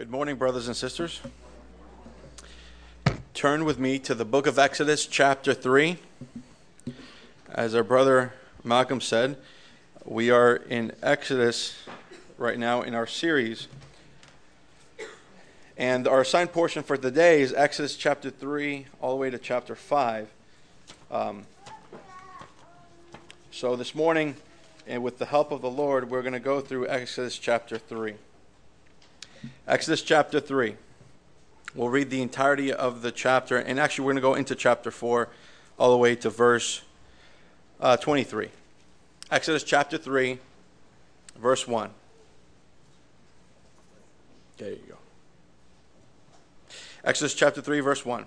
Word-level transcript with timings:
Good 0.00 0.10
morning, 0.10 0.36
brothers 0.36 0.66
and 0.66 0.74
sisters. 0.74 1.20
Turn 3.34 3.66
with 3.66 3.78
me 3.78 3.98
to 3.98 4.14
the 4.14 4.24
book 4.24 4.46
of 4.46 4.58
Exodus, 4.58 5.04
chapter 5.04 5.52
3. 5.52 5.98
As 7.50 7.74
our 7.74 7.82
brother 7.82 8.32
Malcolm 8.64 9.02
said, 9.02 9.36
we 10.06 10.30
are 10.30 10.56
in 10.56 10.92
Exodus 11.02 11.76
right 12.38 12.58
now 12.58 12.80
in 12.80 12.94
our 12.94 13.06
series. 13.06 13.68
And 15.76 16.08
our 16.08 16.22
assigned 16.22 16.52
portion 16.52 16.82
for 16.82 16.96
today 16.96 17.42
is 17.42 17.52
Exodus 17.52 17.94
chapter 17.94 18.30
3 18.30 18.86
all 19.02 19.10
the 19.10 19.16
way 19.16 19.28
to 19.28 19.36
chapter 19.36 19.74
5. 19.74 20.30
Um, 21.10 21.44
so 23.50 23.76
this 23.76 23.94
morning, 23.94 24.36
and 24.86 25.02
with 25.02 25.18
the 25.18 25.26
help 25.26 25.52
of 25.52 25.60
the 25.60 25.70
Lord, 25.70 26.08
we're 26.08 26.22
going 26.22 26.32
to 26.32 26.40
go 26.40 26.62
through 26.62 26.88
Exodus 26.88 27.36
chapter 27.36 27.76
3. 27.76 28.14
Exodus 29.66 30.02
chapter 30.02 30.40
3. 30.40 30.76
We'll 31.74 31.88
read 31.88 32.10
the 32.10 32.22
entirety 32.22 32.72
of 32.72 33.02
the 33.02 33.12
chapter, 33.12 33.56
and 33.56 33.78
actually, 33.78 34.04
we're 34.04 34.12
going 34.12 34.16
to 34.16 34.28
go 34.28 34.34
into 34.34 34.54
chapter 34.54 34.90
4 34.90 35.28
all 35.78 35.90
the 35.90 35.96
way 35.96 36.16
to 36.16 36.30
verse 36.30 36.82
uh, 37.80 37.96
23. 37.96 38.48
Exodus 39.30 39.62
chapter 39.62 39.96
3, 39.96 40.38
verse 41.38 41.68
1. 41.68 41.90
There 44.58 44.70
you 44.70 44.80
go. 44.88 44.96
Exodus 47.04 47.32
chapter 47.32 47.62
3, 47.62 47.80
verse 47.80 48.04
1. 48.04 48.26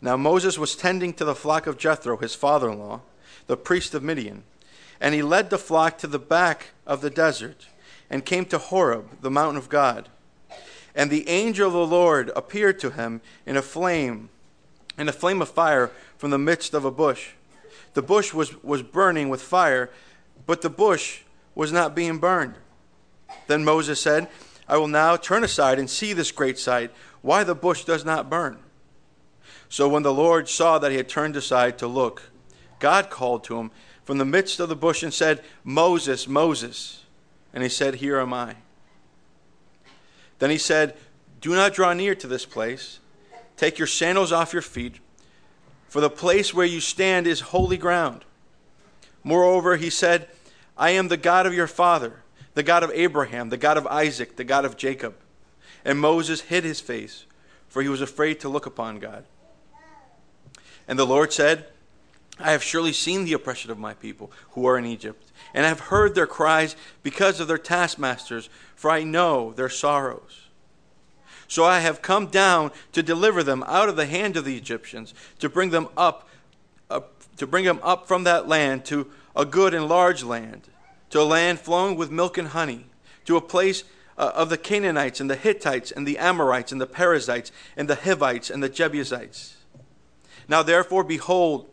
Now 0.00 0.16
Moses 0.16 0.58
was 0.58 0.76
tending 0.76 1.14
to 1.14 1.24
the 1.24 1.34
flock 1.34 1.66
of 1.66 1.78
Jethro, 1.78 2.18
his 2.18 2.34
father 2.34 2.70
in 2.70 2.78
law, 2.78 3.00
the 3.46 3.56
priest 3.56 3.94
of 3.94 4.02
Midian, 4.02 4.44
and 5.00 5.14
he 5.14 5.22
led 5.22 5.50
the 5.50 5.58
flock 5.58 5.98
to 5.98 6.06
the 6.06 6.18
back 6.18 6.68
of 6.86 7.00
the 7.00 7.10
desert 7.10 7.66
and 8.08 8.24
came 8.24 8.44
to 8.46 8.58
Horeb, 8.58 9.22
the 9.22 9.30
mountain 9.30 9.56
of 9.56 9.68
God. 9.68 10.08
And 10.96 11.10
the 11.10 11.28
angel 11.28 11.66
of 11.66 11.74
the 11.74 11.86
Lord 11.86 12.32
appeared 12.34 12.80
to 12.80 12.90
him 12.90 13.20
in 13.44 13.56
a 13.58 13.62
flame, 13.62 14.30
in 14.98 15.08
a 15.08 15.12
flame 15.12 15.42
of 15.42 15.50
fire 15.50 15.92
from 16.16 16.30
the 16.30 16.38
midst 16.38 16.72
of 16.72 16.86
a 16.86 16.90
bush. 16.90 17.32
The 17.92 18.02
bush 18.02 18.32
was, 18.32 18.62
was 18.64 18.82
burning 18.82 19.28
with 19.28 19.42
fire, 19.42 19.90
but 20.46 20.62
the 20.62 20.70
bush 20.70 21.20
was 21.54 21.70
not 21.70 21.94
being 21.94 22.16
burned. 22.16 22.54
Then 23.46 23.62
Moses 23.64 24.00
said, 24.00 24.28
I 24.66 24.78
will 24.78 24.88
now 24.88 25.16
turn 25.16 25.44
aside 25.44 25.78
and 25.78 25.88
see 25.88 26.14
this 26.14 26.32
great 26.32 26.58
sight, 26.58 26.90
why 27.20 27.44
the 27.44 27.54
bush 27.54 27.84
does 27.84 28.04
not 28.04 28.30
burn. 28.30 28.58
So 29.68 29.88
when 29.88 30.02
the 30.02 30.14
Lord 30.14 30.48
saw 30.48 30.78
that 30.78 30.90
he 30.90 30.96
had 30.96 31.08
turned 31.08 31.36
aside 31.36 31.76
to 31.78 31.86
look, 31.86 32.30
God 32.78 33.10
called 33.10 33.44
to 33.44 33.58
him 33.58 33.70
from 34.04 34.18
the 34.18 34.24
midst 34.24 34.60
of 34.60 34.68
the 34.68 34.76
bush 34.76 35.02
and 35.02 35.12
said, 35.12 35.42
Moses, 35.62 36.26
Moses. 36.26 37.04
And 37.52 37.62
he 37.62 37.68
said, 37.68 37.96
Here 37.96 38.18
am 38.18 38.32
I. 38.32 38.56
Then 40.38 40.50
he 40.50 40.58
said, 40.58 40.96
Do 41.40 41.54
not 41.54 41.74
draw 41.74 41.92
near 41.92 42.14
to 42.14 42.26
this 42.26 42.44
place. 42.44 43.00
Take 43.56 43.78
your 43.78 43.86
sandals 43.86 44.32
off 44.32 44.52
your 44.52 44.62
feet, 44.62 45.00
for 45.88 46.00
the 46.00 46.10
place 46.10 46.52
where 46.52 46.66
you 46.66 46.80
stand 46.80 47.26
is 47.26 47.40
holy 47.40 47.78
ground. 47.78 48.24
Moreover, 49.24 49.76
he 49.76 49.90
said, 49.90 50.28
I 50.76 50.90
am 50.90 51.08
the 51.08 51.16
God 51.16 51.46
of 51.46 51.54
your 51.54 51.66
father, 51.66 52.22
the 52.54 52.62
God 52.62 52.82
of 52.82 52.90
Abraham, 52.92 53.48
the 53.48 53.56
God 53.56 53.78
of 53.78 53.86
Isaac, 53.86 54.36
the 54.36 54.44
God 54.44 54.64
of 54.64 54.76
Jacob. 54.76 55.14
And 55.84 55.98
Moses 55.98 56.42
hid 56.42 56.64
his 56.64 56.80
face, 56.80 57.24
for 57.68 57.82
he 57.82 57.88
was 57.88 58.02
afraid 58.02 58.40
to 58.40 58.48
look 58.48 58.66
upon 58.66 58.98
God. 58.98 59.24
And 60.86 60.98
the 60.98 61.06
Lord 61.06 61.32
said, 61.32 61.66
I 62.38 62.52
have 62.52 62.62
surely 62.62 62.92
seen 62.92 63.24
the 63.24 63.32
oppression 63.32 63.70
of 63.70 63.78
my 63.78 63.94
people 63.94 64.30
who 64.50 64.66
are 64.66 64.78
in 64.78 64.84
Egypt, 64.84 65.32
and 65.54 65.64
I 65.64 65.68
have 65.68 65.80
heard 65.80 66.14
their 66.14 66.26
cries 66.26 66.76
because 67.02 67.40
of 67.40 67.48
their 67.48 67.58
taskmasters, 67.58 68.50
for 68.74 68.90
I 68.90 69.04
know 69.04 69.52
their 69.52 69.70
sorrows. 69.70 70.42
So 71.48 71.64
I 71.64 71.80
have 71.80 72.02
come 72.02 72.26
down 72.26 72.72
to 72.92 73.02
deliver 73.02 73.42
them 73.42 73.64
out 73.66 73.88
of 73.88 73.96
the 73.96 74.06
hand 74.06 74.36
of 74.36 74.44
the 74.44 74.56
Egyptians, 74.56 75.14
to 75.38 75.48
bring 75.48 75.70
them 75.70 75.88
up, 75.96 76.28
to 77.36 77.46
bring 77.46 77.64
them 77.64 77.80
up 77.82 78.06
from 78.06 78.24
that 78.24 78.48
land 78.48 78.84
to 78.86 79.10
a 79.34 79.44
good 79.44 79.72
and 79.72 79.88
large 79.88 80.22
land, 80.22 80.62
to 81.10 81.20
a 81.20 81.22
land 81.22 81.60
flowing 81.60 81.96
with 81.96 82.10
milk 82.10 82.36
and 82.36 82.48
honey, 82.48 82.86
to 83.24 83.36
a 83.36 83.40
place 83.40 83.84
uh, 84.18 84.32
of 84.34 84.48
the 84.48 84.58
Canaanites 84.58 85.20
and 85.20 85.30
the 85.30 85.36
Hittites 85.36 85.90
and 85.90 86.06
the 86.06 86.18
Amorites 86.18 86.72
and 86.72 86.80
the 86.80 86.86
Perizzites 86.86 87.52
and 87.76 87.88
the 87.88 87.96
Hivites 87.96 88.50
and 88.50 88.62
the 88.62 88.68
Jebusites. 88.68 89.56
Now 90.48 90.62
therefore, 90.62 91.04
behold, 91.04 91.68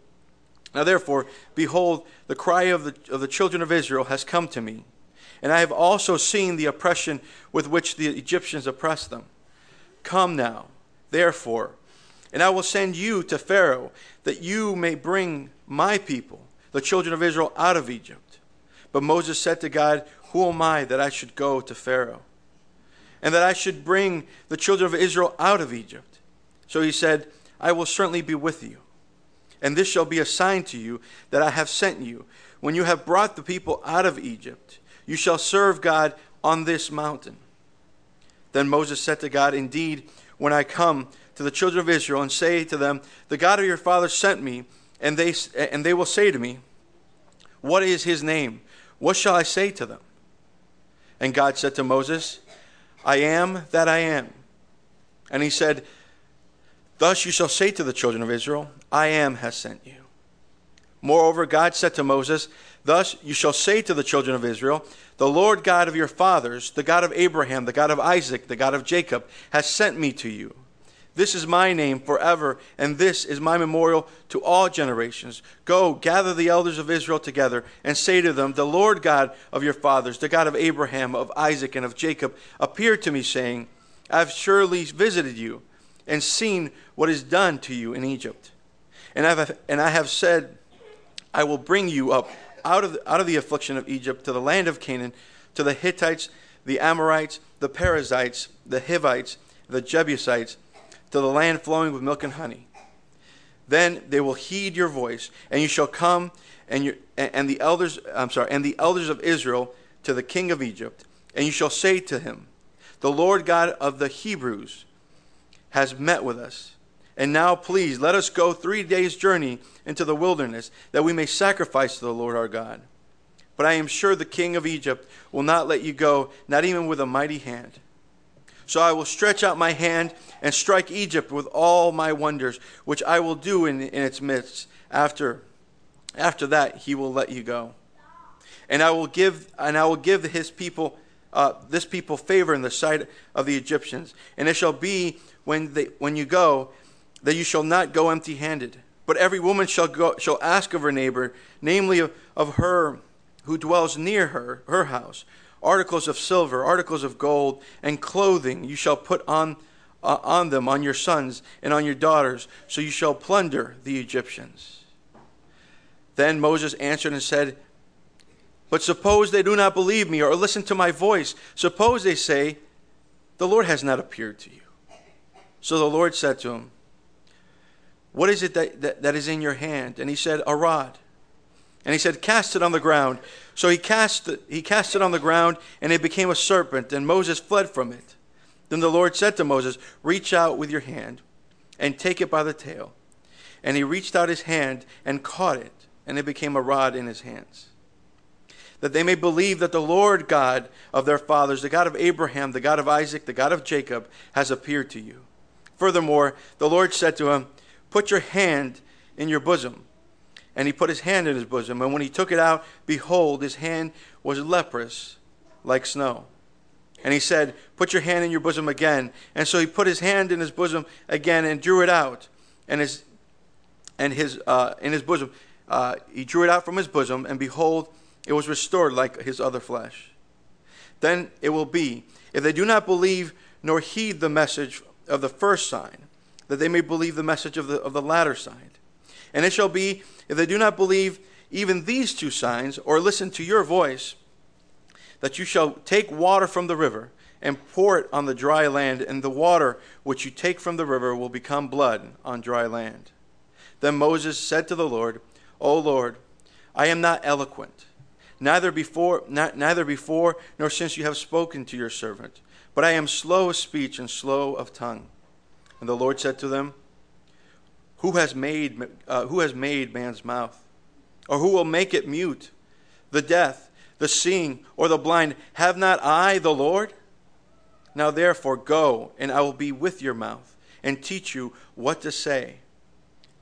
now 0.74 0.84
therefore, 0.84 1.28
behold, 1.56 2.06
the 2.28 2.36
cry 2.36 2.64
of 2.64 2.84
the, 2.84 3.14
of 3.14 3.22
the 3.22 3.28
children 3.28 3.62
of 3.62 3.72
Israel 3.72 4.06
has 4.06 4.24
come 4.24 4.48
to 4.50 4.62
me, 4.62 4.86
and 5.42 5.52
I 5.52 5.60
have 5.60 5.72
also 5.72 6.18
seen 6.18 6.56
the 6.56 6.66
oppression 6.66 7.22
with 7.52 7.68
which 7.68 7.96
the 7.96 8.08
Egyptians 8.08 8.66
oppress 8.66 9.06
them. 9.08 9.26
Come 10.02 10.36
now, 10.36 10.66
therefore, 11.12 11.72
and 12.32 12.42
I 12.42 12.50
will 12.50 12.64
send 12.64 12.96
you 12.96 13.22
to 13.24 13.38
Pharaoh, 13.38 13.92
that 14.24 14.42
you 14.42 14.76
may 14.76 14.96
bring 14.96 15.52
my 15.68 15.98
people, 16.00 16.42
the 16.72 16.82
children 16.82 17.14
of 17.14 17.22
Israel, 17.22 17.54
out 17.56 17.78
of 17.78 17.90
Egypt. 17.90 18.40
But 18.92 19.04
Moses 19.04 19.40
said 19.40 19.62
to 19.62 19.70
God, 19.70 20.08
Who 20.32 20.50
am 20.50 20.62
I 20.62 20.86
that 20.86 21.00
I 21.00 21.10
should 21.10 21.36
go 21.36 21.62
to 21.62 21.76
Pharaoh? 21.76 22.22
And 23.22 23.34
that 23.34 23.44
I 23.44 23.54
should 23.54 23.86
bring 23.86 24.26
the 24.50 24.58
children 24.58 24.86
of 24.86 25.00
Israel 25.00 25.36
out 25.38 25.62
of 25.62 25.74
Egypt. 25.74 26.20
So 26.68 26.82
he 26.82 26.92
said, 26.92 27.28
I 27.60 27.72
will 27.72 27.86
certainly 27.86 28.22
be 28.22 28.36
with 28.36 28.64
you 28.64 28.83
and 29.64 29.78
this 29.78 29.88
shall 29.88 30.06
be 30.06 30.20
a 30.20 30.26
sign 30.26 30.64
to 30.66 30.78
you 30.78 31.02
that 31.32 31.42
I 31.42 31.50
have 31.50 31.70
sent 31.70 32.02
you. 32.02 32.26
When 32.60 32.76
you 32.76 32.84
have 32.84 33.06
brought 33.06 33.36
the 33.36 33.42
people 33.42 33.82
out 33.86 34.06
of 34.06 34.20
Egypt, 34.20 34.78
you 35.06 35.16
shall 35.16 35.38
serve 35.38 35.82
God 35.82 36.14
on 36.44 36.66
this 36.66 36.92
mountain. 36.92 37.38
Then 38.52 38.70
Moses 38.70 39.02
said 39.02 39.22
to 39.22 39.30
God, 39.30 39.54
Indeed, 39.54 40.10
when 40.38 40.54
I 40.54 40.64
come 40.64 41.08
to 41.36 41.44
the 41.44 41.50
children 41.50 41.80
of 41.80 41.90
Israel 41.90 42.22
and 42.22 42.32
say 42.32 42.66
to 42.66 42.78
them, 42.78 43.02
The 43.30 43.38
God 43.38 43.60
of 43.60 43.66
your 43.66 43.78
fathers 43.78 44.14
sent 44.14 44.44
me, 44.44 44.66
and 45.00 45.18
they, 45.18 45.34
and 45.58 45.86
they 45.86 45.94
will 45.94 46.06
say 46.06 46.30
to 46.30 46.38
me, 46.38 46.60
What 47.62 47.84
is 47.84 48.04
his 48.04 48.22
name? 48.22 48.62
What 49.00 49.16
shall 49.16 49.36
I 49.36 49.44
say 49.44 49.72
to 49.72 49.86
them? 49.86 50.00
And 51.20 51.34
God 51.34 51.58
said 51.58 51.74
to 51.76 51.84
Moses, 51.84 52.42
I 53.06 53.18
am 53.18 53.66
that 53.72 53.88
I 53.88 54.00
am. 54.00 54.34
And 55.32 55.42
he 55.42 55.50
said, 55.50 55.86
Thus 57.04 57.26
you 57.26 57.34
shall 57.34 57.50
say 57.50 57.70
to 57.70 57.84
the 57.84 57.92
children 57.92 58.24
of 58.24 58.32
Israel, 58.32 58.72
I 58.90 59.08
am 59.08 59.36
has 59.36 59.58
sent 59.58 59.82
you. 59.84 60.06
Moreover, 61.02 61.46
God 61.46 61.76
said 61.76 61.94
to 61.96 62.02
Moses, 62.04 62.48
Thus 62.86 63.18
you 63.22 63.34
shall 63.34 63.52
say 63.52 63.82
to 63.82 63.94
the 63.94 64.06
children 64.06 64.38
of 64.38 64.46
Israel, 64.46 64.86
The 65.18 65.28
Lord 65.28 65.66
God 65.66 65.90
of 65.90 65.98
your 65.98 66.08
fathers, 66.08 66.72
the 66.72 66.82
God 66.82 67.04
of 67.04 67.12
Abraham, 67.12 67.66
the 67.66 67.74
God 67.74 67.92
of 67.92 68.00
Isaac, 68.00 68.48
the 68.48 68.56
God 68.56 68.74
of 68.74 68.86
Jacob, 68.86 69.26
has 69.50 69.66
sent 69.66 70.00
me 70.00 70.14
to 70.14 70.30
you. 70.30 70.56
This 71.14 71.36
is 71.36 71.46
my 71.46 71.74
name 71.74 72.00
forever, 72.00 72.58
and 72.78 72.98
this 72.98 73.26
is 73.26 73.42
my 73.42 73.58
memorial 73.58 74.08
to 74.30 74.42
all 74.42 74.70
generations. 74.70 75.44
Go, 75.66 75.96
gather 75.96 76.34
the 76.34 76.48
elders 76.48 76.78
of 76.78 76.90
Israel 76.90 77.20
together, 77.20 77.66
and 77.84 77.98
say 77.98 78.22
to 78.22 78.32
them, 78.32 78.54
The 78.54 78.66
Lord 78.66 79.02
God 79.02 79.36
of 79.52 79.62
your 79.62 79.74
fathers, 79.74 80.20
the 80.20 80.30
God 80.30 80.48
of 80.48 80.56
Abraham, 80.56 81.16
of 81.16 81.34
Isaac, 81.36 81.76
and 81.76 81.86
of 81.86 81.96
Jacob, 81.96 82.34
appeared 82.62 83.02
to 83.02 83.12
me, 83.12 83.24
saying, 83.24 83.68
I 84.10 84.20
have 84.20 84.32
surely 84.32 84.86
visited 84.86 85.38
you 85.38 85.64
and 86.08 86.22
seen 86.22 86.72
what 86.96 87.10
is 87.10 87.24
done 87.24 87.60
to 87.60 87.74
you 87.74 87.94
in 87.94 88.04
Egypt. 88.04 88.52
And 89.16 89.26
I 89.26 89.36
have, 89.36 89.58
and 89.70 89.82
I 89.82 89.90
have 89.90 90.10
said, 90.10 90.58
I 91.34 91.44
will 91.44 91.58
bring 91.58 91.88
you 91.88 92.12
up 92.12 92.30
out 92.66 92.84
of, 92.84 92.94
the, 92.94 93.12
out 93.12 93.20
of 93.20 93.28
the 93.28 93.36
affliction 93.36 93.78
of 93.78 93.88
Egypt 93.88 94.24
to 94.26 94.34
the 94.34 94.42
land 94.42 94.68
of 94.68 94.80
Canaan, 94.80 95.14
to 95.56 95.64
the 95.64 95.74
Hittites, 95.74 96.30
the 96.66 96.80
Amorites, 96.80 97.40
the 97.60 97.70
Perizzites, 97.70 98.50
the 98.66 98.80
Hivites, 98.80 99.38
the 99.68 99.82
Jebusites, 99.82 100.58
to 101.12 101.20
the 101.20 101.28
land 101.28 101.62
flowing 101.62 101.94
with 101.94 102.02
milk 102.02 102.24
and 102.24 102.34
honey. 102.34 102.68
Then 103.68 104.02
they 104.10 104.20
will 104.20 104.34
heed 104.34 104.76
your 104.76 104.88
voice, 104.88 105.30
and 105.50 105.62
you 105.62 105.68
shall 105.68 105.88
come 105.88 106.32
and, 106.68 106.84
your, 106.84 106.96
and 107.18 107.50
the 107.50 107.60
elders, 107.62 108.00
I'm 108.14 108.30
sorry, 108.30 108.52
and 108.52 108.64
the 108.64 108.76
elders 108.80 109.10
of 109.10 109.20
Israel 109.22 109.74
to 110.04 110.14
the 110.14 110.24
king 110.24 110.52
of 110.52 110.62
Egypt, 110.62 111.06
and 111.36 111.46
you 111.46 111.52
shall 111.52 111.70
say 111.70 112.00
to 112.02 112.20
him, 112.20 112.48
The 113.00 113.12
Lord 113.12 113.46
God 113.46 113.70
of 113.80 114.00
the 114.00 114.08
Hebrews 114.08 114.86
has 115.74 115.98
met 115.98 116.24
with 116.24 116.38
us. 116.38 116.76
And 117.18 117.34
now, 117.34 117.56
please, 117.56 118.00
let 118.00 118.14
us 118.14 118.30
go 118.30 118.54
three 118.54 118.84
days' 118.84 119.16
journey 119.16 119.58
into 119.88 120.06
the 120.06 120.16
wilderness, 120.16 120.70
that 120.92 121.04
we 121.04 121.14
may 121.14 121.26
sacrifice 121.26 121.98
to 121.98 122.06
the 122.06 122.14
Lord 122.14 122.36
our 122.36 122.48
God. 122.48 122.82
But 123.58 123.66
I 123.66 123.74
am 123.74 123.88
sure 123.88 124.16
the 124.16 124.24
king 124.24 124.56
of 124.56 124.68
Egypt 124.68 125.10
will 125.32 125.42
not 125.42 125.68
let 125.68 125.82
you 125.82 125.92
go, 125.92 126.30
not 126.48 126.64
even 126.64 126.86
with 126.86 127.00
a 127.00 127.08
mighty 127.08 127.40
hand. 127.40 127.80
So 128.68 128.82
I 128.82 128.92
will 128.92 129.06
stretch 129.06 129.44
out 129.44 129.58
my 129.58 129.72
hand 129.72 130.14
and 130.44 130.54
strike 130.54 130.92
Egypt 130.92 131.32
with 131.32 131.48
all 131.48 131.92
my 131.92 132.14
wonders, 132.14 132.60
which 132.86 133.02
I 133.02 133.20
will 133.20 133.36
do 133.36 133.66
in, 133.66 133.82
in 133.82 134.04
its 134.04 134.22
midst. 134.22 134.68
After, 134.92 135.42
after 136.16 136.46
that, 136.48 136.78
he 136.78 136.94
will 136.94 137.12
let 137.12 137.30
you 137.30 137.42
go. 137.42 137.74
And 138.70 138.84
I 138.84 138.92
will 138.92 139.08
give, 139.08 139.52
and 139.58 139.76
I 139.76 139.86
will 139.86 139.96
give 139.96 140.24
his 140.24 140.52
people, 140.52 141.00
uh, 141.34 141.54
this 141.70 141.86
people 141.86 142.16
favor 142.16 142.54
in 142.54 142.62
the 142.62 142.72
sight 142.72 143.08
of 143.36 143.46
the 143.46 143.58
Egyptians. 143.58 144.14
And 144.38 144.48
it 144.48 144.56
shall 144.56 144.74
be 144.74 145.18
when, 145.44 145.74
they, 145.74 145.86
when 146.00 146.16
you 146.16 146.26
go 146.26 146.70
that 147.24 147.36
you 147.36 147.44
shall 147.44 147.64
not 147.64 147.94
go 147.94 148.10
empty 148.10 148.36
handed. 148.36 148.78
But 149.06 149.18
every 149.18 149.40
woman 149.40 149.68
shall, 149.68 149.88
go, 149.88 150.16
shall 150.18 150.40
ask 150.42 150.74
of 150.74 150.82
her 150.82 150.92
neighbor, 150.92 151.34
namely 151.62 152.00
of, 152.00 152.12
of 152.38 152.56
her 152.56 153.00
who 153.44 153.58
dwells 153.58 153.98
near 153.98 154.28
her, 154.28 154.64
her 154.68 154.86
house, 154.86 155.26
articles 155.62 156.08
of 156.08 156.18
silver, 156.18 156.64
articles 156.64 157.04
of 157.04 157.18
gold, 157.18 157.62
and 157.82 158.00
clothing 158.00 158.64
you 158.64 158.76
shall 158.76 158.96
put 158.96 159.24
on, 159.28 159.58
uh, 160.02 160.18
on 160.24 160.50
them, 160.50 160.70
on 160.70 160.84
your 160.84 160.94
sons 160.94 161.42
and 161.62 161.74
on 161.74 161.84
your 161.84 161.96
daughters, 161.96 162.48
so 162.68 162.80
you 162.80 162.90
shall 162.90 163.14
plunder 163.14 163.76
the 163.84 164.00
Egyptians. 164.00 164.84
Then 166.16 166.40
Moses 166.40 166.74
answered 166.76 167.14
and 167.14 167.22
said, 167.22 167.58
But 168.74 168.82
suppose 168.82 169.30
they 169.30 169.44
do 169.44 169.56
not 169.56 169.76
believe 169.76 170.10
me 170.10 170.24
or 170.24 170.34
listen 170.34 170.64
to 170.64 170.74
my 170.74 170.90
voice. 170.90 171.36
Suppose 171.54 172.02
they 172.02 172.16
say, 172.16 172.58
The 173.38 173.48
Lord 173.48 173.68
has 173.68 173.84
not 173.84 174.00
appeared 174.00 174.40
to 174.40 174.50
you. 174.50 174.62
So 175.62 175.78
the 175.78 175.86
Lord 175.86 176.16
said 176.16 176.40
to 176.40 176.54
him, 176.54 176.72
What 178.14 178.32
is 178.32 178.42
it 178.42 178.56
that, 178.56 178.82
that, 178.82 179.04
that 179.04 179.14
is 179.14 179.28
in 179.28 179.44
your 179.44 179.54
hand? 179.54 180.00
And 180.00 180.10
he 180.10 180.16
said, 180.16 180.42
A 180.48 180.56
rod. 180.56 180.98
And 181.86 181.94
he 181.94 182.00
said, 182.00 182.20
Cast 182.20 182.56
it 182.56 182.64
on 182.64 182.72
the 182.72 182.80
ground. 182.80 183.20
So 183.54 183.70
he 183.70 183.78
cast, 183.78 184.28
he 184.50 184.64
cast 184.64 184.96
it 184.96 185.04
on 185.04 185.12
the 185.12 185.20
ground, 185.20 185.58
and 185.80 185.94
it 185.94 186.02
became 186.02 186.32
a 186.32 186.36
serpent, 186.36 186.92
and 186.92 187.06
Moses 187.06 187.38
fled 187.38 187.70
from 187.70 187.92
it. 187.92 188.16
Then 188.70 188.80
the 188.80 188.90
Lord 188.90 189.16
said 189.16 189.38
to 189.38 189.44
Moses, 189.44 189.78
Reach 190.02 190.34
out 190.34 190.58
with 190.58 190.72
your 190.72 190.82
hand 190.82 191.22
and 191.78 192.00
take 192.00 192.22
it 192.22 192.32
by 192.32 192.42
the 192.42 192.54
tail. 192.54 192.94
And 193.64 193.78
he 193.78 193.84
reached 193.84 194.16
out 194.16 194.30
his 194.30 194.42
hand 194.42 194.84
and 195.06 195.22
caught 195.22 195.58
it, 195.58 195.86
and 196.08 196.18
it 196.18 196.26
became 196.26 196.56
a 196.56 196.62
rod 196.62 196.96
in 196.96 197.06
his 197.06 197.22
hands. 197.22 197.68
That 198.84 198.92
they 198.92 199.02
may 199.02 199.16
believe 199.16 199.60
that 199.60 199.72
the 199.72 199.82
Lord 199.82 200.28
God 200.28 200.68
of 200.94 201.06
their 201.06 201.18
fathers, 201.18 201.62
the 201.62 201.70
God 201.70 201.88
of 201.88 201.96
Abraham, 201.96 202.52
the 202.52 202.60
God 202.60 202.80
of 202.80 202.88
Isaac, 202.90 203.24
the 203.24 203.32
God 203.32 203.54
of 203.54 203.64
Jacob, 203.64 204.10
has 204.34 204.52
appeared 204.52 204.90
to 204.90 205.00
you. 205.00 205.22
Furthermore, 205.78 206.36
the 206.58 206.70
Lord 206.70 206.94
said 206.94 207.16
to 207.16 207.32
him, 207.32 207.48
Put 207.92 208.12
your 208.12 208.20
hand 208.20 208.82
in 209.16 209.30
your 209.30 209.40
bosom. 209.40 209.86
And 210.54 210.68
he 210.68 210.74
put 210.74 210.90
his 210.90 211.00
hand 211.00 211.30
in 211.30 211.36
his 211.36 211.46
bosom, 211.46 211.82
and 211.82 211.94
when 211.94 212.02
he 212.02 212.10
took 212.10 212.30
it 212.30 212.40
out, 212.40 212.66
behold, 212.86 213.42
his 213.42 213.56
hand 213.56 213.94
was 214.22 214.38
leprous 214.40 215.16
like 215.64 215.86
snow. 215.86 216.26
And 217.06 217.14
he 217.14 217.22
said, 217.22 217.56
Put 217.78 217.94
your 217.94 218.02
hand 218.02 218.26
in 218.26 218.32
your 218.32 218.42
bosom 218.42 218.68
again. 218.68 219.14
And 219.34 219.48
so 219.48 219.60
he 219.60 219.66
put 219.66 219.88
his 219.88 220.02
hand 220.02 220.30
in 220.30 220.42
his 220.42 220.52
bosom 220.52 220.86
again 221.08 221.46
and 221.46 221.62
drew 221.62 221.82
it 221.82 221.90
out. 221.90 222.28
And 222.68 222.82
his 222.82 223.06
and 223.98 224.12
his 224.12 224.42
uh, 224.46 224.74
in 224.82 224.92
his 224.92 225.04
bosom, 225.04 225.32
uh, 225.70 225.96
he 226.14 226.26
drew 226.26 226.44
it 226.44 226.50
out 226.50 226.66
from 226.66 226.76
his 226.76 226.90
bosom, 226.90 227.26
and 227.26 227.40
behold, 227.40 227.88
it 228.28 228.34
was 228.34 228.48
restored 228.48 228.94
like 228.94 229.24
his 229.24 229.40
other 229.40 229.60
flesh. 229.60 230.12
Then 231.00 231.32
it 231.42 231.50
will 231.50 231.66
be, 231.66 232.06
if 232.32 232.44
they 232.44 232.54
do 232.54 232.66
not 232.66 232.86
believe 232.86 233.34
nor 233.62 233.80
heed 233.80 234.20
the 234.20 234.30
message 234.30 234.82
of 235.08 235.22
the 235.22 235.30
first 235.30 235.70
sign, 235.70 236.08
that 236.48 236.58
they 236.58 236.68
may 236.68 236.82
believe 236.82 237.16
the 237.16 237.24
message 237.24 237.58
of 237.58 237.68
the, 237.68 237.82
of 237.82 237.94
the 237.94 238.02
latter 238.02 238.36
sign. 238.36 238.72
And 239.34 239.46
it 239.46 239.54
shall 239.54 239.70
be, 239.70 240.04
if 240.28 240.38
they 240.38 240.46
do 240.46 240.58
not 240.58 240.78
believe 240.78 241.20
even 241.52 241.86
these 241.86 242.14
two 242.14 242.32
signs, 242.32 242.78
or 242.80 243.00
listen 243.00 243.30
to 243.32 243.44
your 243.44 243.64
voice, 243.64 244.16
that 245.20 245.40
you 245.40 245.46
shall 245.46 245.72
take 245.86 246.12
water 246.12 246.48
from 246.48 246.68
the 246.68 246.76
river 246.76 247.12
and 247.42 247.66
pour 247.74 248.00
it 248.00 248.10
on 248.12 248.26
the 248.26 248.34
dry 248.34 248.68
land, 248.68 249.02
and 249.02 249.22
the 249.22 249.30
water 249.30 249.80
which 250.04 250.26
you 250.26 250.32
take 250.32 250.60
from 250.60 250.78
the 250.78 250.86
river 250.86 251.16
will 251.16 251.30
become 251.30 251.68
blood 251.68 252.14
on 252.24 252.42
dry 252.42 252.66
land. 252.66 253.12
Then 253.82 253.96
Moses 253.96 254.40
said 254.40 254.68
to 254.70 254.76
the 254.76 254.88
Lord, 254.88 255.22
O 255.60 255.78
Lord, 255.78 256.16
I 256.74 256.88
am 256.88 257.02
not 257.02 257.22
eloquent, 257.24 257.86
neither 258.44 258.72
before, 258.72 259.24
not, 259.28 259.58
neither 259.58 259.86
before 259.86 260.38
nor 260.60 260.70
since 260.70 260.98
you 260.98 261.04
have 261.06 261.18
spoken 261.18 261.66
to 261.66 261.78
your 261.78 261.90
servant, 261.90 262.42
but 262.76 262.84
I 262.84 262.92
am 262.92 263.08
slow 263.08 263.50
of 263.50 263.56
speech 263.56 264.00
and 264.00 264.10
slow 264.10 264.54
of 264.54 264.74
tongue. 264.74 265.08
And 265.80 265.88
the 265.88 265.96
Lord 265.96 266.20
said 266.20 266.38
to 266.40 266.48
them, 266.48 266.74
who 268.04 268.12
has 268.12 268.36
made, 268.36 268.82
uh, 269.08 269.28
who 269.28 269.40
has 269.40 269.56
made 269.56 269.94
man's 269.94 270.26
mouth? 270.26 270.60
Or 271.30 271.40
who 271.40 271.54
will 271.54 271.64
make 271.64 271.94
it 271.94 272.06
mute? 272.06 272.52
The 273.12 273.22
deaf, 273.22 273.72
the 273.98 274.10
seeing, 274.10 274.66
or 274.76 274.90
the 274.90 274.98
blind? 274.98 275.36
Have 275.54 275.78
not 275.78 276.04
I 276.04 276.38
the 276.38 276.54
Lord? 276.54 276.94
Now 277.96 278.12
therefore 278.12 278.58
go, 278.58 279.14
and 279.18 279.32
I 279.32 279.40
will 279.40 279.54
be 279.54 279.72
with 279.72 280.02
your 280.02 280.14
mouth, 280.14 280.58
and 280.84 281.02
teach 281.02 281.34
you 281.34 281.54
what 281.76 282.02
to 282.02 282.12
say. 282.12 282.56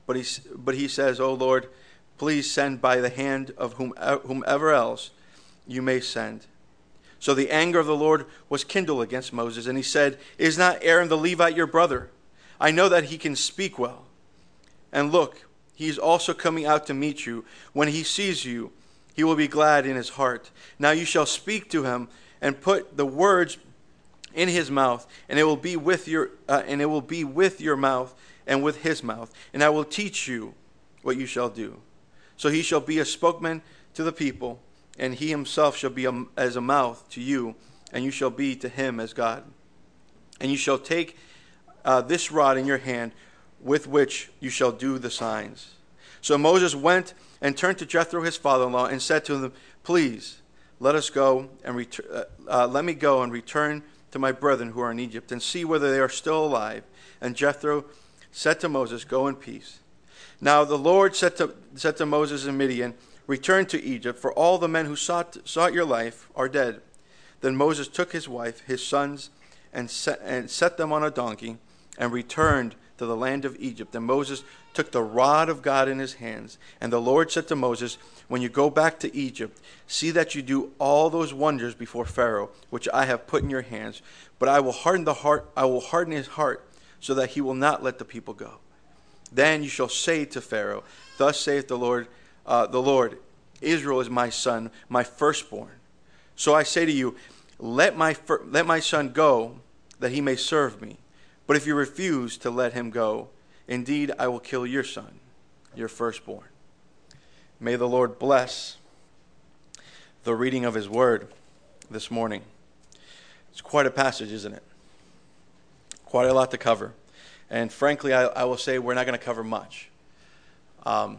But 0.06 0.14
he, 0.14 0.24
but 0.54 0.76
he 0.76 0.86
says, 0.86 1.18
O 1.18 1.34
Lord, 1.34 1.68
please 2.22 2.48
send 2.48 2.80
by 2.80 2.98
the 2.98 3.08
hand 3.08 3.52
of 3.58 3.72
whomever 3.72 4.70
else 4.70 5.10
you 5.66 5.82
may 5.82 5.98
send. 5.98 6.46
So 7.18 7.34
the 7.34 7.50
anger 7.50 7.80
of 7.80 7.86
the 7.86 7.96
Lord 7.96 8.26
was 8.48 8.62
kindled 8.62 9.02
against 9.02 9.32
Moses, 9.32 9.66
and 9.66 9.76
he 9.76 9.82
said, 9.82 10.20
Is 10.38 10.56
not 10.56 10.78
Aaron 10.82 11.08
the 11.08 11.16
Levite 11.16 11.56
your 11.56 11.66
brother? 11.66 12.10
I 12.60 12.70
know 12.70 12.88
that 12.88 13.06
he 13.06 13.18
can 13.18 13.34
speak 13.34 13.76
well. 13.76 14.04
And 14.92 15.10
look, 15.10 15.48
he 15.74 15.88
is 15.88 15.98
also 15.98 16.32
coming 16.32 16.64
out 16.64 16.86
to 16.86 16.94
meet 16.94 17.26
you. 17.26 17.44
When 17.72 17.88
he 17.88 18.04
sees 18.04 18.44
you, 18.44 18.70
he 19.14 19.24
will 19.24 19.34
be 19.34 19.48
glad 19.48 19.84
in 19.84 19.96
his 19.96 20.10
heart. 20.10 20.52
Now 20.78 20.92
you 20.92 21.04
shall 21.04 21.26
speak 21.26 21.70
to 21.70 21.82
him 21.82 22.08
and 22.40 22.60
put 22.60 22.96
the 22.96 23.04
words 23.04 23.58
in 24.32 24.48
his 24.48 24.70
mouth, 24.70 25.08
and 25.28 25.40
it 25.40 25.42
will 25.42 25.56
be 25.56 25.74
with 25.74 26.06
your 26.06 26.30
uh, 26.48 26.62
and 26.68 26.80
it 26.80 26.86
will 26.86 27.00
be 27.00 27.24
with 27.24 27.60
your 27.60 27.76
mouth 27.76 28.14
and 28.46 28.62
with 28.62 28.82
his 28.82 29.02
mouth, 29.02 29.34
and 29.52 29.60
I 29.60 29.70
will 29.70 29.84
teach 29.84 30.28
you 30.28 30.54
what 31.02 31.16
you 31.16 31.26
shall 31.26 31.48
do. 31.48 31.80
So 32.42 32.48
he 32.48 32.62
shall 32.62 32.80
be 32.80 32.98
a 32.98 33.04
spokesman 33.04 33.62
to 33.94 34.02
the 34.02 34.10
people, 34.10 34.58
and 34.98 35.14
he 35.14 35.28
himself 35.28 35.76
shall 35.76 35.90
be 35.90 36.06
a, 36.06 36.24
as 36.36 36.56
a 36.56 36.60
mouth 36.60 37.08
to 37.10 37.20
you, 37.20 37.54
and 37.92 38.04
you 38.04 38.10
shall 38.10 38.30
be 38.30 38.56
to 38.56 38.68
him 38.68 38.98
as 38.98 39.12
God. 39.12 39.44
And 40.40 40.50
you 40.50 40.56
shall 40.56 40.76
take 40.76 41.16
uh, 41.84 42.00
this 42.00 42.32
rod 42.32 42.58
in 42.58 42.66
your 42.66 42.78
hand 42.78 43.12
with 43.60 43.86
which 43.86 44.28
you 44.40 44.50
shall 44.50 44.72
do 44.72 44.98
the 44.98 45.08
signs. 45.08 45.74
So 46.20 46.36
Moses 46.36 46.74
went 46.74 47.14
and 47.40 47.56
turned 47.56 47.78
to 47.78 47.86
Jethro 47.86 48.24
his 48.24 48.36
father-in-law 48.36 48.86
and 48.86 49.00
said 49.00 49.24
to 49.26 49.36
him, 49.36 49.52
Please 49.84 50.42
let 50.80 50.96
us 50.96 51.10
go 51.10 51.48
and 51.62 51.76
ret- 51.76 52.00
uh, 52.12 52.24
uh, 52.48 52.66
let 52.66 52.84
me 52.84 52.94
go 52.94 53.22
and 53.22 53.32
return 53.32 53.84
to 54.10 54.18
my 54.18 54.32
brethren 54.32 54.72
who 54.72 54.80
are 54.80 54.90
in 54.90 54.98
Egypt 54.98 55.30
and 55.30 55.40
see 55.40 55.64
whether 55.64 55.92
they 55.92 56.00
are 56.00 56.08
still 56.08 56.44
alive. 56.44 56.82
And 57.20 57.36
Jethro 57.36 57.84
said 58.32 58.58
to 58.58 58.68
Moses, 58.68 59.04
Go 59.04 59.28
in 59.28 59.36
peace. 59.36 59.78
Now 60.42 60.64
the 60.64 60.76
Lord 60.76 61.14
said 61.14 61.36
to, 61.36 61.54
said 61.76 61.96
to 61.98 62.04
Moses 62.04 62.46
and 62.46 62.58
Midian, 62.58 62.94
Return 63.28 63.64
to 63.66 63.80
Egypt, 63.80 64.18
for 64.18 64.32
all 64.32 64.58
the 64.58 64.66
men 64.66 64.86
who 64.86 64.96
sought, 64.96 65.38
sought 65.48 65.72
your 65.72 65.84
life 65.84 66.28
are 66.34 66.48
dead. 66.48 66.80
Then 67.42 67.54
Moses 67.54 67.86
took 67.86 68.10
his 68.10 68.28
wife, 68.28 68.60
his 68.66 68.84
sons, 68.84 69.30
and 69.72 69.88
set, 69.88 70.20
and 70.20 70.50
set 70.50 70.76
them 70.76 70.92
on 70.92 71.04
a 71.04 71.12
donkey, 71.12 71.58
and 71.96 72.10
returned 72.10 72.74
to 72.98 73.06
the 73.06 73.16
land 73.16 73.44
of 73.44 73.56
Egypt. 73.60 73.94
And 73.94 74.04
Moses 74.04 74.42
took 74.74 74.90
the 74.90 75.02
rod 75.02 75.48
of 75.48 75.62
God 75.62 75.88
in 75.88 76.00
his 76.00 76.14
hands. 76.14 76.58
And 76.80 76.92
the 76.92 77.00
Lord 77.00 77.30
said 77.30 77.46
to 77.46 77.56
Moses, 77.56 77.96
When 78.26 78.42
you 78.42 78.48
go 78.48 78.68
back 78.68 78.98
to 79.00 79.16
Egypt, 79.16 79.60
see 79.86 80.10
that 80.10 80.34
you 80.34 80.42
do 80.42 80.72
all 80.80 81.08
those 81.08 81.32
wonders 81.32 81.76
before 81.76 82.04
Pharaoh, 82.04 82.50
which 82.68 82.88
I 82.92 83.04
have 83.04 83.28
put 83.28 83.44
in 83.44 83.50
your 83.50 83.62
hands. 83.62 84.02
But 84.40 84.48
I 84.48 84.58
will 84.58 84.72
harden 84.72 85.04
the 85.04 85.14
heart, 85.14 85.48
I 85.56 85.66
will 85.66 85.80
harden 85.80 86.12
his 86.12 86.26
heart, 86.26 86.68
so 86.98 87.14
that 87.14 87.30
he 87.30 87.40
will 87.40 87.54
not 87.54 87.84
let 87.84 88.00
the 88.00 88.04
people 88.04 88.34
go. 88.34 88.58
Then 89.34 89.62
you 89.62 89.68
shall 89.68 89.88
say 89.88 90.24
to 90.26 90.40
Pharaoh, 90.40 90.84
Thus 91.16 91.40
saith 91.40 91.68
the 91.68 91.78
Lord, 91.78 92.08
uh, 92.46 92.66
the 92.66 92.82
Lord, 92.82 93.18
Israel 93.60 94.00
is 94.00 94.10
my 94.10 94.28
son, 94.28 94.70
my 94.88 95.04
firstborn. 95.04 95.70
So 96.36 96.54
I 96.54 96.64
say 96.64 96.84
to 96.84 96.92
you, 96.92 97.16
let 97.58 97.96
my, 97.96 98.16
let 98.46 98.66
my 98.66 98.80
son 98.80 99.10
go, 99.10 99.60
that 100.00 100.10
he 100.10 100.20
may 100.20 100.36
serve 100.36 100.82
me. 100.82 100.98
But 101.46 101.56
if 101.56 101.66
you 101.66 101.74
refuse 101.74 102.36
to 102.38 102.50
let 102.50 102.72
him 102.72 102.90
go, 102.90 103.28
indeed 103.68 104.12
I 104.18 104.28
will 104.28 104.40
kill 104.40 104.66
your 104.66 104.84
son, 104.84 105.20
your 105.74 105.88
firstborn. 105.88 106.48
May 107.60 107.76
the 107.76 107.88
Lord 107.88 108.18
bless 108.18 108.76
the 110.24 110.34
reading 110.34 110.64
of 110.64 110.74
his 110.74 110.88
word 110.88 111.28
this 111.90 112.10
morning. 112.10 112.42
It's 113.52 113.60
quite 113.60 113.86
a 113.86 113.90
passage, 113.90 114.32
isn't 114.32 114.52
it? 114.52 114.62
Quite 116.04 116.28
a 116.28 116.34
lot 116.34 116.50
to 116.50 116.58
cover. 116.58 116.94
And 117.52 117.70
frankly, 117.70 118.14
I, 118.14 118.24
I 118.24 118.44
will 118.44 118.56
say 118.56 118.78
we're 118.78 118.94
not 118.94 119.04
going 119.04 119.18
to 119.18 119.22
cover 119.22 119.44
much 119.44 119.90
um, 120.86 121.18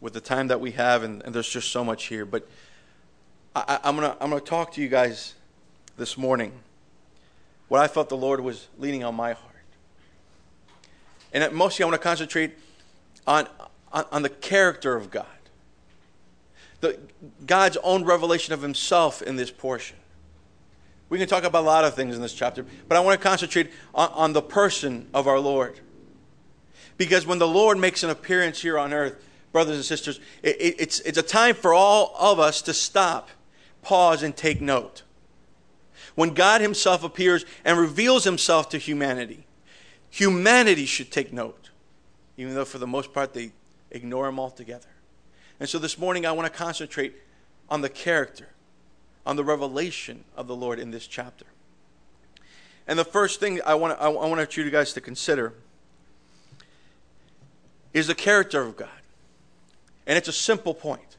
with 0.00 0.14
the 0.14 0.20
time 0.20 0.48
that 0.48 0.60
we 0.60 0.70
have, 0.70 1.02
and, 1.02 1.22
and 1.22 1.34
there's 1.34 1.48
just 1.48 1.70
so 1.70 1.84
much 1.84 2.06
here. 2.06 2.24
But 2.24 2.48
I, 3.54 3.78
I'm 3.84 3.94
going 3.96 4.10
to 4.10 4.16
I'm 4.22 4.30
going 4.30 4.40
to 4.40 4.48
talk 4.48 4.72
to 4.72 4.80
you 4.80 4.88
guys 4.88 5.34
this 5.98 6.16
morning 6.16 6.52
what 7.68 7.82
I 7.82 7.86
felt 7.86 8.08
the 8.08 8.16
Lord 8.16 8.40
was 8.40 8.68
leaning 8.78 9.04
on 9.04 9.14
my 9.14 9.34
heart. 9.34 9.52
And 11.34 11.52
mostly 11.54 11.82
I 11.82 11.86
want 11.86 12.00
to 12.00 12.02
concentrate 12.02 12.52
on, 13.26 13.46
on, 13.92 14.04
on 14.10 14.22
the 14.22 14.28
character 14.30 14.96
of 14.96 15.10
God, 15.10 15.26
the, 16.80 16.98
God's 17.46 17.76
own 17.82 18.04
revelation 18.04 18.54
of 18.54 18.62
himself 18.62 19.20
in 19.20 19.36
this 19.36 19.50
portion. 19.50 19.96
We 21.12 21.18
can 21.18 21.28
talk 21.28 21.44
about 21.44 21.60
a 21.60 21.66
lot 21.66 21.84
of 21.84 21.94
things 21.94 22.16
in 22.16 22.22
this 22.22 22.32
chapter, 22.32 22.64
but 22.88 22.96
I 22.96 23.00
want 23.00 23.20
to 23.20 23.22
concentrate 23.22 23.70
on, 23.94 24.08
on 24.14 24.32
the 24.32 24.40
person 24.40 25.10
of 25.12 25.26
our 25.26 25.38
Lord. 25.38 25.78
Because 26.96 27.26
when 27.26 27.38
the 27.38 27.46
Lord 27.46 27.76
makes 27.76 28.02
an 28.02 28.08
appearance 28.08 28.62
here 28.62 28.78
on 28.78 28.94
earth, 28.94 29.22
brothers 29.52 29.76
and 29.76 29.84
sisters, 29.84 30.20
it, 30.42 30.56
it, 30.58 30.76
it's, 30.78 31.00
it's 31.00 31.18
a 31.18 31.22
time 31.22 31.54
for 31.54 31.74
all 31.74 32.14
of 32.18 32.38
us 32.38 32.62
to 32.62 32.72
stop, 32.72 33.28
pause, 33.82 34.22
and 34.22 34.34
take 34.34 34.62
note 34.62 35.02
when 36.14 36.32
God 36.32 36.62
Himself 36.62 37.04
appears 37.04 37.44
and 37.62 37.78
reveals 37.78 38.24
Himself 38.24 38.70
to 38.70 38.78
humanity. 38.78 39.44
Humanity 40.08 40.86
should 40.86 41.10
take 41.10 41.30
note, 41.30 41.68
even 42.38 42.54
though 42.54 42.64
for 42.64 42.78
the 42.78 42.86
most 42.86 43.12
part 43.12 43.34
they 43.34 43.52
ignore 43.90 44.28
Him 44.28 44.40
altogether. 44.40 44.88
And 45.60 45.68
so 45.68 45.78
this 45.78 45.98
morning 45.98 46.24
I 46.24 46.32
want 46.32 46.50
to 46.50 46.58
concentrate 46.58 47.16
on 47.68 47.82
the 47.82 47.90
character 47.90 48.48
on 49.24 49.36
the 49.36 49.44
revelation 49.44 50.24
of 50.36 50.46
the 50.46 50.56
Lord 50.56 50.78
in 50.78 50.90
this 50.90 51.06
chapter. 51.06 51.46
And 52.86 52.98
the 52.98 53.04
first 53.04 53.40
thing 53.40 53.60
I 53.64 53.74
want, 53.74 53.98
I 54.00 54.08
want 54.08 54.56
you 54.56 54.68
guys 54.70 54.92
to 54.94 55.00
consider 55.00 55.54
is 57.92 58.06
the 58.06 58.14
character 58.14 58.62
of 58.62 58.76
God. 58.76 58.88
And 60.06 60.18
it's 60.18 60.28
a 60.28 60.32
simple 60.32 60.74
point. 60.74 61.16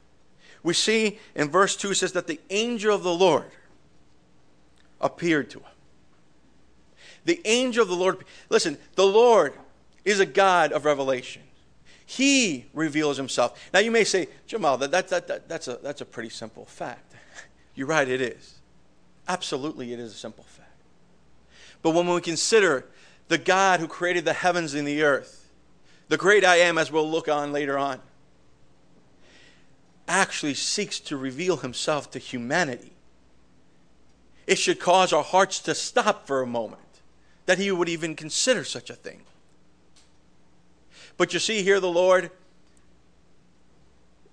We 0.62 0.74
see 0.74 1.18
in 1.34 1.50
verse 1.50 1.76
2 1.76 1.92
it 1.92 1.94
says 1.96 2.12
that 2.12 2.26
the 2.26 2.40
angel 2.50 2.94
of 2.94 3.02
the 3.02 3.14
Lord 3.14 3.50
appeared 5.00 5.50
to 5.50 5.60
him. 5.60 5.66
The 7.24 7.40
angel 7.46 7.82
of 7.82 7.88
the 7.88 7.96
Lord, 7.96 8.24
listen, 8.50 8.76
the 8.96 9.06
Lord 9.06 9.54
is 10.04 10.20
a 10.20 10.26
God 10.26 10.72
of 10.72 10.84
revelation. 10.84 11.42
He 12.04 12.66
reveals 12.74 13.16
himself. 13.16 13.70
Now 13.72 13.80
you 13.80 13.90
may 13.90 14.04
say, 14.04 14.28
Gimel, 14.46 14.78
that, 14.80 14.90
that, 14.90 15.08
that, 15.08 15.26
that, 15.28 15.48
that's, 15.48 15.68
a, 15.68 15.78
that's 15.82 16.02
a 16.02 16.04
pretty 16.04 16.28
simple 16.28 16.66
fact. 16.66 17.13
You're 17.74 17.86
right, 17.86 18.08
it 18.08 18.20
is. 18.20 18.54
Absolutely, 19.26 19.92
it 19.92 19.98
is 19.98 20.12
a 20.12 20.16
simple 20.16 20.44
fact. 20.44 20.70
But 21.82 21.90
when 21.90 22.08
we 22.08 22.20
consider 22.20 22.86
the 23.28 23.38
God 23.38 23.80
who 23.80 23.88
created 23.88 24.24
the 24.24 24.32
heavens 24.32 24.74
and 24.74 24.86
the 24.86 25.02
earth, 25.02 25.50
the 26.08 26.16
great 26.16 26.44
I 26.44 26.56
am, 26.56 26.78
as 26.78 26.92
we'll 26.92 27.10
look 27.10 27.28
on 27.28 27.52
later 27.52 27.78
on, 27.78 28.00
actually 30.06 30.54
seeks 30.54 31.00
to 31.00 31.16
reveal 31.16 31.58
himself 31.58 32.10
to 32.10 32.18
humanity, 32.18 32.92
it 34.46 34.58
should 34.58 34.78
cause 34.78 35.12
our 35.12 35.24
hearts 35.24 35.58
to 35.60 35.74
stop 35.74 36.26
for 36.26 36.42
a 36.42 36.46
moment 36.46 36.80
that 37.46 37.58
he 37.58 37.70
would 37.70 37.88
even 37.88 38.14
consider 38.14 38.64
such 38.64 38.90
a 38.90 38.94
thing. 38.94 39.22
But 41.16 41.32
you 41.32 41.38
see 41.38 41.62
here, 41.62 41.80
the 41.80 41.90
Lord 41.90 42.30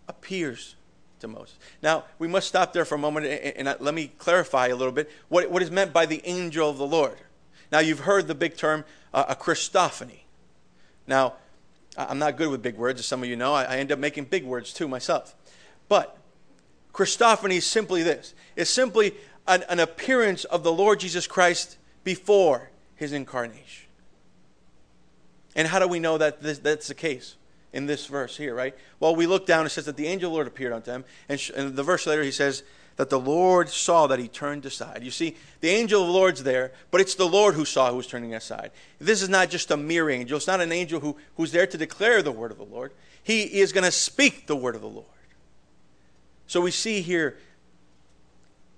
appears 0.07 0.75
to 1.21 1.27
Moses. 1.27 1.57
Now, 1.81 2.05
we 2.19 2.27
must 2.27 2.47
stop 2.47 2.73
there 2.73 2.85
for 2.85 2.95
a 2.95 2.97
moment 2.97 3.25
and, 3.25 3.67
let 3.79 3.93
me 3.93 4.11
clarify 4.17 4.67
a 4.67 4.75
little 4.75 4.91
bit 4.91 5.09
what, 5.29 5.49
what 5.49 5.61
is 5.61 5.71
meant 5.71 5.93
by 5.93 6.05
the 6.05 6.21
angel 6.25 6.69
of 6.69 6.77
the 6.77 6.85
Lord. 6.85 7.17
Now, 7.71 7.79
you've 7.79 8.01
heard 8.01 8.27
the 8.27 8.35
big 8.35 8.57
term, 8.57 8.83
uh, 9.13 9.25
a 9.29 9.35
Christophany. 9.35 10.21
Now, 11.07 11.35
I'm 11.97 12.19
not 12.19 12.37
good 12.37 12.49
with 12.49 12.61
big 12.61 12.75
words, 12.75 12.99
as 12.99 13.05
some 13.05 13.23
of 13.23 13.29
you 13.29 13.35
know. 13.35 13.53
I, 13.53 13.63
I 13.63 13.77
end 13.77 13.91
up 13.91 13.99
making 13.99 14.25
big 14.25 14.43
words 14.43 14.73
too 14.73 14.87
myself. 14.87 15.35
But 15.89 16.17
Christophany 16.93 17.57
is 17.57 17.65
simply 17.65 18.03
this 18.03 18.33
it's 18.55 18.69
simply 18.69 19.13
an, 19.47 19.63
an 19.69 19.79
appearance 19.79 20.43
of 20.45 20.63
the 20.63 20.71
Lord 20.71 20.99
Jesus 20.99 21.27
Christ 21.27 21.77
before 22.03 22.69
his 22.95 23.13
incarnation. 23.13 23.87
And 25.55 25.67
how 25.67 25.79
do 25.79 25.87
we 25.87 25.99
know 25.99 26.17
that 26.17 26.41
this, 26.41 26.59
that's 26.59 26.87
the 26.87 26.95
case? 26.95 27.35
In 27.73 27.85
this 27.85 28.05
verse 28.05 28.37
here, 28.37 28.53
right? 28.53 28.75
Well, 28.99 29.15
we 29.15 29.27
look 29.27 29.45
down, 29.45 29.65
it 29.65 29.69
says 29.69 29.85
that 29.85 29.97
the 29.97 30.07
angel 30.07 30.27
of 30.27 30.31
the 30.31 30.35
Lord 30.35 30.47
appeared 30.47 30.73
unto 30.73 30.91
him. 30.91 31.05
And, 31.29 31.75
the 31.75 31.83
verse 31.83 32.05
later, 32.05 32.23
he 32.23 32.31
says 32.31 32.63
that 32.97 33.09
the 33.09 33.19
Lord 33.19 33.69
saw 33.69 34.07
that 34.07 34.19
he 34.19 34.27
turned 34.27 34.65
aside. 34.65 35.03
You 35.03 35.11
see, 35.11 35.37
the 35.61 35.69
angel 35.69 36.01
of 36.01 36.07
the 36.07 36.13
Lord's 36.13 36.43
there, 36.43 36.71
but 36.91 37.01
it's 37.01 37.15
the 37.15 37.27
Lord 37.27 37.55
who 37.55 37.65
saw 37.65 37.89
who 37.89 37.97
was 37.97 38.07
turning 38.07 38.33
aside. 38.35 38.71
This 38.99 39.21
is 39.21 39.29
not 39.29 39.49
just 39.49 39.71
a 39.71 39.77
mere 39.77 40.09
angel. 40.09 40.37
It's 40.37 40.47
not 40.47 40.61
an 40.61 40.71
angel 40.71 40.99
who, 40.99 41.15
who's 41.37 41.51
there 41.51 41.67
to 41.67 41.77
declare 41.77 42.21
the 42.21 42.31
word 42.31 42.51
of 42.51 42.57
the 42.57 42.65
Lord. 42.65 42.91
He 43.23 43.43
is 43.43 43.71
going 43.71 43.85
to 43.85 43.91
speak 43.91 44.47
the 44.47 44.55
word 44.55 44.75
of 44.75 44.81
the 44.81 44.87
Lord. 44.87 45.05
So 46.47 46.59
we 46.59 46.71
see 46.71 47.01
here 47.01 47.37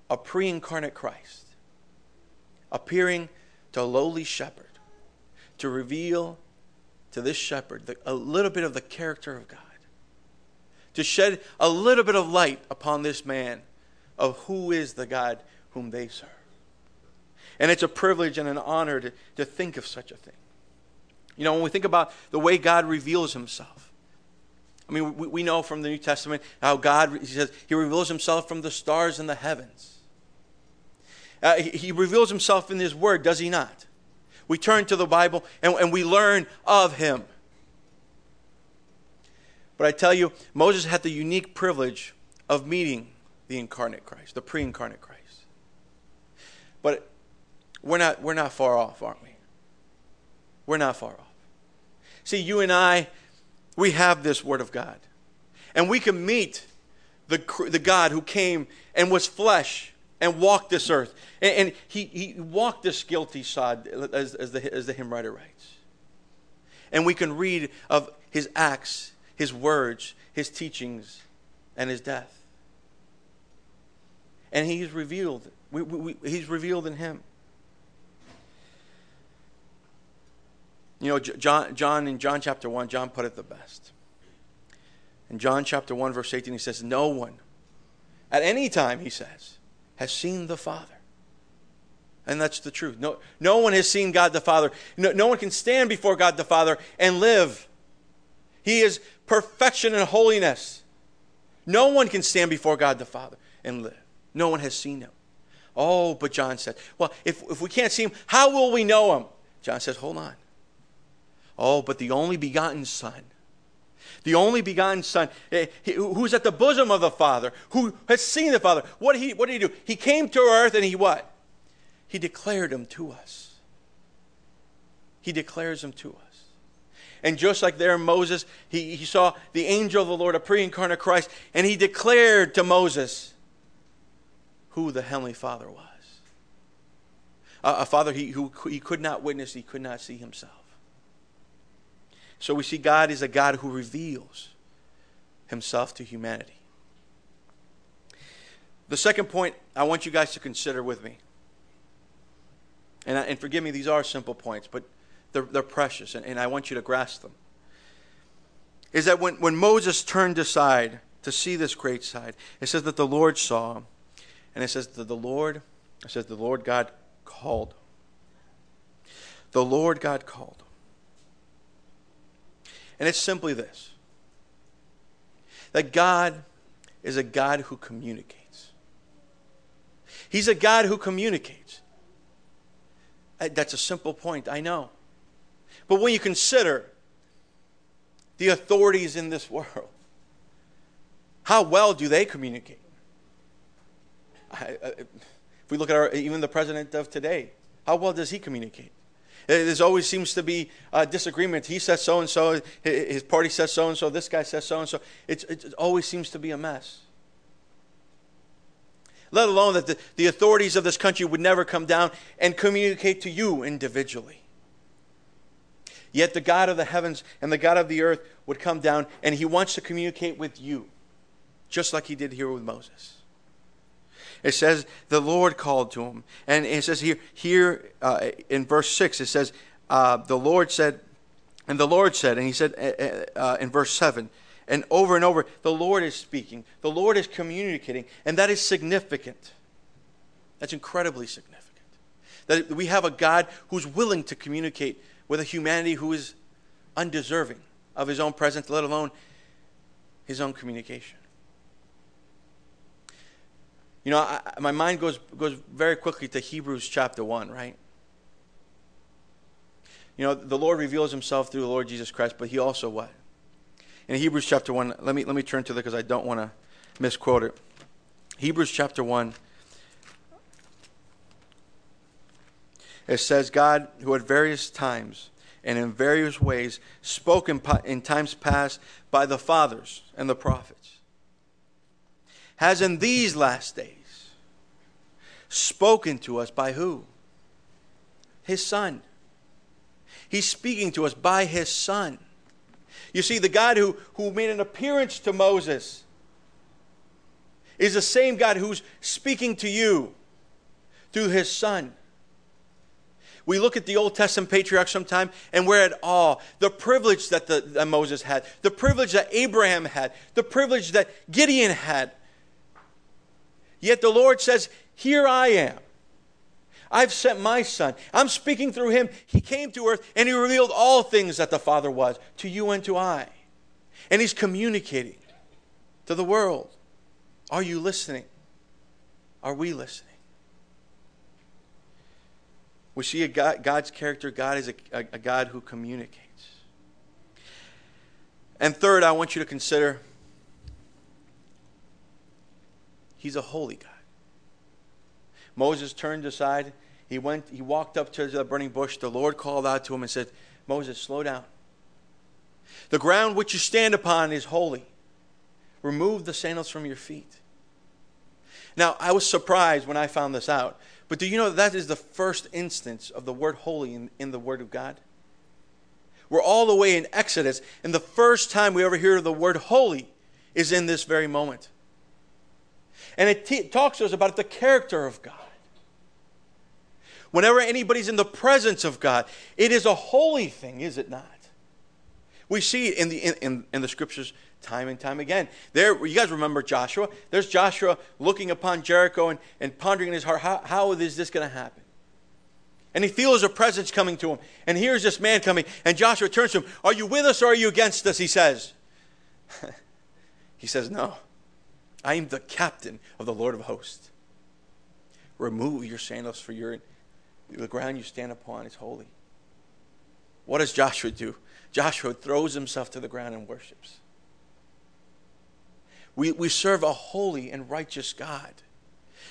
a 0.10 0.18
pre 0.18 0.48
incarnate 0.48 0.94
Christ 0.94 1.48
appearing 2.72 3.30
to 3.72 3.82
a 3.82 3.84
lowly 3.84 4.24
shepherd 4.24 4.66
to 5.58 5.70
reveal 5.70 6.38
to 7.14 7.22
this 7.22 7.38
shepherd 7.38 7.86
the, 7.86 7.98
a 8.06 8.14
little 8.14 8.52
bit 8.52 8.64
of 8.64 8.74
the 8.74 8.82
character 8.82 9.36
of 9.38 9.48
God, 9.48 9.60
to 10.94 11.04
shed 11.04 11.42
a 11.60 11.70
little 11.70 12.04
bit 12.04 12.16
of 12.16 12.30
light 12.30 12.60
upon 12.70 13.02
this 13.02 13.26
man 13.26 13.62
of 14.18 14.38
who 14.40 14.72
is 14.72 14.94
the 14.94 15.06
God 15.06 15.40
whom 15.72 15.90
they 15.90 16.08
serve. 16.08 16.30
And 17.60 17.72
it's 17.72 17.84
a 17.84 17.88
privilege 17.88 18.38
and 18.38 18.50
an 18.50 18.58
honor 18.58 19.00
to, 19.00 19.12
to 19.38 19.46
think 19.46 19.78
of 19.78 19.88
such 19.88 20.12
a 20.12 20.16
thing. 20.16 20.34
You 21.38 21.44
know, 21.44 21.54
when 21.54 21.64
we 21.64 21.70
think 21.70 21.86
about 21.86 22.14
the 22.32 22.40
way 22.40 22.58
God 22.58 22.86
reveals 22.86 23.34
himself, 23.34 23.92
I 24.88 24.92
mean, 24.92 25.16
we, 25.16 25.28
we 25.28 25.44
know 25.44 25.64
from 25.64 25.82
the 25.82 25.90
New 25.90 25.98
Testament 25.98 26.44
how 26.62 26.78
God, 26.78 27.18
he 27.20 27.26
says, 27.26 27.52
he 27.68 27.74
reveals 27.74 28.10
himself 28.10 28.48
from 28.48 28.62
the 28.62 28.72
stars 28.72 29.20
in 29.20 29.28
the 29.28 29.36
heavens. 29.36 29.98
Uh, 31.42 31.56
he, 31.56 31.70
he 31.72 31.92
reveals 31.92 32.30
himself 32.30 32.70
in 32.70 32.80
his 32.80 32.94
word, 32.94 33.24
does 33.24 33.40
he 33.40 33.50
not? 33.50 33.86
We 34.48 34.58
turn 34.58 34.86
to 34.86 34.96
the 34.96 35.06
Bible 35.06 35.44
and, 35.62 35.74
and 35.76 35.92
we 35.92 36.04
learn 36.04 36.48
of 36.66 36.98
him. 36.98 37.24
But 39.78 39.88
I 39.88 39.92
tell 39.92 40.14
you, 40.14 40.32
Moses 40.54 40.86
had 40.86 41.04
the 41.04 41.10
unique 41.10 41.56
privilege 41.56 42.14
of 42.50 42.68
meeting 42.68 43.08
the 43.48 43.60
incarnate 43.60 44.06
Christ, 44.06 44.36
the 44.36 44.42
pre 44.42 44.62
incarnate 44.62 45.02
Christ. 45.02 45.46
But 46.82 47.10
we're 47.82 47.98
not, 47.98 48.22
we're 48.22 48.34
not 48.34 48.52
far 48.52 48.78
off, 48.78 49.02
aren't 49.02 49.22
we? 49.24 49.30
We're 50.66 50.78
not 50.78 50.96
far 50.96 51.12
off. 51.12 51.34
See, 52.24 52.42
you 52.42 52.62
and 52.62 52.72
I, 52.72 53.08
we 53.76 53.92
have 53.92 54.24
this 54.24 54.44
Word 54.44 54.62
of 54.62 54.72
God. 54.72 55.00
And 55.76 55.90
we 55.90 56.00
can 56.00 56.26
meet 56.26 56.66
the, 57.28 57.42
the 57.70 57.80
God 57.80 58.12
who 58.12 58.22
came 58.22 58.68
and 58.96 59.12
was 59.12 59.28
flesh 59.28 59.93
and 60.24 60.40
walked 60.40 60.70
this 60.70 60.90
earth. 60.90 61.14
And, 61.42 61.56
and 61.56 61.74
he, 61.88 62.06
he 62.06 62.34
walked 62.40 62.84
this 62.84 63.04
guilty 63.04 63.44
side, 63.44 63.88
as, 63.88 64.34
as, 64.36 64.54
the, 64.54 64.74
as 64.74 64.86
the 64.86 64.94
hymn 64.94 65.12
writer 65.12 65.34
writes. 65.34 65.76
And 66.94 67.06
we 67.06 67.14
can 67.14 67.36
read 67.36 67.70
of 67.90 68.10
his 68.32 68.50
acts, 68.56 69.12
his 69.36 69.54
words, 69.54 70.14
his 70.32 70.50
teachings, 70.50 71.24
and 71.76 71.90
his 71.90 72.00
death. 72.00 72.40
And 74.54 74.66
he's 74.66 74.92
revealed. 74.92 75.52
We, 75.72 75.82
we, 75.82 76.16
we, 76.22 76.30
he's 76.30 76.48
revealed 76.48 76.88
in 76.88 76.96
him. 76.96 77.20
You 81.02 81.10
know, 81.10 81.20
John, 81.20 81.76
John, 81.76 82.08
in 82.08 82.18
John 82.18 82.40
chapter 82.40 82.70
1, 82.70 82.88
John 82.88 83.10
put 83.10 83.26
it 83.26 83.36
the 83.36 83.44
best. 83.44 83.92
In 85.30 85.38
John 85.38 85.66
chapter 85.66 85.94
1, 85.94 86.14
verse 86.14 86.34
18, 86.34 86.54
he 86.54 86.58
says, 86.58 86.82
No 86.82 87.10
one, 87.10 87.40
at 88.32 88.42
any 88.42 88.70
time, 88.70 89.00
he 89.00 89.10
says, 89.10 89.58
has 90.04 90.12
seen 90.12 90.48
the 90.48 90.58
Father. 90.58 90.94
And 92.28 92.40
that's 92.40 92.60
the 92.60 92.72
truth. 92.72 93.00
No, 93.00 93.18
no 93.40 93.58
one 93.58 93.72
has 93.72 93.90
seen 93.90 94.12
God 94.12 94.34
the 94.34 94.42
Father. 94.42 94.72
No, 94.98 95.14
no 95.14 95.28
one 95.28 95.38
can 95.38 95.50
stand 95.50 95.88
before 95.88 96.18
God 96.18 96.36
the 96.36 96.44
Father 96.44 96.78
and 97.00 97.22
live. 97.22 97.68
He 98.64 98.82
is 98.82 99.00
perfection 99.28 99.96
and 99.96 100.04
holiness. 100.04 100.84
No 101.66 101.88
one 101.88 102.10
can 102.10 102.22
stand 102.22 102.50
before 102.50 102.76
God 102.76 103.00
the 103.00 103.06
Father 103.06 103.38
and 103.64 103.82
live. 103.82 103.98
No 104.34 104.50
one 104.50 104.60
has 104.60 104.76
seen 104.76 105.00
him. 105.00 105.12
Oh, 105.76 106.16
but 106.16 106.34
John 106.34 106.58
said, 106.58 106.76
well, 106.98 107.14
if, 107.24 107.42
if 107.50 107.62
we 107.62 107.70
can't 107.70 107.92
see 107.92 108.04
him, 108.04 108.12
how 108.28 108.52
will 108.52 108.74
we 108.74 108.84
know 108.84 109.18
him? 109.18 109.26
John 109.62 109.80
says, 109.80 109.96
hold 109.96 110.18
on. 110.18 110.34
Oh, 111.58 111.82
but 111.82 111.98
the 111.98 112.12
only 112.12 112.36
begotten 112.36 112.84
Son 112.84 113.24
the 114.24 114.36
only 114.36 114.62
begotten 114.62 115.04
Son, 115.04 115.30
eh, 115.52 115.68
who's 115.86 116.34
at 116.34 116.44
the 116.44 116.52
bosom 116.52 116.92
of 116.92 117.02
the 117.02 117.12
Father, 117.12 117.54
who 117.72 117.96
has 118.08 118.22
seen 118.22 118.52
the 118.52 118.60
Father. 118.60 118.84
What 119.00 119.14
did 119.14 119.22
he, 119.22 119.34
what 119.34 119.48
did 119.48 119.62
he 119.62 119.68
do? 119.68 119.74
He 119.86 119.96
came 119.96 120.30
to 120.30 120.40
earth 120.40 120.76
and 120.76 120.84
he 120.84 120.96
what? 120.96 121.32
He 122.08 122.20
declared 122.20 122.72
him 122.72 122.86
to 122.88 123.12
us. 123.12 123.56
He 125.22 125.32
declares 125.32 125.84
him 125.84 125.94
to 125.94 126.10
us. 126.12 126.44
And 127.24 127.38
just 127.38 127.64
like 127.64 127.78
there 127.78 127.98
Moses, 127.98 128.46
he, 128.68 128.96
he 128.96 129.06
saw 129.06 129.34
the 129.54 129.66
angel 129.66 130.02
of 130.02 130.10
the 130.10 130.18
Lord, 130.18 130.36
a 130.36 130.40
pre 130.40 130.64
incarnate 130.64 131.00
Christ, 131.00 131.30
and 131.54 131.66
he 131.66 131.78
declared 131.78 132.54
to 132.56 132.64
Moses 132.64 133.34
who 134.72 134.92
the 134.92 135.02
Heavenly 135.02 135.34
Father 135.34 135.70
was. 135.70 135.80
A, 137.64 137.74
a 137.76 137.86
Father 137.86 138.12
he, 138.12 138.32
who 138.32 138.52
he 138.70 138.80
could 138.80 139.00
not 139.00 139.24
witness, 139.24 139.54
he 139.54 139.62
could 139.62 139.82
not 139.82 140.02
see 140.02 140.18
himself. 140.18 140.63
So 142.44 142.54
we 142.54 142.64
see 142.64 142.78
God 142.78 143.10
is 143.10 143.22
a 143.22 143.30
God 143.30 143.56
who 143.56 143.70
reveals 143.70 144.50
himself 145.48 145.94
to 145.94 146.04
humanity. 146.04 146.60
The 148.90 148.98
second 148.98 149.30
point 149.30 149.56
I 149.78 149.84
want 149.84 150.06
you 150.06 150.12
guys 150.12 150.34
to 150.34 150.42
consider 150.42 150.84
with 150.84 151.06
me, 151.06 151.20
and, 153.06 153.18
and 153.18 153.40
forgive 153.40 153.64
me, 153.64 153.72
these 153.72 153.88
are 153.88 154.04
simple 154.04 154.36
points, 154.36 154.68
but 154.70 154.84
they're, 155.32 155.44
they're 155.44 155.64
precious, 155.64 156.16
and, 156.16 156.26
and 156.26 156.38
I 156.38 156.48
want 156.48 156.70
you 156.70 156.76
to 156.76 156.82
grasp 156.82 157.22
them, 157.22 157.32
is 158.92 159.06
that 159.06 159.22
when, 159.22 159.36
when 159.36 159.56
Moses 159.56 160.04
turned 160.04 160.38
aside 160.38 161.00
to 161.22 161.32
see 161.32 161.56
this 161.56 161.76
great 161.76 162.04
sight, 162.04 162.36
it 162.60 162.68
says 162.68 162.84
that 162.84 162.98
the 162.98 163.08
Lord 163.08 163.38
saw 163.38 163.78
him, 163.78 163.86
and 164.54 164.66
it 164.66 164.68
says 164.68 164.88
that 164.88 165.08
the 165.08 165.16
Lord, 165.16 165.62
it 166.04 166.12
says 166.12 166.26
the 166.26 166.36
Lord 166.36 166.66
God 166.66 166.92
called. 167.24 167.74
The 169.54 169.64
Lord 169.64 170.02
God 170.02 170.26
called. 170.26 170.63
And 173.04 173.10
it's 173.10 173.20
simply 173.20 173.54
this 173.54 173.92
that 175.74 175.92
God 175.92 176.46
is 177.04 177.18
a 177.18 177.24
God 177.24 177.60
who 177.60 177.76
communicates. 177.76 178.72
He's 180.30 180.48
a 180.48 180.56
God 180.56 180.86
who 180.86 180.98
communicates. 180.98 181.82
Uh, 183.42 183.50
that's 183.54 183.74
a 183.74 183.78
simple 183.78 184.14
point, 184.14 184.48
I 184.48 184.62
know. 184.62 184.90
But 185.90 186.00
when 186.00 186.14
you 186.14 186.20
consider 186.20 186.92
the 188.38 188.48
authorities 188.48 189.18
in 189.18 189.30
this 189.30 189.52
world, 189.52 189.90
how 191.42 191.62
well 191.62 191.94
do 191.94 192.08
they 192.08 192.24
communicate? 192.24 192.80
if 194.62 195.08
we 195.70 195.76
look 195.76 195.90
at 195.90 195.98
our, 195.98 196.10
even 196.14 196.40
the 196.40 196.48
president 196.48 196.96
of 196.96 197.10
today, 197.10 197.52
how 197.86 197.98
well 197.98 198.14
does 198.14 198.30
he 198.30 198.40
communicate? 198.40 198.94
There 199.48 199.76
always 199.82 200.08
seems 200.08 200.34
to 200.34 200.44
be 200.44 200.70
a 200.92 201.06
disagreement. 201.06 201.66
He 201.66 201.80
says 201.80 202.02
so 202.02 202.20
and 202.20 202.30
so, 202.30 202.62
his 202.84 203.24
party 203.24 203.50
says 203.50 203.72
so 203.72 203.90
and 203.90 203.98
so, 203.98 204.10
this 204.10 204.30
guy 204.30 204.44
says 204.44 204.66
so 204.66 204.80
and 204.80 204.90
so. 204.90 205.00
It 205.28 205.74
always 205.78 206.06
seems 206.06 206.30
to 206.32 206.40
be 206.40 206.52
a 206.52 206.58
mess. 206.58 207.00
Let 209.32 209.50
alone 209.50 209.74
that 209.74 209.88
the, 209.88 209.98
the 210.16 210.28
authorities 210.28 210.76
of 210.76 210.84
this 210.84 210.96
country 210.96 211.26
would 211.26 211.42
never 211.42 211.66
come 211.66 211.88
down 211.88 212.12
and 212.38 212.56
communicate 212.56 213.22
to 213.22 213.32
you 213.32 213.64
individually. 213.64 214.42
Yet 216.12 216.36
the 216.36 216.42
God 216.42 216.70
of 216.70 216.78
the 216.78 216.86
heavens 216.86 217.24
and 217.42 217.52
the 217.52 217.58
God 217.58 217.78
of 217.78 217.90
the 217.90 218.04
earth 218.04 218.20
would 218.46 218.60
come 218.60 218.80
down 218.80 219.08
and 219.24 219.34
he 219.34 219.46
wants 219.46 219.74
to 219.74 219.82
communicate 219.82 220.38
with 220.38 220.62
you, 220.62 220.88
just 221.68 221.94
like 221.94 222.06
he 222.06 222.14
did 222.14 222.34
here 222.34 222.52
with 222.52 222.62
Moses. 222.62 223.23
It 224.44 224.54
says 224.54 224.86
the 225.10 225.22
Lord 225.22 225.58
called 225.58 225.92
to 225.94 226.04
him. 226.04 226.24
And 226.48 226.66
it 226.66 226.84
says 226.84 227.00
here, 227.00 227.18
here 227.34 227.92
uh, 228.02 228.32
in 228.50 228.66
verse 228.66 228.90
6, 228.90 229.22
it 229.22 229.28
says, 229.28 229.54
uh, 229.90 230.18
the 230.18 230.38
Lord 230.38 230.72
said, 230.72 231.00
and 231.68 231.80
the 231.80 231.88
Lord 231.88 232.16
said, 232.16 232.38
and 232.38 232.46
he 232.46 232.54
said 232.54 232.74
uh, 232.78 233.40
uh, 233.40 233.58
in 233.60 233.70
verse 233.70 233.92
7, 233.92 234.30
and 234.68 234.84
over 234.90 235.16
and 235.16 235.26
over, 235.26 235.46
the 235.62 235.72
Lord 235.72 236.04
is 236.04 236.16
speaking, 236.16 236.64
the 236.82 236.92
Lord 236.92 237.18
is 237.18 237.28
communicating, 237.28 238.06
and 238.26 238.38
that 238.38 238.50
is 238.50 238.62
significant. 238.62 239.54
That's 240.60 240.74
incredibly 240.74 241.28
significant. 241.28 241.64
That 242.48 242.70
we 242.72 242.88
have 242.88 243.06
a 243.06 243.12
God 243.12 243.48
who's 243.70 243.88
willing 243.88 244.24
to 244.26 244.36
communicate 244.36 245.02
with 245.28 245.40
a 245.40 245.44
humanity 245.44 245.94
who 245.94 246.12
is 246.14 246.36
undeserving 246.96 247.60
of 247.96 248.08
his 248.08 248.20
own 248.20 248.34
presence, 248.34 248.70
let 248.70 248.84
alone 248.84 249.12
his 250.26 250.42
own 250.42 250.54
communication. 250.54 251.18
You 254.04 254.12
know, 254.12 254.20
I, 254.20 254.42
my 254.60 254.72
mind 254.72 255.00
goes, 255.00 255.18
goes 255.38 255.54
very 255.72 255.96
quickly 255.96 256.28
to 256.30 256.40
Hebrews 256.40 256.88
chapter 256.88 257.24
1, 257.24 257.50
right? 257.50 257.78
You 260.18 260.26
know, 260.26 260.34
the 260.34 260.58
Lord 260.58 260.80
reveals 260.80 261.12
himself 261.12 261.52
through 261.52 261.62
the 261.62 261.68
Lord 261.68 261.88
Jesus 261.88 262.12
Christ, 262.12 262.36
but 262.38 262.50
he 262.50 262.60
also 262.60 262.90
what? 262.90 263.12
In 264.08 264.18
Hebrews 264.18 264.46
chapter 264.46 264.74
1, 264.74 264.96
let 265.00 265.16
me, 265.16 265.24
let 265.24 265.36
me 265.36 265.42
turn 265.42 265.64
to 265.66 265.74
it 265.74 265.78
because 265.78 265.96
I 265.96 266.02
don't 266.02 266.26
want 266.26 266.40
to 266.40 266.52
misquote 267.00 267.44
it. 267.44 267.58
Hebrews 268.38 268.70
chapter 268.72 269.04
1. 269.04 269.34
It 273.08 273.18
says, 273.18 273.50
God, 273.50 273.88
who 274.02 274.14
at 274.16 274.22
various 274.22 274.70
times 274.70 275.30
and 275.64 275.78
in 275.78 275.94
various 275.94 276.42
ways 276.42 276.80
spoke 277.02 277.48
in, 277.48 277.62
in 277.86 278.02
times 278.02 278.34
past 278.34 278.80
by 279.12 279.26
the 279.26 279.38
fathers 279.38 280.04
and 280.18 280.30
the 280.30 280.36
prophets 280.36 281.00
has 282.58 282.82
in 282.82 283.00
these 283.00 283.36
last 283.36 283.76
days 283.76 284.30
spoken 285.50 286.18
to 286.20 286.38
us 286.38 286.52
by 286.52 286.72
who? 286.72 287.06
His 288.44 288.66
Son. 288.66 289.02
He's 290.30 290.48
speaking 290.48 290.92
to 290.94 291.06
us 291.06 291.14
by 291.14 291.46
His 291.46 291.70
Son. 291.70 292.18
You 293.14 293.22
see, 293.22 293.40
the 293.40 293.50
God 293.50 293.78
who, 293.78 293.96
who 294.16 294.32
made 294.32 294.50
an 294.50 294.60
appearance 294.60 295.20
to 295.20 295.34
Moses 295.34 296.04
is 297.78 297.94
the 297.94 298.02
same 298.02 298.36
God 298.36 298.58
who's 298.58 298.82
speaking 299.02 299.56
to 299.58 299.70
you 299.70 300.14
through 301.12 301.30
His 301.30 301.52
Son. 301.52 301.94
We 303.46 303.60
look 303.60 303.76
at 303.76 303.86
the 303.86 303.98
Old 303.98 304.16
Testament 304.16 304.50
patriarchs 304.50 304.92
sometime 304.92 305.30
and 305.52 305.68
we're 305.68 305.84
at 305.86 306.00
awe. 306.02 306.38
The 306.60 306.70
privilege 306.70 307.30
that, 307.30 307.48
the, 307.48 307.62
that 307.62 307.88
Moses 307.88 308.22
had, 308.22 308.46
the 308.62 308.72
privilege 308.72 309.12
that 309.12 309.28
Abraham 309.32 309.86
had, 309.86 310.14
the 310.34 310.44
privilege 310.44 310.94
that 310.94 311.10
Gideon 311.30 311.72
had 311.72 312.12
Yet 313.84 314.00
the 314.00 314.10
Lord 314.10 314.40
says, 314.40 314.70
Here 314.96 315.28
I 315.28 315.48
am. 315.50 315.78
I've 316.90 317.12
sent 317.12 317.42
my 317.42 317.64
son. 317.64 317.96
I'm 318.14 318.30
speaking 318.30 318.72
through 318.72 318.92
him. 318.92 319.10
He 319.26 319.42
came 319.42 319.74
to 319.74 319.88
earth 319.88 320.10
and 320.16 320.30
he 320.30 320.34
revealed 320.34 320.72
all 320.74 321.04
things 321.04 321.36
that 321.36 321.50
the 321.50 321.60
Father 321.60 321.92
was 321.92 322.18
to 322.38 322.48
you 322.48 322.72
and 322.72 322.82
to 322.86 322.96
I. 322.96 323.28
And 324.10 324.22
he's 324.22 324.34
communicating 324.34 325.18
to 326.06 326.16
the 326.16 326.24
world. 326.24 326.70
Are 327.52 327.62
you 327.62 327.82
listening? 327.82 328.24
Are 329.44 329.54
we 329.54 329.74
listening? 329.74 330.16
We 332.96 333.04
see 333.04 333.24
a 333.24 333.28
God, 333.28 333.64
God's 333.64 333.92
character. 333.92 334.32
God 334.32 334.58
is 334.60 334.70
a, 334.70 334.74
a, 334.94 335.00
a 335.12 335.20
God 335.20 335.50
who 335.50 335.60
communicates. 335.60 336.48
And 338.62 338.78
third, 338.78 339.04
I 339.04 339.12
want 339.12 339.36
you 339.36 339.42
to 339.42 339.46
consider 339.46 340.00
He's 343.24 343.38
a 343.38 343.42
holy 343.42 343.78
God. 343.78 343.90
Moses 345.56 345.94
turned 345.94 346.26
aside. 346.26 346.74
He 347.08 347.18
went, 347.18 347.46
he 347.50 347.62
walked 347.62 347.98
up 347.98 348.12
to 348.14 348.28
the 348.28 348.44
burning 348.44 348.68
bush. 348.68 348.98
The 348.98 349.10
Lord 349.10 349.38
called 349.38 349.66
out 349.66 349.86
to 349.86 349.96
him 349.96 350.04
and 350.04 350.10
said, 350.10 350.28
Moses, 350.68 350.98
slow 350.98 351.24
down. 351.24 351.46
The 352.90 353.00
ground 353.00 353.38
which 353.38 353.54
you 353.54 353.60
stand 353.60 353.94
upon 353.94 354.34
is 354.34 354.44
holy. 354.44 354.84
Remove 355.84 356.26
the 356.26 356.34
sandals 356.34 356.68
from 356.68 356.86
your 356.86 356.98
feet. 356.98 357.40
Now, 358.76 358.98
I 359.00 359.14
was 359.14 359.26
surprised 359.26 359.88
when 359.88 359.96
I 359.96 360.08
found 360.08 360.36
this 360.36 360.50
out, 360.50 360.78
but 361.08 361.18
do 361.18 361.26
you 361.26 361.38
know 361.38 361.50
that, 361.50 361.72
that 361.72 361.76
is 361.76 361.88
the 361.88 361.96
first 361.96 362.50
instance 362.52 363.10
of 363.10 363.24
the 363.24 363.32
word 363.32 363.56
holy 363.56 363.94
in, 363.94 364.10
in 364.20 364.32
the 364.32 364.40
Word 364.40 364.60
of 364.60 364.70
God? 364.70 364.98
We're 366.30 366.44
all 366.44 366.66
the 366.66 366.76
way 366.76 366.98
in 366.98 367.08
Exodus, 367.14 367.62
and 367.86 367.94
the 367.94 368.02
first 368.02 368.52
time 368.52 368.74
we 368.74 368.84
ever 368.84 368.98
hear 368.98 369.22
the 369.22 369.32
word 369.32 369.56
holy 369.56 370.10
is 370.54 370.74
in 370.74 370.88
this 370.88 371.06
very 371.06 371.28
moment. 371.28 371.70
And 373.18 373.30
it 373.30 373.46
t- 373.46 373.68
talks 373.68 374.00
to 374.00 374.06
us 374.06 374.14
about 374.14 374.36
the 374.36 374.44
character 374.44 375.06
of 375.06 375.22
God. 375.22 375.34
Whenever 377.32 377.60
anybody's 377.60 378.10
in 378.10 378.16
the 378.16 378.26
presence 378.26 378.84
of 378.84 379.00
God, 379.00 379.26
it 379.58 379.72
is 379.72 379.86
a 379.86 379.96
holy 379.96 380.48
thing, 380.48 380.82
is 380.82 380.98
it 380.98 381.10
not? 381.10 381.26
We 382.48 382.62
see 382.62 382.90
it 382.90 382.98
in 382.98 383.10
the, 383.10 383.44
in, 383.44 383.66
in 383.74 383.82
the 383.82 383.88
scriptures 383.88 384.34
time 384.62 384.88
and 384.88 385.00
time 385.00 385.20
again. 385.20 385.48
There, 385.74 386.06
you 386.06 386.16
guys 386.16 386.32
remember 386.32 386.62
Joshua? 386.62 387.10
There's 387.32 387.50
Joshua 387.50 387.98
looking 388.20 388.52
upon 388.52 388.84
Jericho 388.84 389.30
and, 389.30 389.40
and 389.60 389.78
pondering 389.78 390.10
in 390.10 390.14
his 390.14 390.24
heart, 390.24 390.42
how, 390.42 390.62
how 390.64 390.92
is 390.94 391.16
this 391.16 391.30
going 391.30 391.48
to 391.48 391.54
happen? 391.54 391.84
And 392.94 393.04
he 393.04 393.10
feels 393.10 393.42
a 393.44 393.50
presence 393.50 393.92
coming 393.92 394.18
to 394.18 394.30
him. 394.32 394.40
And 394.68 394.78
here's 394.78 395.04
this 395.04 395.20
man 395.20 395.42
coming. 395.42 395.66
And 395.84 395.98
Joshua 395.98 396.30
turns 396.30 396.52
to 396.52 396.62
him, 396.62 396.70
Are 396.84 396.94
you 396.94 397.08
with 397.08 397.26
us 397.26 397.42
or 397.42 397.48
are 397.48 397.56
you 397.56 397.68
against 397.68 398.06
us? 398.06 398.18
He 398.18 398.28
says. 398.28 398.74
he 400.58 400.68
says, 400.68 400.92
No. 400.92 401.16
I 402.04 402.16
am 402.16 402.28
the 402.28 402.40
captain 402.40 403.00
of 403.20 403.26
the 403.26 403.34
Lord 403.34 403.56
of 403.56 403.62
hosts. 403.62 404.10
Remove 405.38 405.86
your 405.86 405.98
sandals, 405.98 406.40
for 406.40 406.52
your, 406.52 406.80
the 407.50 407.68
ground 407.68 407.98
you 407.98 408.04
stand 408.04 408.32
upon 408.32 408.66
is 408.66 408.76
holy. 408.76 409.08
What 410.46 410.60
does 410.60 410.74
Joshua 410.74 411.12
do? 411.12 411.36
Joshua 411.72 412.14
throws 412.14 412.54
himself 412.54 412.92
to 412.92 413.00
the 413.00 413.08
ground 413.08 413.34
and 413.34 413.48
worships. 413.48 413.98
We, 416.16 416.32
we 416.32 416.50
serve 416.50 416.84
a 416.84 416.94
holy 416.94 417.52
and 417.52 417.70
righteous 417.70 418.14
God. 418.14 418.54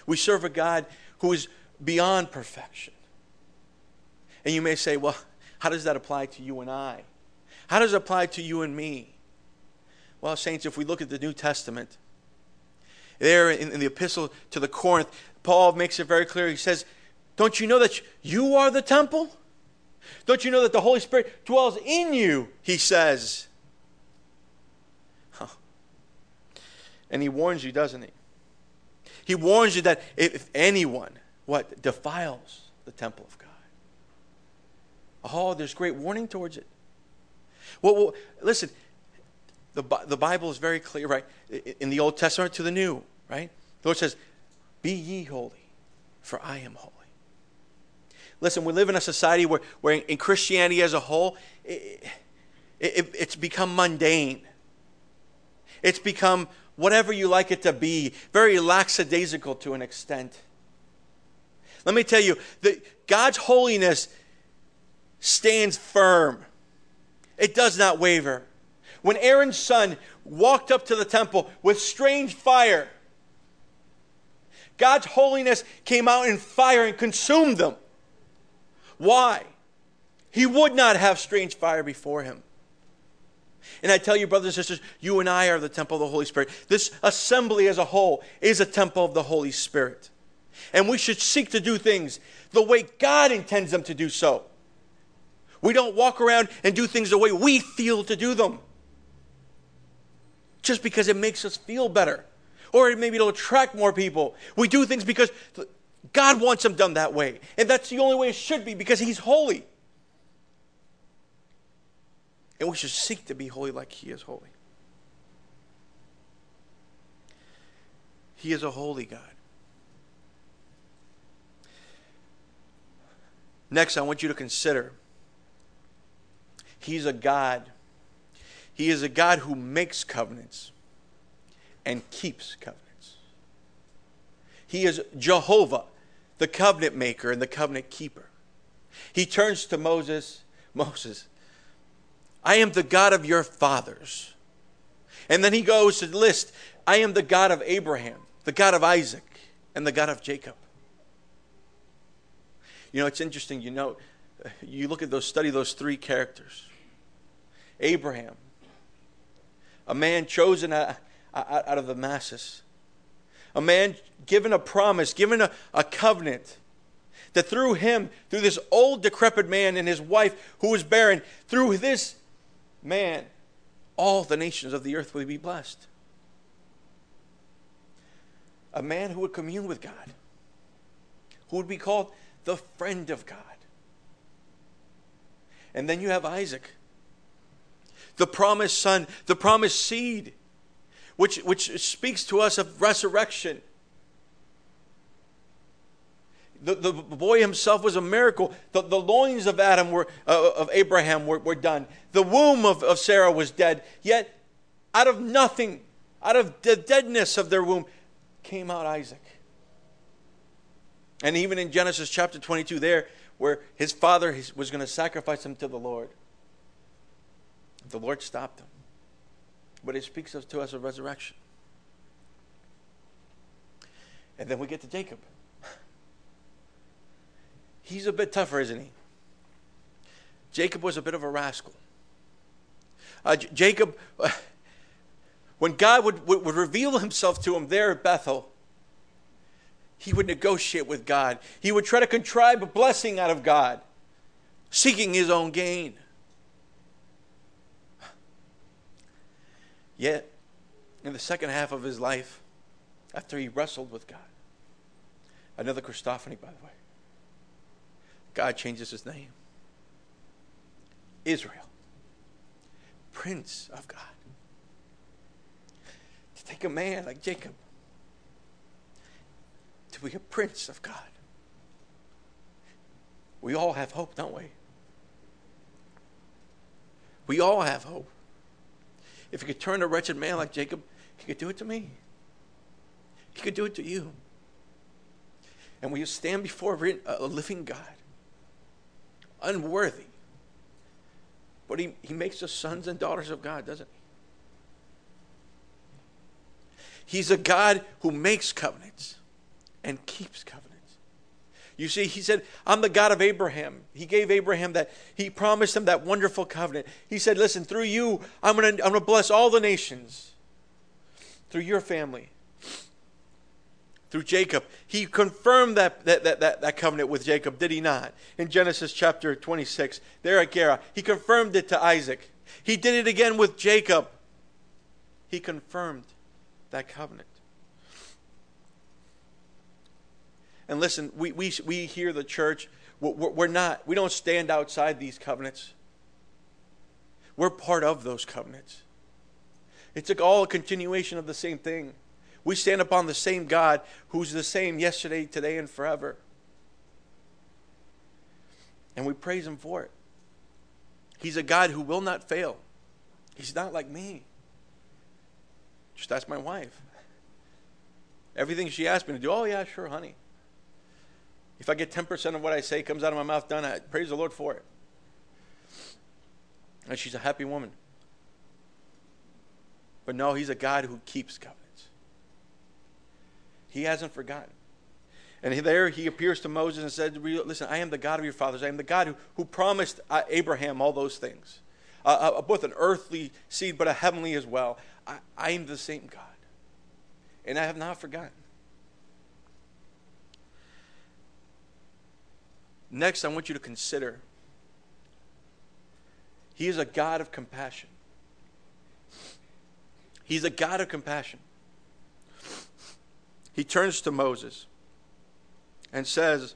We 0.07 0.17
serve 0.17 0.45
a 0.45 0.49
God 0.49 0.87
who 1.19 1.33
is 1.33 1.49
beyond 1.83 2.31
perfection. 2.31 2.95
And 4.45 4.55
you 4.55 4.63
may 4.63 4.75
say, 4.75 4.97
well, 4.97 5.17
how 5.61 5.69
does 5.69 5.85
that 5.85 5.95
apply 5.95 6.27
to 6.27 6.43
you 6.43 6.61
and 6.61 6.71
I? 6.71 7.03
How 7.69 7.79
does 7.79 7.93
it 7.93 7.97
apply 7.97 8.27
to 8.27 8.43
you 8.43 8.63
and 8.63 8.75
me? 8.75 9.15
Well, 10.21 10.37
saints, 10.37 10.67
if 10.67 10.77
we 10.77 10.85
look 10.85 11.01
at 11.01 11.09
the 11.09 11.19
New 11.19 11.33
Testament, 11.33 11.97
there 13.23 13.53
in, 13.53 13.71
in 13.71 13.79
the 13.79 13.87
epistle 13.87 14.33
to 14.51 14.59
the 14.59 14.67
Corinth, 14.67 15.09
Paul 15.45 15.73
makes 15.73 16.01
it 16.01 16.09
very 16.09 16.27
clear. 16.27 16.49
He 16.49 16.57
says, 16.57 16.85
Don't 17.37 17.61
you 17.61 17.69
know 17.69 17.79
that 17.79 18.03
you 18.21 18.57
are 18.57 18.71
the 18.71 18.83
temple? 18.83 19.31
Don't 20.27 20.45
you 20.45 20.51
know 20.51 20.63
that 20.63 20.73
the 20.73 20.81
Holy 20.81 20.99
Spirit 20.99 21.47
dwells 21.47 21.79
in 21.85 22.13
you? 22.13 22.49
He 22.63 22.77
says. 22.77 23.47
Huh. 25.31 25.47
And 27.11 27.23
he 27.23 27.29
warns 27.29 27.63
you, 27.63 27.71
doesn't 27.71 28.03
he? 28.03 28.11
He 29.25 29.37
warns 29.37 29.77
you 29.77 29.83
that 29.83 30.03
if 30.17 30.51
anyone, 30.53 31.13
what, 31.47 31.81
defiles 31.81 32.63
the 32.85 32.91
temple 32.91 33.25
of 33.29 33.39
God. 33.39 33.49
Oh, 35.33 35.55
there's 35.55 35.75
great 35.75 35.95
warning 35.95 36.27
towards 36.27 36.57
it. 36.57 36.67
Well, 37.81 37.95
well 37.95 38.15
listen, 38.43 38.69
the, 39.75 39.85
the 40.07 40.17
Bible 40.17 40.51
is 40.51 40.59
very 40.59 40.81
clear, 40.81 41.07
right? 41.07 41.25
In 41.79 41.89
the 41.89 42.01
Old 42.01 42.17
Testament 42.17 42.53
to 42.55 42.65
the 42.65 42.73
New 42.73 43.05
right? 43.33 43.51
The 43.81 43.89
Lord 43.89 43.97
says, 43.97 44.15
Be 44.83 44.93
ye 44.93 45.25
holy, 45.25 45.71
for 46.21 46.41
I 46.43 46.59
am 46.59 46.75
holy. 46.75 46.93
Listen, 48.41 48.65
we 48.65 48.73
live 48.75 48.91
in 48.91 48.97
a 48.97 49.01
society 49.01 49.47
where, 49.47 49.61
where 49.81 49.95
in 49.95 50.19
Christianity 50.19 50.83
as 50.83 50.93
a 50.93 51.01
whole, 51.01 51.39
it, 51.65 52.05
it, 52.79 53.11
it's 53.19 53.37
become 53.37 53.75
mundane. 53.75 54.43
It's 55.83 55.99
become 55.99 56.47
whatever 56.77 57.13
you 57.13 57.27
like 57.27 57.51
it 57.51 57.63
to 57.63 57.73
be, 57.73 58.13
very 58.33 58.59
lackadaisical 58.59 59.55
to 59.57 59.73
an 59.73 59.81
extent. 59.81 60.39
Let 61.87 61.95
me 61.95 62.05
tell 62.05 62.21
you, 62.21 62.37
that 62.61 63.07
God's 63.07 63.39
holiness 63.39 64.09
stands 65.21 65.79
firm. 65.79 66.45
It 67.39 67.55
does 67.55 67.79
not 67.79 67.99
waver. 67.99 68.43
When 69.01 69.17
Aaron's 69.17 69.59
son 69.59 69.97
walked 70.25 70.71
up 70.71 70.85
to 70.87 70.97
the 70.97 71.05
temple 71.05 71.51
with 71.63 71.81
strange 71.81 72.35
fire, 72.35 72.89
God's 74.83 75.07
holiness 75.07 75.63
came 75.85 76.09
out 76.09 76.27
in 76.27 76.39
fire 76.39 76.87
and 76.87 76.99
consumed 76.99 77.57
them. 77.57 77.77
Why? 78.99 79.45
He 80.33 80.45
would 80.45 80.75
not 80.75 80.97
have 80.97 81.21
strange 81.21 81.55
fire 81.55 81.85
before 81.85 82.25
him. 82.25 82.43
And 83.81 83.93
I 83.93 83.99
tell 83.99 84.17
you, 84.17 84.27
brothers 84.27 84.59
and 84.59 84.67
sisters, 84.67 84.81
you 84.99 85.21
and 85.21 85.29
I 85.29 85.47
are 85.51 85.61
the 85.61 85.69
temple 85.69 85.99
of 85.99 86.01
the 86.01 86.09
Holy 86.09 86.25
Spirit. 86.25 86.49
This 86.67 86.91
assembly 87.05 87.69
as 87.69 87.79
a 87.79 87.85
whole 87.85 88.25
is 88.41 88.59
a 88.59 88.67
temple 88.67 89.05
of 89.05 89.15
the 89.15 89.23
Holy 89.23 89.53
Spirit. 89.53 90.11
And 90.73 90.89
we 90.89 90.99
should 90.99 91.21
seek 91.21 91.53
to 91.53 91.61
do 91.61 91.79
things 91.79 92.19
the 92.51 92.65
way 92.65 92.83
God 92.99 93.31
intends 93.31 93.71
them 93.71 93.85
to 93.85 93.95
do 93.95 94.09
so. 94.09 94.47
We 95.61 95.75
don't 95.75 95.95
walk 95.95 96.21
around 96.21 96.49
and 96.65 96.75
do 96.75 96.89
things 96.89 97.11
the 97.11 97.19
way 97.19 97.31
we 97.31 97.61
feel 97.61 98.03
to 98.03 98.17
do 98.17 98.35
them. 98.35 98.59
Just 100.61 100.83
because 100.83 101.07
it 101.07 101.15
makes 101.15 101.45
us 101.45 101.57
feel 101.57 101.89
better. 101.89 102.25
Or 102.73 102.97
maybe 102.97 103.17
it'll 103.17 103.29
attract 103.29 103.75
more 103.75 103.93
people. 103.93 104.35
We 104.57 104.67
do 104.67 104.87
things 104.87 105.05
because 105.05 105.31
God 106.13 106.41
wants 106.41 106.63
them 106.63 106.75
done 106.75 106.95
that 106.95 107.13
way. 107.13 107.41
And 107.57 107.69
that's 107.69 107.91
the 107.91 107.99
only 107.99 108.17
way 108.17 108.31
it 108.31 108.35
should 108.35 108.65
be 108.65 108.75
because 108.75 108.99
He's 108.99 109.19
holy. 109.19 109.65
And 112.59 112.69
we 112.69 112.77
should 112.77 112.91
seek 112.91 113.27
to 113.27 113.35
be 113.35 113.49
holy 113.49 113.71
like 113.71 113.93
He 113.93 114.11
is 114.11 114.23
holy. 114.23 114.49
He 118.37 118.53
is 118.53 118.63
a 118.63 118.71
holy 118.71 119.05
God. 119.05 119.21
Next, 123.71 123.97
I 123.97 124.01
want 124.03 124.23
you 124.23 124.29
to 124.29 124.35
consider 124.35 124.93
He's 126.79 127.07
a 127.07 127.13
God. 127.13 127.71
He 128.75 128.91
is 128.91 129.03
a 129.03 129.09
God 129.09 129.41
who 129.41 129.55
makes 129.55 130.03
covenants 130.03 130.72
and 131.85 132.09
keeps 132.11 132.57
covenants. 132.61 133.17
He 134.67 134.85
is 134.85 135.03
Jehovah, 135.19 135.85
the 136.39 136.49
covenant 136.49 136.97
maker 136.97 137.31
and 137.31 137.43
the 137.43 137.47
covenant 137.47 137.91
keeper. 137.91 138.27
He 139.13 139.27
turns 139.27 139.67
to 139.67 139.79
Moses, 139.79 140.43
Moses, 140.75 141.27
I 142.45 142.57
am 142.57 142.73
the 142.73 142.83
God 142.83 143.13
of 143.13 143.25
your 143.25 143.45
fathers. 143.45 144.35
And 145.29 145.45
then 145.45 145.53
he 145.53 145.63
goes 145.63 146.01
to 146.01 146.07
list, 146.07 146.53
I 146.87 146.97
am 146.97 147.13
the 147.13 147.23
God 147.23 147.51
of 147.51 147.63
Abraham, 147.65 148.19
the 148.45 148.53
God 148.53 148.75
of 148.75 148.83
Isaac, 148.83 149.25
and 149.75 149.87
the 149.87 149.93
God 149.93 150.09
of 150.09 150.21
Jacob. 150.21 150.55
You 152.93 153.01
know, 153.01 153.07
it's 153.07 153.21
interesting, 153.21 153.63
you 153.63 153.71
know, 153.71 153.97
you 154.61 154.89
look 154.89 155.03
at 155.03 155.11
those, 155.11 155.25
study 155.25 155.51
those 155.51 155.73
three 155.73 155.97
characters. 155.97 156.67
Abraham, 157.81 158.35
a 159.87 159.95
man 159.95 160.27
chosen 160.27 160.73
out 161.35 161.79
of 161.79 161.87
the 161.87 161.95
masses, 161.95 162.63
a 163.55 163.61
man 163.61 163.97
given 164.27 164.53
a 164.53 164.59
promise, 164.59 165.13
given 165.13 165.41
a, 165.41 165.51
a 165.75 165.85
covenant 165.85 166.59
that 167.33 167.47
through 167.47 167.75
him, 167.75 168.11
through 168.31 168.41
this 168.41 168.59
old 168.71 169.03
decrepit 169.03 169.49
man 169.49 169.77
and 169.77 169.89
his 169.89 170.01
wife 170.01 170.55
who 170.61 170.71
was 170.71 170.83
barren, 170.83 171.23
through 171.49 171.77
this 171.79 172.17
man, 172.83 173.25
all 173.97 174.25
the 174.25 174.37
nations 174.37 174.73
of 174.73 174.85
the 174.85 174.97
earth 174.97 175.15
would 175.15 175.29
be 175.29 175.37
blessed. 175.37 175.87
A 178.75 178.83
man 178.83 179.11
who 179.11 179.21
would 179.21 179.33
commune 179.33 179.67
with 179.67 179.81
God, 179.81 180.13
who 181.49 181.57
would 181.57 181.69
be 181.69 181.77
called 181.77 182.11
the 182.45 182.57
friend 182.57 183.11
of 183.11 183.27
God. 183.27 183.39
And 185.75 185.89
then 185.89 186.01
you 186.01 186.09
have 186.09 186.25
Isaac, 186.25 186.71
the 188.17 188.27
promised 188.27 188.79
son, 188.79 189.07
the 189.27 189.37
promised 189.37 189.81
seed, 189.81 190.33
which, 191.17 191.39
which 191.39 191.81
speaks 191.81 192.25
to 192.25 192.41
us 192.41 192.59
of 192.59 192.81
resurrection. 192.81 193.61
The, 196.65 196.75
the 196.77 196.93
boy 196.93 197.41
himself 197.41 197.83
was 197.83 197.97
a 197.97 198.01
miracle. 198.01 198.55
The, 198.71 198.83
the 198.83 199.01
loins 199.01 199.47
of 199.47 199.59
Adam 199.59 199.91
were 199.91 200.07
uh, 200.29 200.51
of 200.57 200.71
Abraham 200.73 201.27
were, 201.27 201.41
were 201.41 201.57
done. 201.57 201.87
The 202.13 202.23
womb 202.23 202.65
of, 202.65 202.85
of 202.85 202.99
Sarah 203.01 203.33
was 203.33 203.51
dead. 203.51 203.83
Yet 204.03 204.39
out 204.95 205.09
of 205.09 205.21
nothing, 205.21 205.81
out 206.23 206.37
of 206.37 206.63
the 206.63 206.77
deadness 206.77 207.37
of 207.37 207.51
their 207.51 207.65
womb, 207.65 207.85
came 208.45 208.71
out 208.71 208.87
Isaac. 208.87 209.23
And 211.23 211.37
even 211.37 211.59
in 211.59 211.73
Genesis 211.73 212.11
chapter 212.11 212.39
22, 212.39 212.79
there, 212.79 213.07
where 213.39 213.61
his 213.75 213.93
father 213.93 214.37
was 214.55 214.71
going 214.71 214.81
to 214.81 214.87
sacrifice 214.87 215.45
him 215.45 215.57
to 215.57 215.69
the 215.69 215.79
Lord, 215.79 216.11
the 217.89 217.99
Lord 217.99 218.23
stopped 218.23 218.61
him. 218.61 218.67
But 219.85 219.97
it 219.97 220.05
speaks 220.05 220.33
to 220.33 220.61
us 220.61 220.73
of 220.73 220.85
resurrection. 220.85 221.37
And 224.39 224.49
then 224.49 224.59
we 224.59 224.67
get 224.67 224.81
to 224.81 224.87
Jacob. 224.87 225.19
He's 227.83 228.07
a 228.07 228.13
bit 228.13 228.33
tougher, 228.33 228.61
isn't 228.61 228.81
he? 228.81 228.91
Jacob 230.53 230.83
was 230.83 230.97
a 230.97 231.03
bit 231.03 231.15
of 231.15 231.23
a 231.23 231.29
rascal. 231.29 231.73
Uh, 233.25 233.37
J- 233.37 233.49
Jacob, 233.53 233.97
when 235.59 235.73
God 235.77 236.05
would, 236.05 236.27
would, 236.27 236.45
would 236.45 236.55
reveal 236.55 236.99
himself 236.99 237.43
to 237.45 237.57
him 237.57 237.69
there 237.69 237.91
at 237.91 238.03
Bethel, 238.03 238.49
he 239.97 240.13
would 240.13 240.27
negotiate 240.27 240.87
with 240.87 241.07
God. 241.07 241.39
He 241.61 241.71
would 241.71 241.85
try 241.85 242.01
to 242.01 242.07
contrive 242.07 242.63
a 242.63 242.67
blessing 242.67 243.21
out 243.21 243.31
of 243.31 243.43
God, 243.43 243.81
seeking 244.71 245.15
his 245.15 245.31
own 245.31 245.53
gain. 245.53 245.95
Yet, 250.03 250.29
in 251.05 251.13
the 251.13 251.19
second 251.21 251.51
half 251.51 251.71
of 251.71 251.85
his 251.85 252.01
life, 252.01 252.41
after 253.15 253.39
he 253.39 253.47
wrestled 253.47 253.93
with 253.93 254.09
God, 254.09 254.19
another 255.57 255.81
Christophany, 255.81 256.41
by 256.41 256.49
the 256.49 256.67
way, 256.67 256.73
God 258.35 258.57
changes 258.57 258.91
his 258.91 259.07
name 259.07 259.29
Israel, 261.25 261.69
Prince 263.13 263.71
of 263.73 263.87
God. 263.87 264.01
To 266.35 266.45
take 266.47 266.65
a 266.65 266.69
man 266.69 267.05
like 267.05 267.23
Jacob 267.23 267.55
to 269.93 270.01
be 270.01 270.13
a 270.17 270.19
Prince 270.19 270.69
of 270.69 270.83
God. 270.83 270.97
We 273.41 273.55
all 273.55 273.75
have 273.75 273.93
hope, 273.93 274.17
don't 274.17 274.35
we? 274.35 274.47
We 277.29 277.39
all 277.39 277.61
have 277.61 277.85
hope. 277.85 278.09
If 279.33 279.41
he 279.41 279.47
could 279.47 279.61
turn 279.61 279.83
a 279.83 279.87
wretched 279.87 280.17
man 280.17 280.37
like 280.37 280.53
Jacob, 280.53 280.83
he 281.17 281.25
could 281.25 281.39
do 281.39 281.49
it 281.49 281.57
to 281.57 281.65
me. 281.65 281.91
He 283.35 283.41
could 283.41 283.55
do 283.55 283.65
it 283.65 283.75
to 283.77 283.83
you. 283.83 284.13
And 285.81 285.91
when 285.91 285.99
you 285.99 286.07
stand 286.07 286.45
before 286.45 286.79
a 287.07 287.27
living 287.27 287.65
God, 287.65 287.79
unworthy, 289.43 290.05
but 291.67 291.81
he, 291.81 291.95
he 292.03 292.15
makes 292.15 292.43
us 292.43 292.53
sons 292.53 292.87
and 292.87 292.99
daughters 292.99 293.31
of 293.31 293.43
God, 293.43 293.67
doesn't 293.67 293.89
he? 293.91 293.99
He's 297.05 297.31
a 297.31 297.37
God 297.37 297.85
who 298.01 298.11
makes 298.11 298.53
covenants 298.53 299.17
and 299.83 300.05
keeps 300.07 300.45
covenants. 300.45 300.72
You 301.83 301.89
see, 301.89 302.07
he 302.07 302.21
said, 302.21 302.45
I'm 302.65 302.81
the 302.81 302.89
God 302.89 303.11
of 303.11 303.21
Abraham. 303.21 303.81
He 303.93 304.07
gave 304.07 304.31
Abraham 304.31 304.73
that, 304.75 304.93
he 305.17 305.29
promised 305.29 305.77
him 305.77 305.87
that 305.87 306.07
wonderful 306.07 306.45
covenant. 306.45 306.87
He 307.09 307.19
said, 307.19 307.37
Listen, 307.37 307.65
through 307.65 307.83
you, 307.83 308.21
I'm 308.41 308.55
going 308.55 308.77
to 308.77 308.85
I'm 308.85 308.91
going 308.91 309.01
to 309.01 309.05
bless 309.05 309.33
all 309.33 309.51
the 309.51 309.59
nations. 309.59 310.31
Through 311.51 311.63
your 311.63 311.81
family. 311.81 312.29
Through 314.13 314.23
Jacob. 314.23 314.63
He 314.87 315.07
confirmed 315.07 315.77
that, 315.77 316.05
that, 316.05 316.23
that, 316.23 316.39
that, 316.39 316.61
that 316.61 316.77
covenant 316.77 317.09
with 317.09 317.25
Jacob, 317.25 317.59
did 317.59 317.73
he 317.73 317.81
not? 317.81 318.15
In 318.39 318.47
Genesis 318.47 318.93
chapter 318.93 319.35
26, 319.35 320.01
there 320.23 320.39
at 320.39 320.53
Gerar. 320.53 320.79
He 320.95 321.03
confirmed 321.03 321.57
it 321.57 321.67
to 321.71 321.83
Isaac. 321.83 322.31
He 322.63 322.77
did 322.77 322.95
it 322.95 323.09
again 323.11 323.37
with 323.37 323.57
Jacob. 323.57 324.07
He 325.27 325.41
confirmed 325.41 326.05
that 326.71 326.87
covenant. 326.87 327.27
And 330.73 330.81
listen, 330.81 331.13
we, 331.15 331.33
we, 331.33 331.53
we 331.67 331.85
hear 331.85 332.15
the 332.15 332.25
church, 332.25 332.67
we're, 332.99 333.29
we're 333.29 333.47
not, 333.47 333.87
we 333.87 333.95
don't 333.95 334.11
stand 334.11 334.51
outside 334.51 334.99
these 334.99 335.19
covenants. 335.19 335.75
We're 337.37 337.51
part 337.51 337.85
of 337.85 338.05
those 338.05 338.25
covenants. 338.25 338.81
It's 339.95 340.11
all 340.13 340.45
a 340.45 340.47
continuation 340.47 341.19
of 341.19 341.27
the 341.27 341.35
same 341.35 341.59
thing. 341.59 341.93
We 342.43 342.55
stand 342.55 342.81
upon 342.81 343.05
the 343.05 343.13
same 343.13 343.45
God 343.45 343.83
who's 344.09 344.33
the 344.33 344.43
same 344.43 344.79
yesterday, 344.79 345.27
today, 345.27 345.59
and 345.59 345.69
forever. 345.69 346.17
And 348.97 349.05
we 349.05 349.13
praise 349.13 349.47
Him 349.47 349.59
for 349.59 349.83
it. 349.83 349.91
He's 351.19 351.37
a 351.37 351.43
God 351.43 351.69
who 351.69 351.83
will 351.83 352.01
not 352.01 352.31
fail. 352.31 352.57
He's 353.35 353.55
not 353.55 353.75
like 353.75 353.91
me. 353.91 354.23
Just 355.97 356.11
ask 356.11 356.31
my 356.31 356.39
wife. 356.39 356.81
Everything 358.35 358.71
she 358.71 358.89
asked 358.89 359.07
me 359.07 359.13
to 359.13 359.21
do, 359.21 359.31
oh, 359.31 359.45
yeah, 359.45 359.65
sure, 359.65 359.89
honey. 359.89 360.15
If 361.63 361.71
I 361.71 361.75
get 361.75 361.93
10% 361.93 362.35
of 362.35 362.43
what 362.43 362.53
I 362.53 362.61
say 362.61 362.83
comes 362.83 363.05
out 363.05 363.13
of 363.13 363.17
my 363.17 363.23
mouth 363.23 363.49
done, 363.49 363.65
I 363.65 363.79
praise 363.79 364.09
the 364.09 364.17
Lord 364.17 364.33
for 364.33 364.53
it. 364.53 364.65
And 366.89 366.99
she's 366.99 367.15
a 367.15 367.21
happy 367.21 367.45
woman. 367.45 367.71
But 370.05 370.17
no, 370.17 370.35
he's 370.35 370.49
a 370.49 370.57
God 370.57 370.87
who 370.87 370.99
keeps 371.07 371.39
covenants. 371.39 371.87
He 373.69 373.85
hasn't 373.85 374.13
forgotten. 374.13 374.51
And 375.41 375.57
there 375.61 375.89
he 375.89 376.09
appears 376.09 376.41
to 376.41 376.49
Moses 376.49 376.83
and 376.83 376.91
said, 376.91 377.17
Listen, 377.23 377.69
I 377.71 377.77
am 377.77 377.91
the 377.91 377.99
God 377.99 378.19
of 378.19 378.25
your 378.25 378.35
fathers. 378.35 378.65
I 378.65 378.69
am 378.69 378.77
the 378.77 378.83
God 378.83 379.07
who, 379.07 379.15
who 379.37 379.45
promised 379.45 380.01
uh, 380.11 380.23
Abraham 380.31 380.81
all 380.81 380.93
those 380.93 381.19
things. 381.19 381.61
Uh, 382.05 382.33
uh, 382.39 382.43
both 382.43 382.65
an 382.65 382.73
earthly 382.75 383.31
seed, 383.49 383.79
but 383.79 383.87
a 383.87 383.93
heavenly 383.93 384.35
as 384.35 384.47
well. 384.47 384.79
I, 385.07 385.19
I 385.39 385.51
am 385.53 385.67
the 385.67 385.79
same 385.79 386.09
God. 386.11 386.25
And 387.45 387.57
I 387.57 387.67
have 387.67 387.77
not 387.77 388.01
forgotten. 388.01 388.31
Next, 392.95 393.25
I 393.25 393.29
want 393.29 393.49
you 393.49 393.55
to 393.55 393.61
consider 393.61 394.21
He 396.55 396.69
is 396.69 396.77
a 396.77 396.85
God 396.85 397.23
of 397.23 397.33
compassion. 397.33 397.89
He's 400.23 400.45
a 400.45 400.51
God 400.51 400.81
of 400.81 400.89
compassion. 400.89 401.39
He 403.55 403.65
turns 403.65 404.01
to 404.03 404.11
Moses 404.11 404.67
and 405.93 406.07
says, 406.07 406.55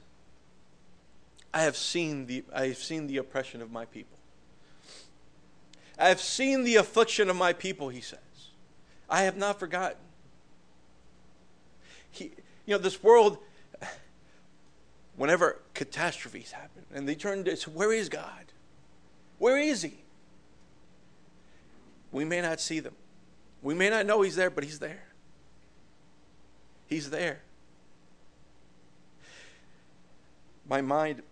I 1.53 1.61
have 1.61 1.75
seen 1.75 2.27
the, 2.27 2.43
I 2.53 2.67
have 2.67 2.77
seen 2.77 3.07
the 3.07 3.17
oppression 3.17 3.61
of 3.61 3.71
my 3.71 3.85
people. 3.85 4.17
I 5.97 6.09
have 6.09 6.21
seen 6.21 6.63
the 6.63 6.75
affliction 6.75 7.29
of 7.29 7.35
my 7.35 7.53
people, 7.53 7.89
he 7.89 8.01
says. 8.01 8.19
I 9.09 9.23
have 9.23 9.37
not 9.37 9.59
forgotten. 9.59 9.97
He, 12.11 12.31
you 12.65 12.75
know, 12.75 12.77
this 12.77 13.01
world, 13.01 13.39
whenever 15.17 15.59
catastrophes 15.73 16.51
happen, 16.51 16.83
and 16.93 17.09
they 17.09 17.15
turn 17.15 17.43
to, 17.43 17.69
where 17.71 17.91
is 17.91 18.07
God? 18.07 18.53
Where 19.39 19.57
is 19.57 19.81
He? 19.81 19.95
We 22.11 22.23
may 22.23 22.39
not 22.39 22.61
see 22.61 22.79
them. 22.79 22.93
We 23.61 23.73
may 23.73 23.89
not 23.89 24.05
know 24.05 24.21
He's 24.21 24.35
there, 24.35 24.49
but 24.49 24.63
He's 24.63 24.79
there. 24.79 25.03
He's 26.85 27.09
there. 27.09 27.39
My 30.69 30.81
mind, 30.81 31.23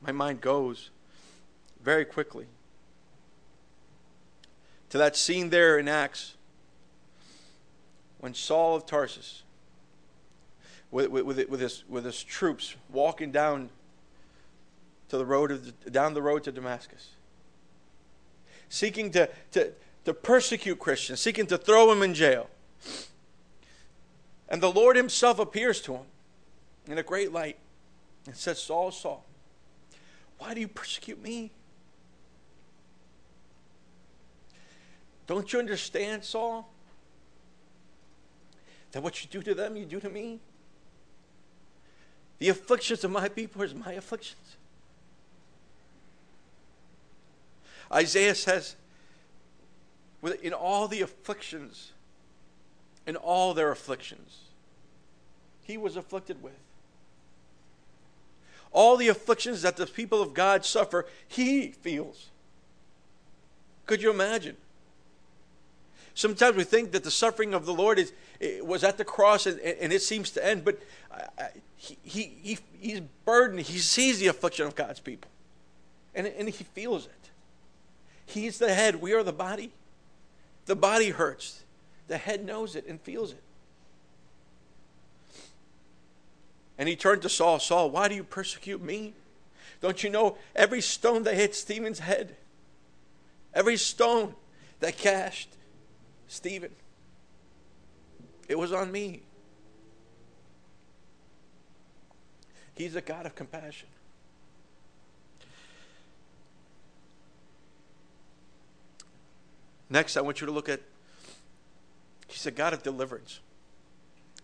my 0.00 0.12
mind 0.12 0.40
goes 0.40 0.90
very 1.82 2.04
quickly 2.04 2.46
to 4.90 4.98
that 4.98 5.16
scene 5.16 5.50
there 5.50 5.78
in 5.78 5.88
Acts 5.88 6.34
when 8.18 8.34
Saul 8.34 8.76
of 8.76 8.86
Tarsus, 8.86 9.42
with, 10.90 11.08
with, 11.08 11.48
with, 11.48 11.60
his, 11.60 11.84
with 11.88 12.04
his 12.04 12.22
troops 12.22 12.76
walking 12.90 13.32
down 13.32 13.70
to 15.08 15.18
the 15.18 15.26
road 15.26 15.50
of, 15.50 15.92
down 15.92 16.14
the 16.14 16.22
road 16.22 16.44
to 16.44 16.52
Damascus, 16.52 17.10
seeking 18.68 19.10
to, 19.12 19.28
to, 19.52 19.72
to 20.04 20.14
persecute 20.14 20.78
Christians, 20.78 21.20
seeking 21.20 21.46
to 21.46 21.58
throw 21.58 21.88
them 21.88 22.02
in 22.02 22.14
jail. 22.14 22.48
And 24.48 24.62
the 24.62 24.70
Lord 24.70 24.96
Himself 24.96 25.38
appears 25.38 25.80
to 25.82 25.94
him 25.94 26.04
in 26.86 26.98
a 26.98 27.02
great 27.02 27.32
light 27.32 27.58
and 28.26 28.36
says, 28.36 28.60
Saul, 28.60 28.92
Saul, 28.92 29.24
why 30.38 30.54
do 30.54 30.60
you 30.60 30.68
persecute 30.68 31.20
me? 31.20 31.50
Don't 35.26 35.52
you 35.52 35.58
understand, 35.58 36.24
Saul? 36.24 36.70
That 38.92 39.02
what 39.02 39.22
you 39.22 39.28
do 39.30 39.42
to 39.42 39.54
them, 39.54 39.76
you 39.76 39.84
do 39.84 39.98
to 39.98 40.08
me? 40.08 40.40
The 42.38 42.48
afflictions 42.48 43.04
of 43.04 43.10
my 43.10 43.28
people 43.28 43.62
is 43.62 43.74
my 43.74 43.92
afflictions. 43.92 44.56
Isaiah 47.92 48.34
says, 48.34 48.76
in 50.42 50.52
all 50.52 50.88
the 50.88 51.02
afflictions, 51.02 51.92
in 53.06 53.16
all 53.16 53.54
their 53.54 53.70
afflictions, 53.70 54.38
he 55.62 55.76
was 55.76 55.96
afflicted 55.96 56.42
with. 56.42 56.58
All 58.72 58.96
the 58.96 59.08
afflictions 59.08 59.62
that 59.62 59.76
the 59.76 59.86
people 59.86 60.20
of 60.20 60.34
God 60.34 60.64
suffer, 60.64 61.06
he 61.28 61.68
feels. 61.68 62.28
Could 63.86 64.02
you 64.02 64.10
imagine? 64.10 64.56
Sometimes 66.16 66.56
we 66.56 66.64
think 66.64 66.92
that 66.92 67.04
the 67.04 67.10
suffering 67.10 67.52
of 67.52 67.66
the 67.66 67.74
Lord 67.74 67.98
is, 67.98 68.10
eh, 68.40 68.60
was 68.62 68.82
at 68.82 68.96
the 68.96 69.04
cross 69.04 69.44
and, 69.44 69.60
and 69.60 69.92
it 69.92 70.00
seems 70.00 70.30
to 70.30 70.44
end, 70.44 70.64
but 70.64 70.80
he, 71.76 71.98
he, 72.02 72.22
he, 72.42 72.58
he's 72.80 73.00
burdened. 73.26 73.60
He 73.60 73.78
sees 73.78 74.18
the 74.18 74.28
affliction 74.28 74.66
of 74.66 74.74
God's 74.74 74.98
people, 74.98 75.30
and, 76.14 76.26
and 76.26 76.48
he 76.48 76.64
feels 76.64 77.04
it. 77.04 77.12
He's 78.24 78.58
the 78.58 78.72
head, 78.72 78.96
we 78.96 79.12
are 79.12 79.22
the 79.22 79.32
body. 79.32 79.72
The 80.64 80.74
body 80.74 81.10
hurts, 81.10 81.64
the 82.08 82.16
head 82.16 82.46
knows 82.46 82.76
it 82.76 82.86
and 82.86 82.98
feels 82.98 83.32
it. 83.32 83.42
And 86.78 86.88
he 86.88 86.96
turned 86.96 87.20
to 87.22 87.28
Saul 87.28 87.58
Saul, 87.58 87.90
why 87.90 88.08
do 88.08 88.14
you 88.14 88.24
persecute 88.24 88.82
me? 88.82 89.12
Don't 89.82 90.02
you 90.02 90.08
know 90.08 90.38
every 90.54 90.80
stone 90.80 91.24
that 91.24 91.34
hit 91.34 91.54
Stephen's 91.54 91.98
head, 91.98 92.36
every 93.52 93.76
stone 93.76 94.34
that 94.80 94.96
cast 94.96 95.48
Stephen. 96.28 96.70
It 98.48 98.58
was 98.58 98.72
on 98.72 98.92
me. 98.92 99.22
He's 102.74 102.94
a 102.94 103.00
God 103.00 103.26
of 103.26 103.34
compassion. 103.34 103.88
Next, 109.88 110.16
I 110.16 110.20
want 110.20 110.40
you 110.40 110.46
to 110.46 110.52
look 110.52 110.68
at 110.68 110.80
He's 112.28 112.46
a 112.46 112.50
God 112.50 112.72
of 112.72 112.82
deliverance. 112.82 113.40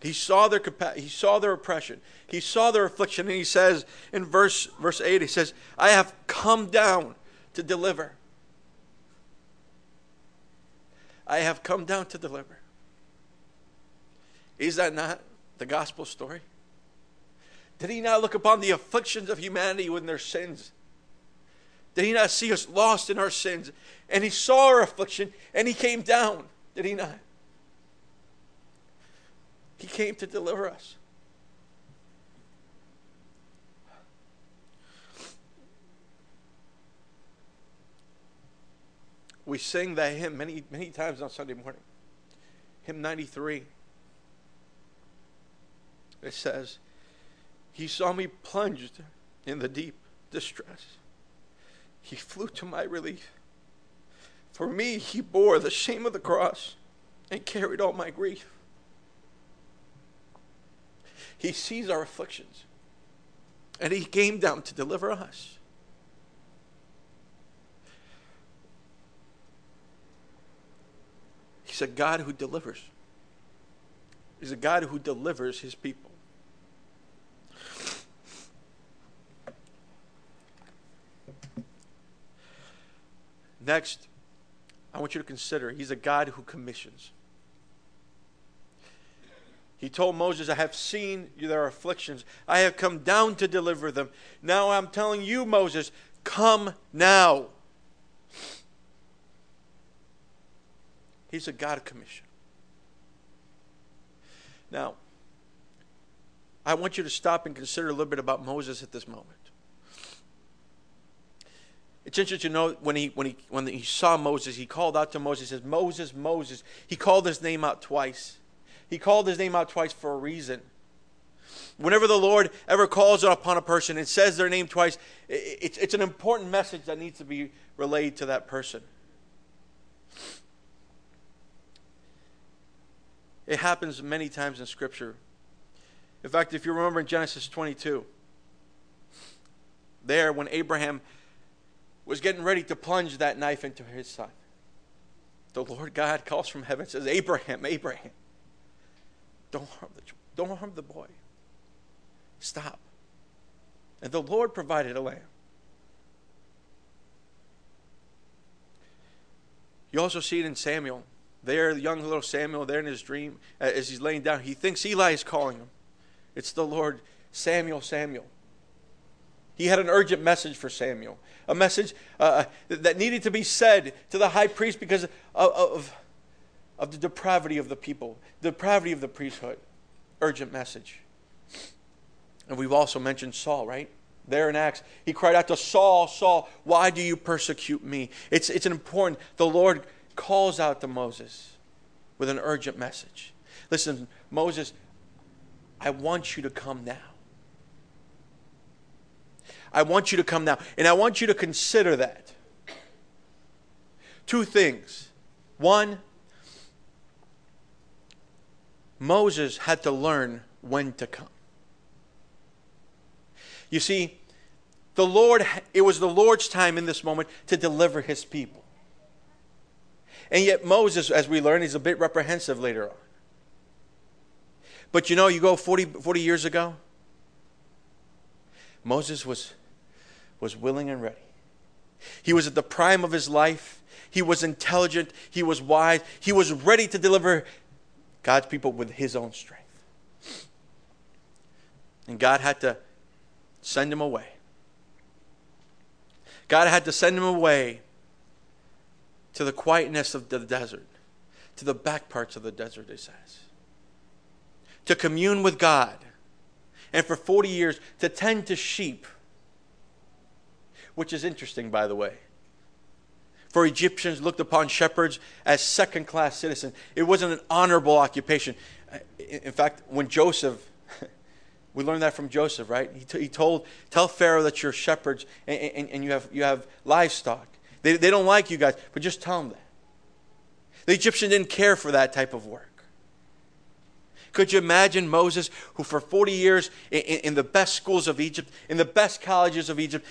He 0.01 0.13
saw 0.13 0.47
their 0.47 0.59
compa- 0.59 0.97
he 0.97 1.07
saw 1.07 1.39
their 1.39 1.53
oppression. 1.53 2.01
He 2.27 2.39
saw 2.39 2.71
their 2.71 2.85
affliction, 2.85 3.27
and 3.27 3.35
he 3.35 3.43
says 3.43 3.85
in 4.11 4.25
verse 4.25 4.65
verse 4.79 4.99
8, 4.99 5.21
he 5.21 5.27
says, 5.27 5.53
I 5.77 5.89
have 5.89 6.13
come 6.27 6.67
down 6.67 7.15
to 7.53 7.63
deliver. 7.63 8.13
I 11.25 11.39
have 11.39 11.63
come 11.63 11.85
down 11.85 12.07
to 12.07 12.17
deliver. 12.17 12.57
Is 14.59 14.75
that 14.75 14.93
not 14.93 15.19
the 15.57 15.65
gospel 15.65 16.05
story? 16.05 16.41
Did 17.79 17.89
he 17.89 18.01
not 18.01 18.21
look 18.21 18.35
upon 18.35 18.59
the 18.61 18.71
afflictions 18.71 19.29
of 19.29 19.39
humanity 19.39 19.89
with 19.89 20.05
their 20.05 20.17
sins? 20.17 20.71
Did 21.95 22.05
he 22.05 22.13
not 22.13 22.31
see 22.31 22.51
us 22.51 22.67
lost 22.67 23.09
in 23.09 23.19
our 23.19 23.29
sins? 23.29 23.71
And 24.09 24.23
he 24.23 24.29
saw 24.29 24.67
our 24.67 24.81
affliction 24.81 25.33
and 25.53 25.67
he 25.67 25.73
came 25.73 26.01
down. 26.01 26.45
Did 26.75 26.85
he 26.85 26.93
not? 26.93 27.19
He 29.77 29.87
came 29.87 30.15
to 30.15 30.27
deliver 30.27 30.69
us. 30.69 30.95
We 39.45 39.57
sing 39.57 39.95
that 39.95 40.15
hymn 40.15 40.37
many, 40.37 40.63
many 40.71 40.89
times 40.89 41.21
on 41.21 41.29
Sunday 41.29 41.53
morning. 41.53 41.81
Hymn 42.83 43.01
93. 43.01 43.63
It 46.21 46.33
says, 46.33 46.79
He 47.73 47.87
saw 47.87 48.13
me 48.13 48.27
plunged 48.27 49.01
in 49.45 49.59
the 49.59 49.67
deep 49.67 49.95
distress. 50.31 50.97
He 52.01 52.15
flew 52.15 52.47
to 52.47 52.65
my 52.65 52.83
relief. 52.83 53.31
For 54.53 54.67
me, 54.67 54.97
He 54.97 55.19
bore 55.21 55.59
the 55.59 55.69
shame 55.69 56.05
of 56.05 56.13
the 56.13 56.19
cross 56.19 56.75
and 57.29 57.45
carried 57.45 57.81
all 57.81 57.93
my 57.93 58.09
grief. 58.09 58.45
He 61.37 61.51
sees 61.51 61.89
our 61.89 62.03
afflictions 62.03 62.63
and 63.79 63.91
He 63.91 64.05
came 64.05 64.39
down 64.39 64.61
to 64.61 64.73
deliver 64.73 65.11
us. 65.11 65.57
He's 71.73 71.81
a 71.81 71.87
God 71.87 72.19
who 72.19 72.31
delivers. 72.31 72.83
He's 74.39 74.51
a 74.51 74.55
God 74.55 74.83
who 74.83 74.99
delivers 74.99 75.61
his 75.61 75.73
people. 75.73 76.11
Next, 83.59 84.07
I 84.93 84.99
want 84.99 85.15
you 85.15 85.21
to 85.21 85.25
consider 85.25 85.71
he's 85.71 85.89
a 85.89 85.95
God 85.95 86.27
who 86.27 86.43
commissions. 86.43 87.09
He 89.79 89.89
told 89.89 90.15
Moses, 90.15 90.49
I 90.49 90.53
have 90.53 90.75
seen 90.75 91.31
their 91.39 91.65
afflictions. 91.65 92.23
I 92.47 92.59
have 92.59 92.77
come 92.77 92.99
down 92.99 93.33
to 93.37 93.47
deliver 93.47 93.91
them. 93.91 94.09
Now 94.43 94.69
I'm 94.69 94.89
telling 94.89 95.23
you, 95.23 95.43
Moses, 95.43 95.91
come 96.23 96.75
now. 96.93 97.47
He's 101.33 101.47
a 101.47 101.51
God 101.51 101.83
commission. 101.83 102.27
Now, 104.69 104.93
I 106.63 106.75
want 106.75 106.95
you 106.95 107.03
to 107.03 107.09
stop 107.09 107.47
and 107.47 107.55
consider 107.55 107.87
a 107.87 107.91
little 107.91 108.05
bit 108.05 108.19
about 108.19 108.45
Moses 108.45 108.83
at 108.83 108.91
this 108.91 109.07
moment. 109.07 109.29
It's 112.05 112.19
interesting 112.19 112.51
to 112.51 112.53
know 112.53 112.77
when 112.81 112.95
he 112.95 113.11
when 113.15 113.25
he 113.25 113.35
when 113.49 113.65
he 113.65 113.81
saw 113.81 114.15
Moses, 114.15 114.57
he 114.57 114.67
called 114.67 114.95
out 114.95 115.11
to 115.13 115.19
Moses. 115.19 115.49
He 115.49 115.55
says, 115.55 115.65
"Moses, 115.65 116.13
Moses." 116.13 116.63
He 116.85 116.95
called 116.95 117.25
his 117.25 117.41
name 117.41 117.63
out 117.63 117.81
twice. 117.81 118.37
He 118.87 118.99
called 118.99 119.27
his 119.27 119.39
name 119.39 119.55
out 119.55 119.69
twice 119.69 119.91
for 119.91 120.13
a 120.13 120.17
reason. 120.17 120.61
Whenever 121.77 122.05
the 122.05 122.19
Lord 122.19 122.51
ever 122.67 122.85
calls 122.85 123.23
upon 123.23 123.57
a 123.57 123.61
person 123.63 123.97
and 123.97 124.07
says 124.07 124.37
their 124.37 124.49
name 124.49 124.67
twice, 124.67 124.99
it's, 125.27 125.79
it's 125.79 125.95
an 125.95 126.01
important 126.01 126.51
message 126.51 126.83
that 126.83 126.99
needs 126.99 127.17
to 127.17 127.25
be 127.25 127.49
relayed 127.75 128.17
to 128.17 128.27
that 128.27 128.45
person. 128.45 128.83
It 133.45 133.59
happens 133.59 134.01
many 134.01 134.29
times 134.29 134.59
in 134.59 134.65
Scripture. 134.65 135.15
In 136.23 136.29
fact, 136.29 136.53
if 136.53 136.65
you 136.65 136.73
remember 136.73 137.01
in 137.01 137.05
Genesis 137.05 137.47
22, 137.47 138.05
there 140.05 140.31
when 140.31 140.47
Abraham 140.49 141.01
was 142.05 142.21
getting 142.21 142.43
ready 142.43 142.63
to 142.63 142.75
plunge 142.75 143.17
that 143.17 143.37
knife 143.37 143.63
into 143.63 143.83
his 143.83 144.07
son, 144.07 144.29
the 145.53 145.63
Lord 145.63 145.93
God 145.93 146.25
calls 146.25 146.47
from 146.47 146.63
heaven 146.63 146.83
and 146.83 146.89
says, 146.89 147.07
Abraham, 147.07 147.65
Abraham, 147.65 148.11
don't 149.51 149.69
harm 149.69 149.91
the, 149.95 150.01
don't 150.35 150.57
harm 150.57 150.71
the 150.75 150.81
boy. 150.81 151.07
Stop. 152.39 152.79
And 154.01 154.11
the 154.11 154.21
Lord 154.21 154.53
provided 154.53 154.97
a 154.97 155.01
lamb. 155.01 155.19
You 159.91 160.01
also 160.01 160.19
see 160.19 160.39
it 160.39 160.45
in 160.45 160.55
Samuel. 160.55 161.03
There, 161.43 161.73
the 161.73 161.81
young 161.81 162.01
little 162.01 162.21
Samuel, 162.21 162.65
there 162.65 162.79
in 162.79 162.85
his 162.85 163.01
dream, 163.01 163.39
as 163.59 163.89
he's 163.89 163.99
laying 163.99 164.21
down, 164.21 164.41
he 164.41 164.53
thinks 164.53 164.85
Eli 164.85 165.11
is 165.11 165.23
calling 165.23 165.57
him. 165.57 165.69
It's 166.35 166.53
the 166.53 166.65
Lord, 166.65 167.01
Samuel, 167.31 167.81
Samuel. 167.81 168.25
He 169.55 169.67
had 169.67 169.79
an 169.79 169.89
urgent 169.89 170.21
message 170.21 170.55
for 170.55 170.69
Samuel, 170.69 171.19
a 171.47 171.53
message 171.53 171.93
uh, 172.19 172.45
that 172.69 172.97
needed 172.97 173.23
to 173.23 173.31
be 173.31 173.43
said 173.43 173.93
to 174.09 174.17
the 174.17 174.29
high 174.29 174.47
priest 174.47 174.79
because 174.79 175.03
of, 175.03 175.11
of, 175.35 175.95
of 176.79 176.91
the 176.91 176.97
depravity 176.97 177.57
of 177.57 177.69
the 177.69 177.75
people, 177.75 178.17
the 178.41 178.51
depravity 178.51 178.91
of 178.91 179.01
the 179.01 179.07
priesthood. 179.07 179.59
Urgent 180.21 180.53
message. 180.53 181.01
And 182.47 182.57
we've 182.57 182.71
also 182.71 182.99
mentioned 182.99 183.35
Saul, 183.35 183.67
right? 183.67 183.89
There 184.27 184.49
in 184.49 184.55
Acts, 184.55 184.81
he 185.05 185.11
cried 185.11 185.35
out 185.35 185.49
to 185.49 185.57
Saul, 185.57 186.07
Saul, 186.07 186.49
why 186.63 186.89
do 186.89 187.01
you 187.01 187.17
persecute 187.17 187.83
me? 187.83 188.09
It's, 188.31 188.49
it's 188.49 188.65
an 188.65 188.71
important, 188.71 189.19
the 189.35 189.45
Lord 189.45 189.83
calls 190.15 190.59
out 190.59 190.81
to 190.81 190.87
Moses 190.87 191.57
with 192.17 192.29
an 192.29 192.39
urgent 192.39 192.77
message. 192.77 193.33
Listen, 193.69 194.07
Moses, 194.31 194.73
I 195.79 195.89
want 195.89 196.37
you 196.37 196.43
to 196.43 196.49
come 196.49 196.83
now. 196.85 196.97
I 199.73 199.81
want 199.81 200.11
you 200.11 200.17
to 200.17 200.23
come 200.23 200.45
now. 200.45 200.59
And 200.77 200.87
I 200.87 200.93
want 200.93 201.19
you 201.19 201.27
to 201.27 201.33
consider 201.33 201.95
that. 201.95 202.33
Two 204.25 204.43
things. 204.43 205.09
One, 205.57 205.99
Moses 208.99 209.57
had 209.57 209.83
to 209.83 209.91
learn 209.91 210.41
when 210.61 210.93
to 210.93 211.07
come. 211.07 211.27
You 213.69 213.79
see, 213.79 214.19
the 214.95 215.05
Lord, 215.05 215.45
it 215.73 215.81
was 215.81 215.99
the 215.99 216.07
Lord's 216.07 216.47
time 216.47 216.77
in 216.77 216.85
this 216.85 217.03
moment 217.03 217.27
to 217.47 217.57
deliver 217.57 218.01
his 218.01 218.23
people. 218.23 218.62
And 220.33 220.43
yet, 220.43 220.65
Moses, 220.65 221.11
as 221.11 221.29
we 221.29 221.39
learn, 221.39 221.61
is 221.61 221.75
a 221.75 221.79
bit 221.79 221.99
reprehensive 221.99 222.59
later 222.59 222.89
on. 222.89 222.95
But 224.91 225.09
you 225.09 225.15
know, 225.15 225.27
you 225.27 225.39
go 225.39 225.55
40, 225.55 225.85
40 225.85 226.21
years 226.21 226.43
ago, 226.43 226.75
Moses 228.83 229.25
was 229.25 229.53
was 230.39 230.57
willing 230.57 230.89
and 230.89 231.01
ready. 231.01 231.15
He 232.21 232.33
was 232.33 232.47
at 232.47 232.55
the 232.55 232.63
prime 232.63 233.05
of 233.05 233.11
his 233.11 233.29
life. 233.29 233.81
He 234.09 234.21
was 234.21 234.43
intelligent. 234.43 235.11
He 235.29 235.41
was 235.41 235.61
wise. 235.61 236.01
He 236.19 236.33
was 236.33 236.51
ready 236.51 236.87
to 236.87 236.97
deliver 236.97 237.45
God's 238.23 238.47
people 238.47 238.73
with 238.73 238.91
his 238.91 239.15
own 239.15 239.31
strength. 239.31 239.63
And 242.07 242.19
God 242.19 242.41
had 242.41 242.59
to 242.59 242.75
send 243.61 243.93
him 243.93 244.01
away. 244.01 244.25
God 246.49 246.67
had 246.67 246.83
to 246.85 246.91
send 246.91 247.17
him 247.17 247.23
away 247.23 247.82
to 249.33 249.43
the 249.43 249.51
quietness 249.51 250.15
of 250.15 250.29
the 250.29 250.39
desert, 250.39 250.87
to 251.55 251.65
the 251.65 251.73
back 251.73 252.09
parts 252.09 252.35
of 252.35 252.43
the 252.43 252.51
desert, 252.51 252.89
it 252.89 252.99
says, 252.99 253.39
to 254.85 254.95
commune 254.95 255.43
with 255.43 255.57
God, 255.57 255.97
and 256.91 257.05
for 257.05 257.15
40 257.15 257.49
years 257.49 257.79
to 257.99 258.09
tend 258.09 258.45
to 258.47 258.55
sheep 258.55 259.05
which 260.95 261.13
is 261.13 261.23
interesting, 261.23 261.69
by 261.69 261.87
the 261.87 261.95
way. 261.95 262.13
For 263.49 263.65
Egyptians 263.65 264.21
looked 264.21 264.39
upon 264.39 264.67
shepherds 264.67 265.19
as 265.45 265.61
second 265.61 266.07
class 266.07 266.37
citizens. 266.37 266.73
It 266.95 267.03
wasn't 267.03 267.33
an 267.33 267.39
honorable 267.49 267.97
occupation. 267.97 268.55
In 269.19 269.51
fact, 269.51 269.83
when 269.87 270.07
Joseph, 270.07 270.69
we 271.73 271.83
learned 271.83 272.01
that 272.01 272.13
from 272.13 272.29
Joseph, 272.29 272.69
right? 272.69 272.89
He, 272.93 273.05
t- 273.05 273.21
he 273.21 273.27
told, 273.27 273.67
Tell 273.91 274.07
Pharaoh 274.07 274.43
that 274.43 274.63
you're 274.63 274.71
shepherds 274.71 275.25
and, 275.45 275.59
and, 275.59 275.89
and, 275.89 276.03
you, 276.03 276.11
have, 276.11 276.27
you 276.31 276.43
have 276.43 276.65
livestock. 276.83 277.47
They, 277.83 277.97
they 277.97 278.09
don't 278.09 278.25
like 278.25 278.49
you 278.49 278.57
guys, 278.57 278.75
but 278.93 279.03
just 279.03 279.21
tell 279.21 279.41
them 279.41 279.49
that. 279.51 279.59
The 280.85 280.93
Egyptian 280.93 281.29
didn't 281.29 281.49
care 281.49 281.75
for 281.75 281.91
that 281.91 282.11
type 282.11 282.33
of 282.33 282.47
work. 282.47 282.73
Could 284.31 284.51
you 284.51 284.57
imagine 284.57 285.07
Moses, 285.07 285.51
who 285.75 285.83
for 285.83 285.99
40 285.99 286.31
years 286.31 286.71
in, 286.89 287.01
in, 287.01 287.35
the 287.35 287.43
best 287.43 287.75
schools 287.75 288.07
of 288.07 288.19
Egypt, 288.19 288.49
in 288.67 288.77
the 288.77 288.85
best 288.85 289.21
colleges 289.21 289.69
of 289.69 289.79
Egypt, 289.79 290.05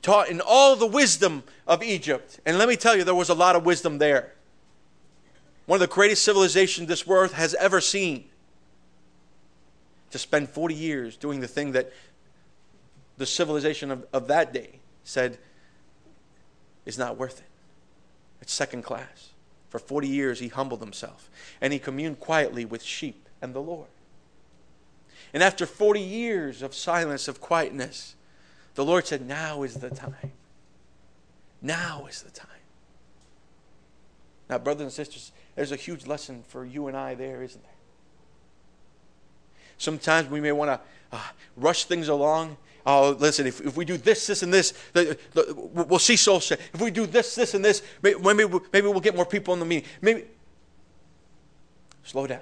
taught 0.00 0.28
in 0.28 0.40
all 0.40 0.76
the 0.76 0.86
wisdom 0.86 1.42
of 1.66 1.82
Egypt? 1.82 2.38
And 2.46 2.56
let 2.56 2.68
me 2.68 2.76
tell 2.76 2.96
you, 2.96 3.02
there 3.02 3.16
was 3.16 3.30
a 3.30 3.34
lot 3.34 3.56
of 3.56 3.66
wisdom 3.66 3.98
there. 3.98 4.32
One 5.66 5.78
of 5.78 5.80
the 5.80 5.92
greatest 5.92 6.22
civilizations 6.22 6.88
this 6.88 7.04
world 7.04 7.32
has 7.32 7.54
ever 7.54 7.80
seen. 7.80 8.26
To 10.12 10.18
spend 10.18 10.50
40 10.50 10.76
years 10.76 11.16
doing 11.16 11.40
the 11.40 11.48
thing 11.48 11.72
that 11.72 11.92
the 13.16 13.26
civilization 13.26 13.90
of, 13.90 14.06
of 14.12 14.28
that 14.28 14.52
day 14.52 14.78
said 15.02 15.38
is 16.86 16.98
not 16.98 17.16
worth 17.16 17.40
it. 17.40 17.46
It's 18.40 18.52
second 18.52 18.82
class. 18.82 19.30
For 19.70 19.78
40 19.78 20.06
years, 20.06 20.38
he 20.38 20.48
humbled 20.48 20.80
himself 20.80 21.30
and 21.60 21.72
he 21.72 21.78
communed 21.78 22.20
quietly 22.20 22.64
with 22.64 22.82
sheep 22.82 23.28
and 23.42 23.54
the 23.54 23.60
Lord. 23.60 23.88
And 25.32 25.42
after 25.42 25.66
40 25.66 26.00
years 26.00 26.62
of 26.62 26.74
silence, 26.74 27.26
of 27.26 27.40
quietness, 27.40 28.14
the 28.74 28.84
Lord 28.84 29.06
said, 29.06 29.26
Now 29.26 29.62
is 29.62 29.74
the 29.74 29.90
time. 29.90 30.32
Now 31.60 32.06
is 32.08 32.22
the 32.22 32.30
time. 32.30 32.48
Now, 34.48 34.58
brothers 34.58 34.82
and 34.82 34.92
sisters, 34.92 35.32
there's 35.56 35.72
a 35.72 35.76
huge 35.76 36.06
lesson 36.06 36.44
for 36.46 36.64
you 36.64 36.86
and 36.86 36.96
I 36.96 37.14
there, 37.14 37.42
isn't 37.42 37.62
there? 37.62 37.72
Sometimes 39.78 40.28
we 40.28 40.40
may 40.40 40.52
want 40.52 40.70
to 40.70 40.80
uh, 41.10 41.20
rush 41.56 41.84
things 41.86 42.08
along. 42.08 42.56
Oh, 42.86 43.16
listen, 43.18 43.46
if, 43.46 43.60
if 43.62 43.76
we 43.76 43.84
do 43.84 43.96
this, 43.96 44.26
this, 44.26 44.42
and 44.42 44.52
this, 44.52 44.74
the, 44.92 45.18
the, 45.32 45.54
we'll 45.54 45.98
see 45.98 46.16
soul. 46.16 46.36
If 46.36 46.80
we 46.80 46.90
do 46.90 47.06
this, 47.06 47.34
this, 47.34 47.54
and 47.54 47.64
this, 47.64 47.82
maybe, 48.02 48.18
maybe 48.20 48.88
we'll 48.88 49.00
get 49.00 49.16
more 49.16 49.24
people 49.24 49.54
in 49.54 49.60
the 49.60 49.66
meeting. 49.66 49.88
Maybe. 50.02 50.24
Slow 52.02 52.26
down. 52.26 52.40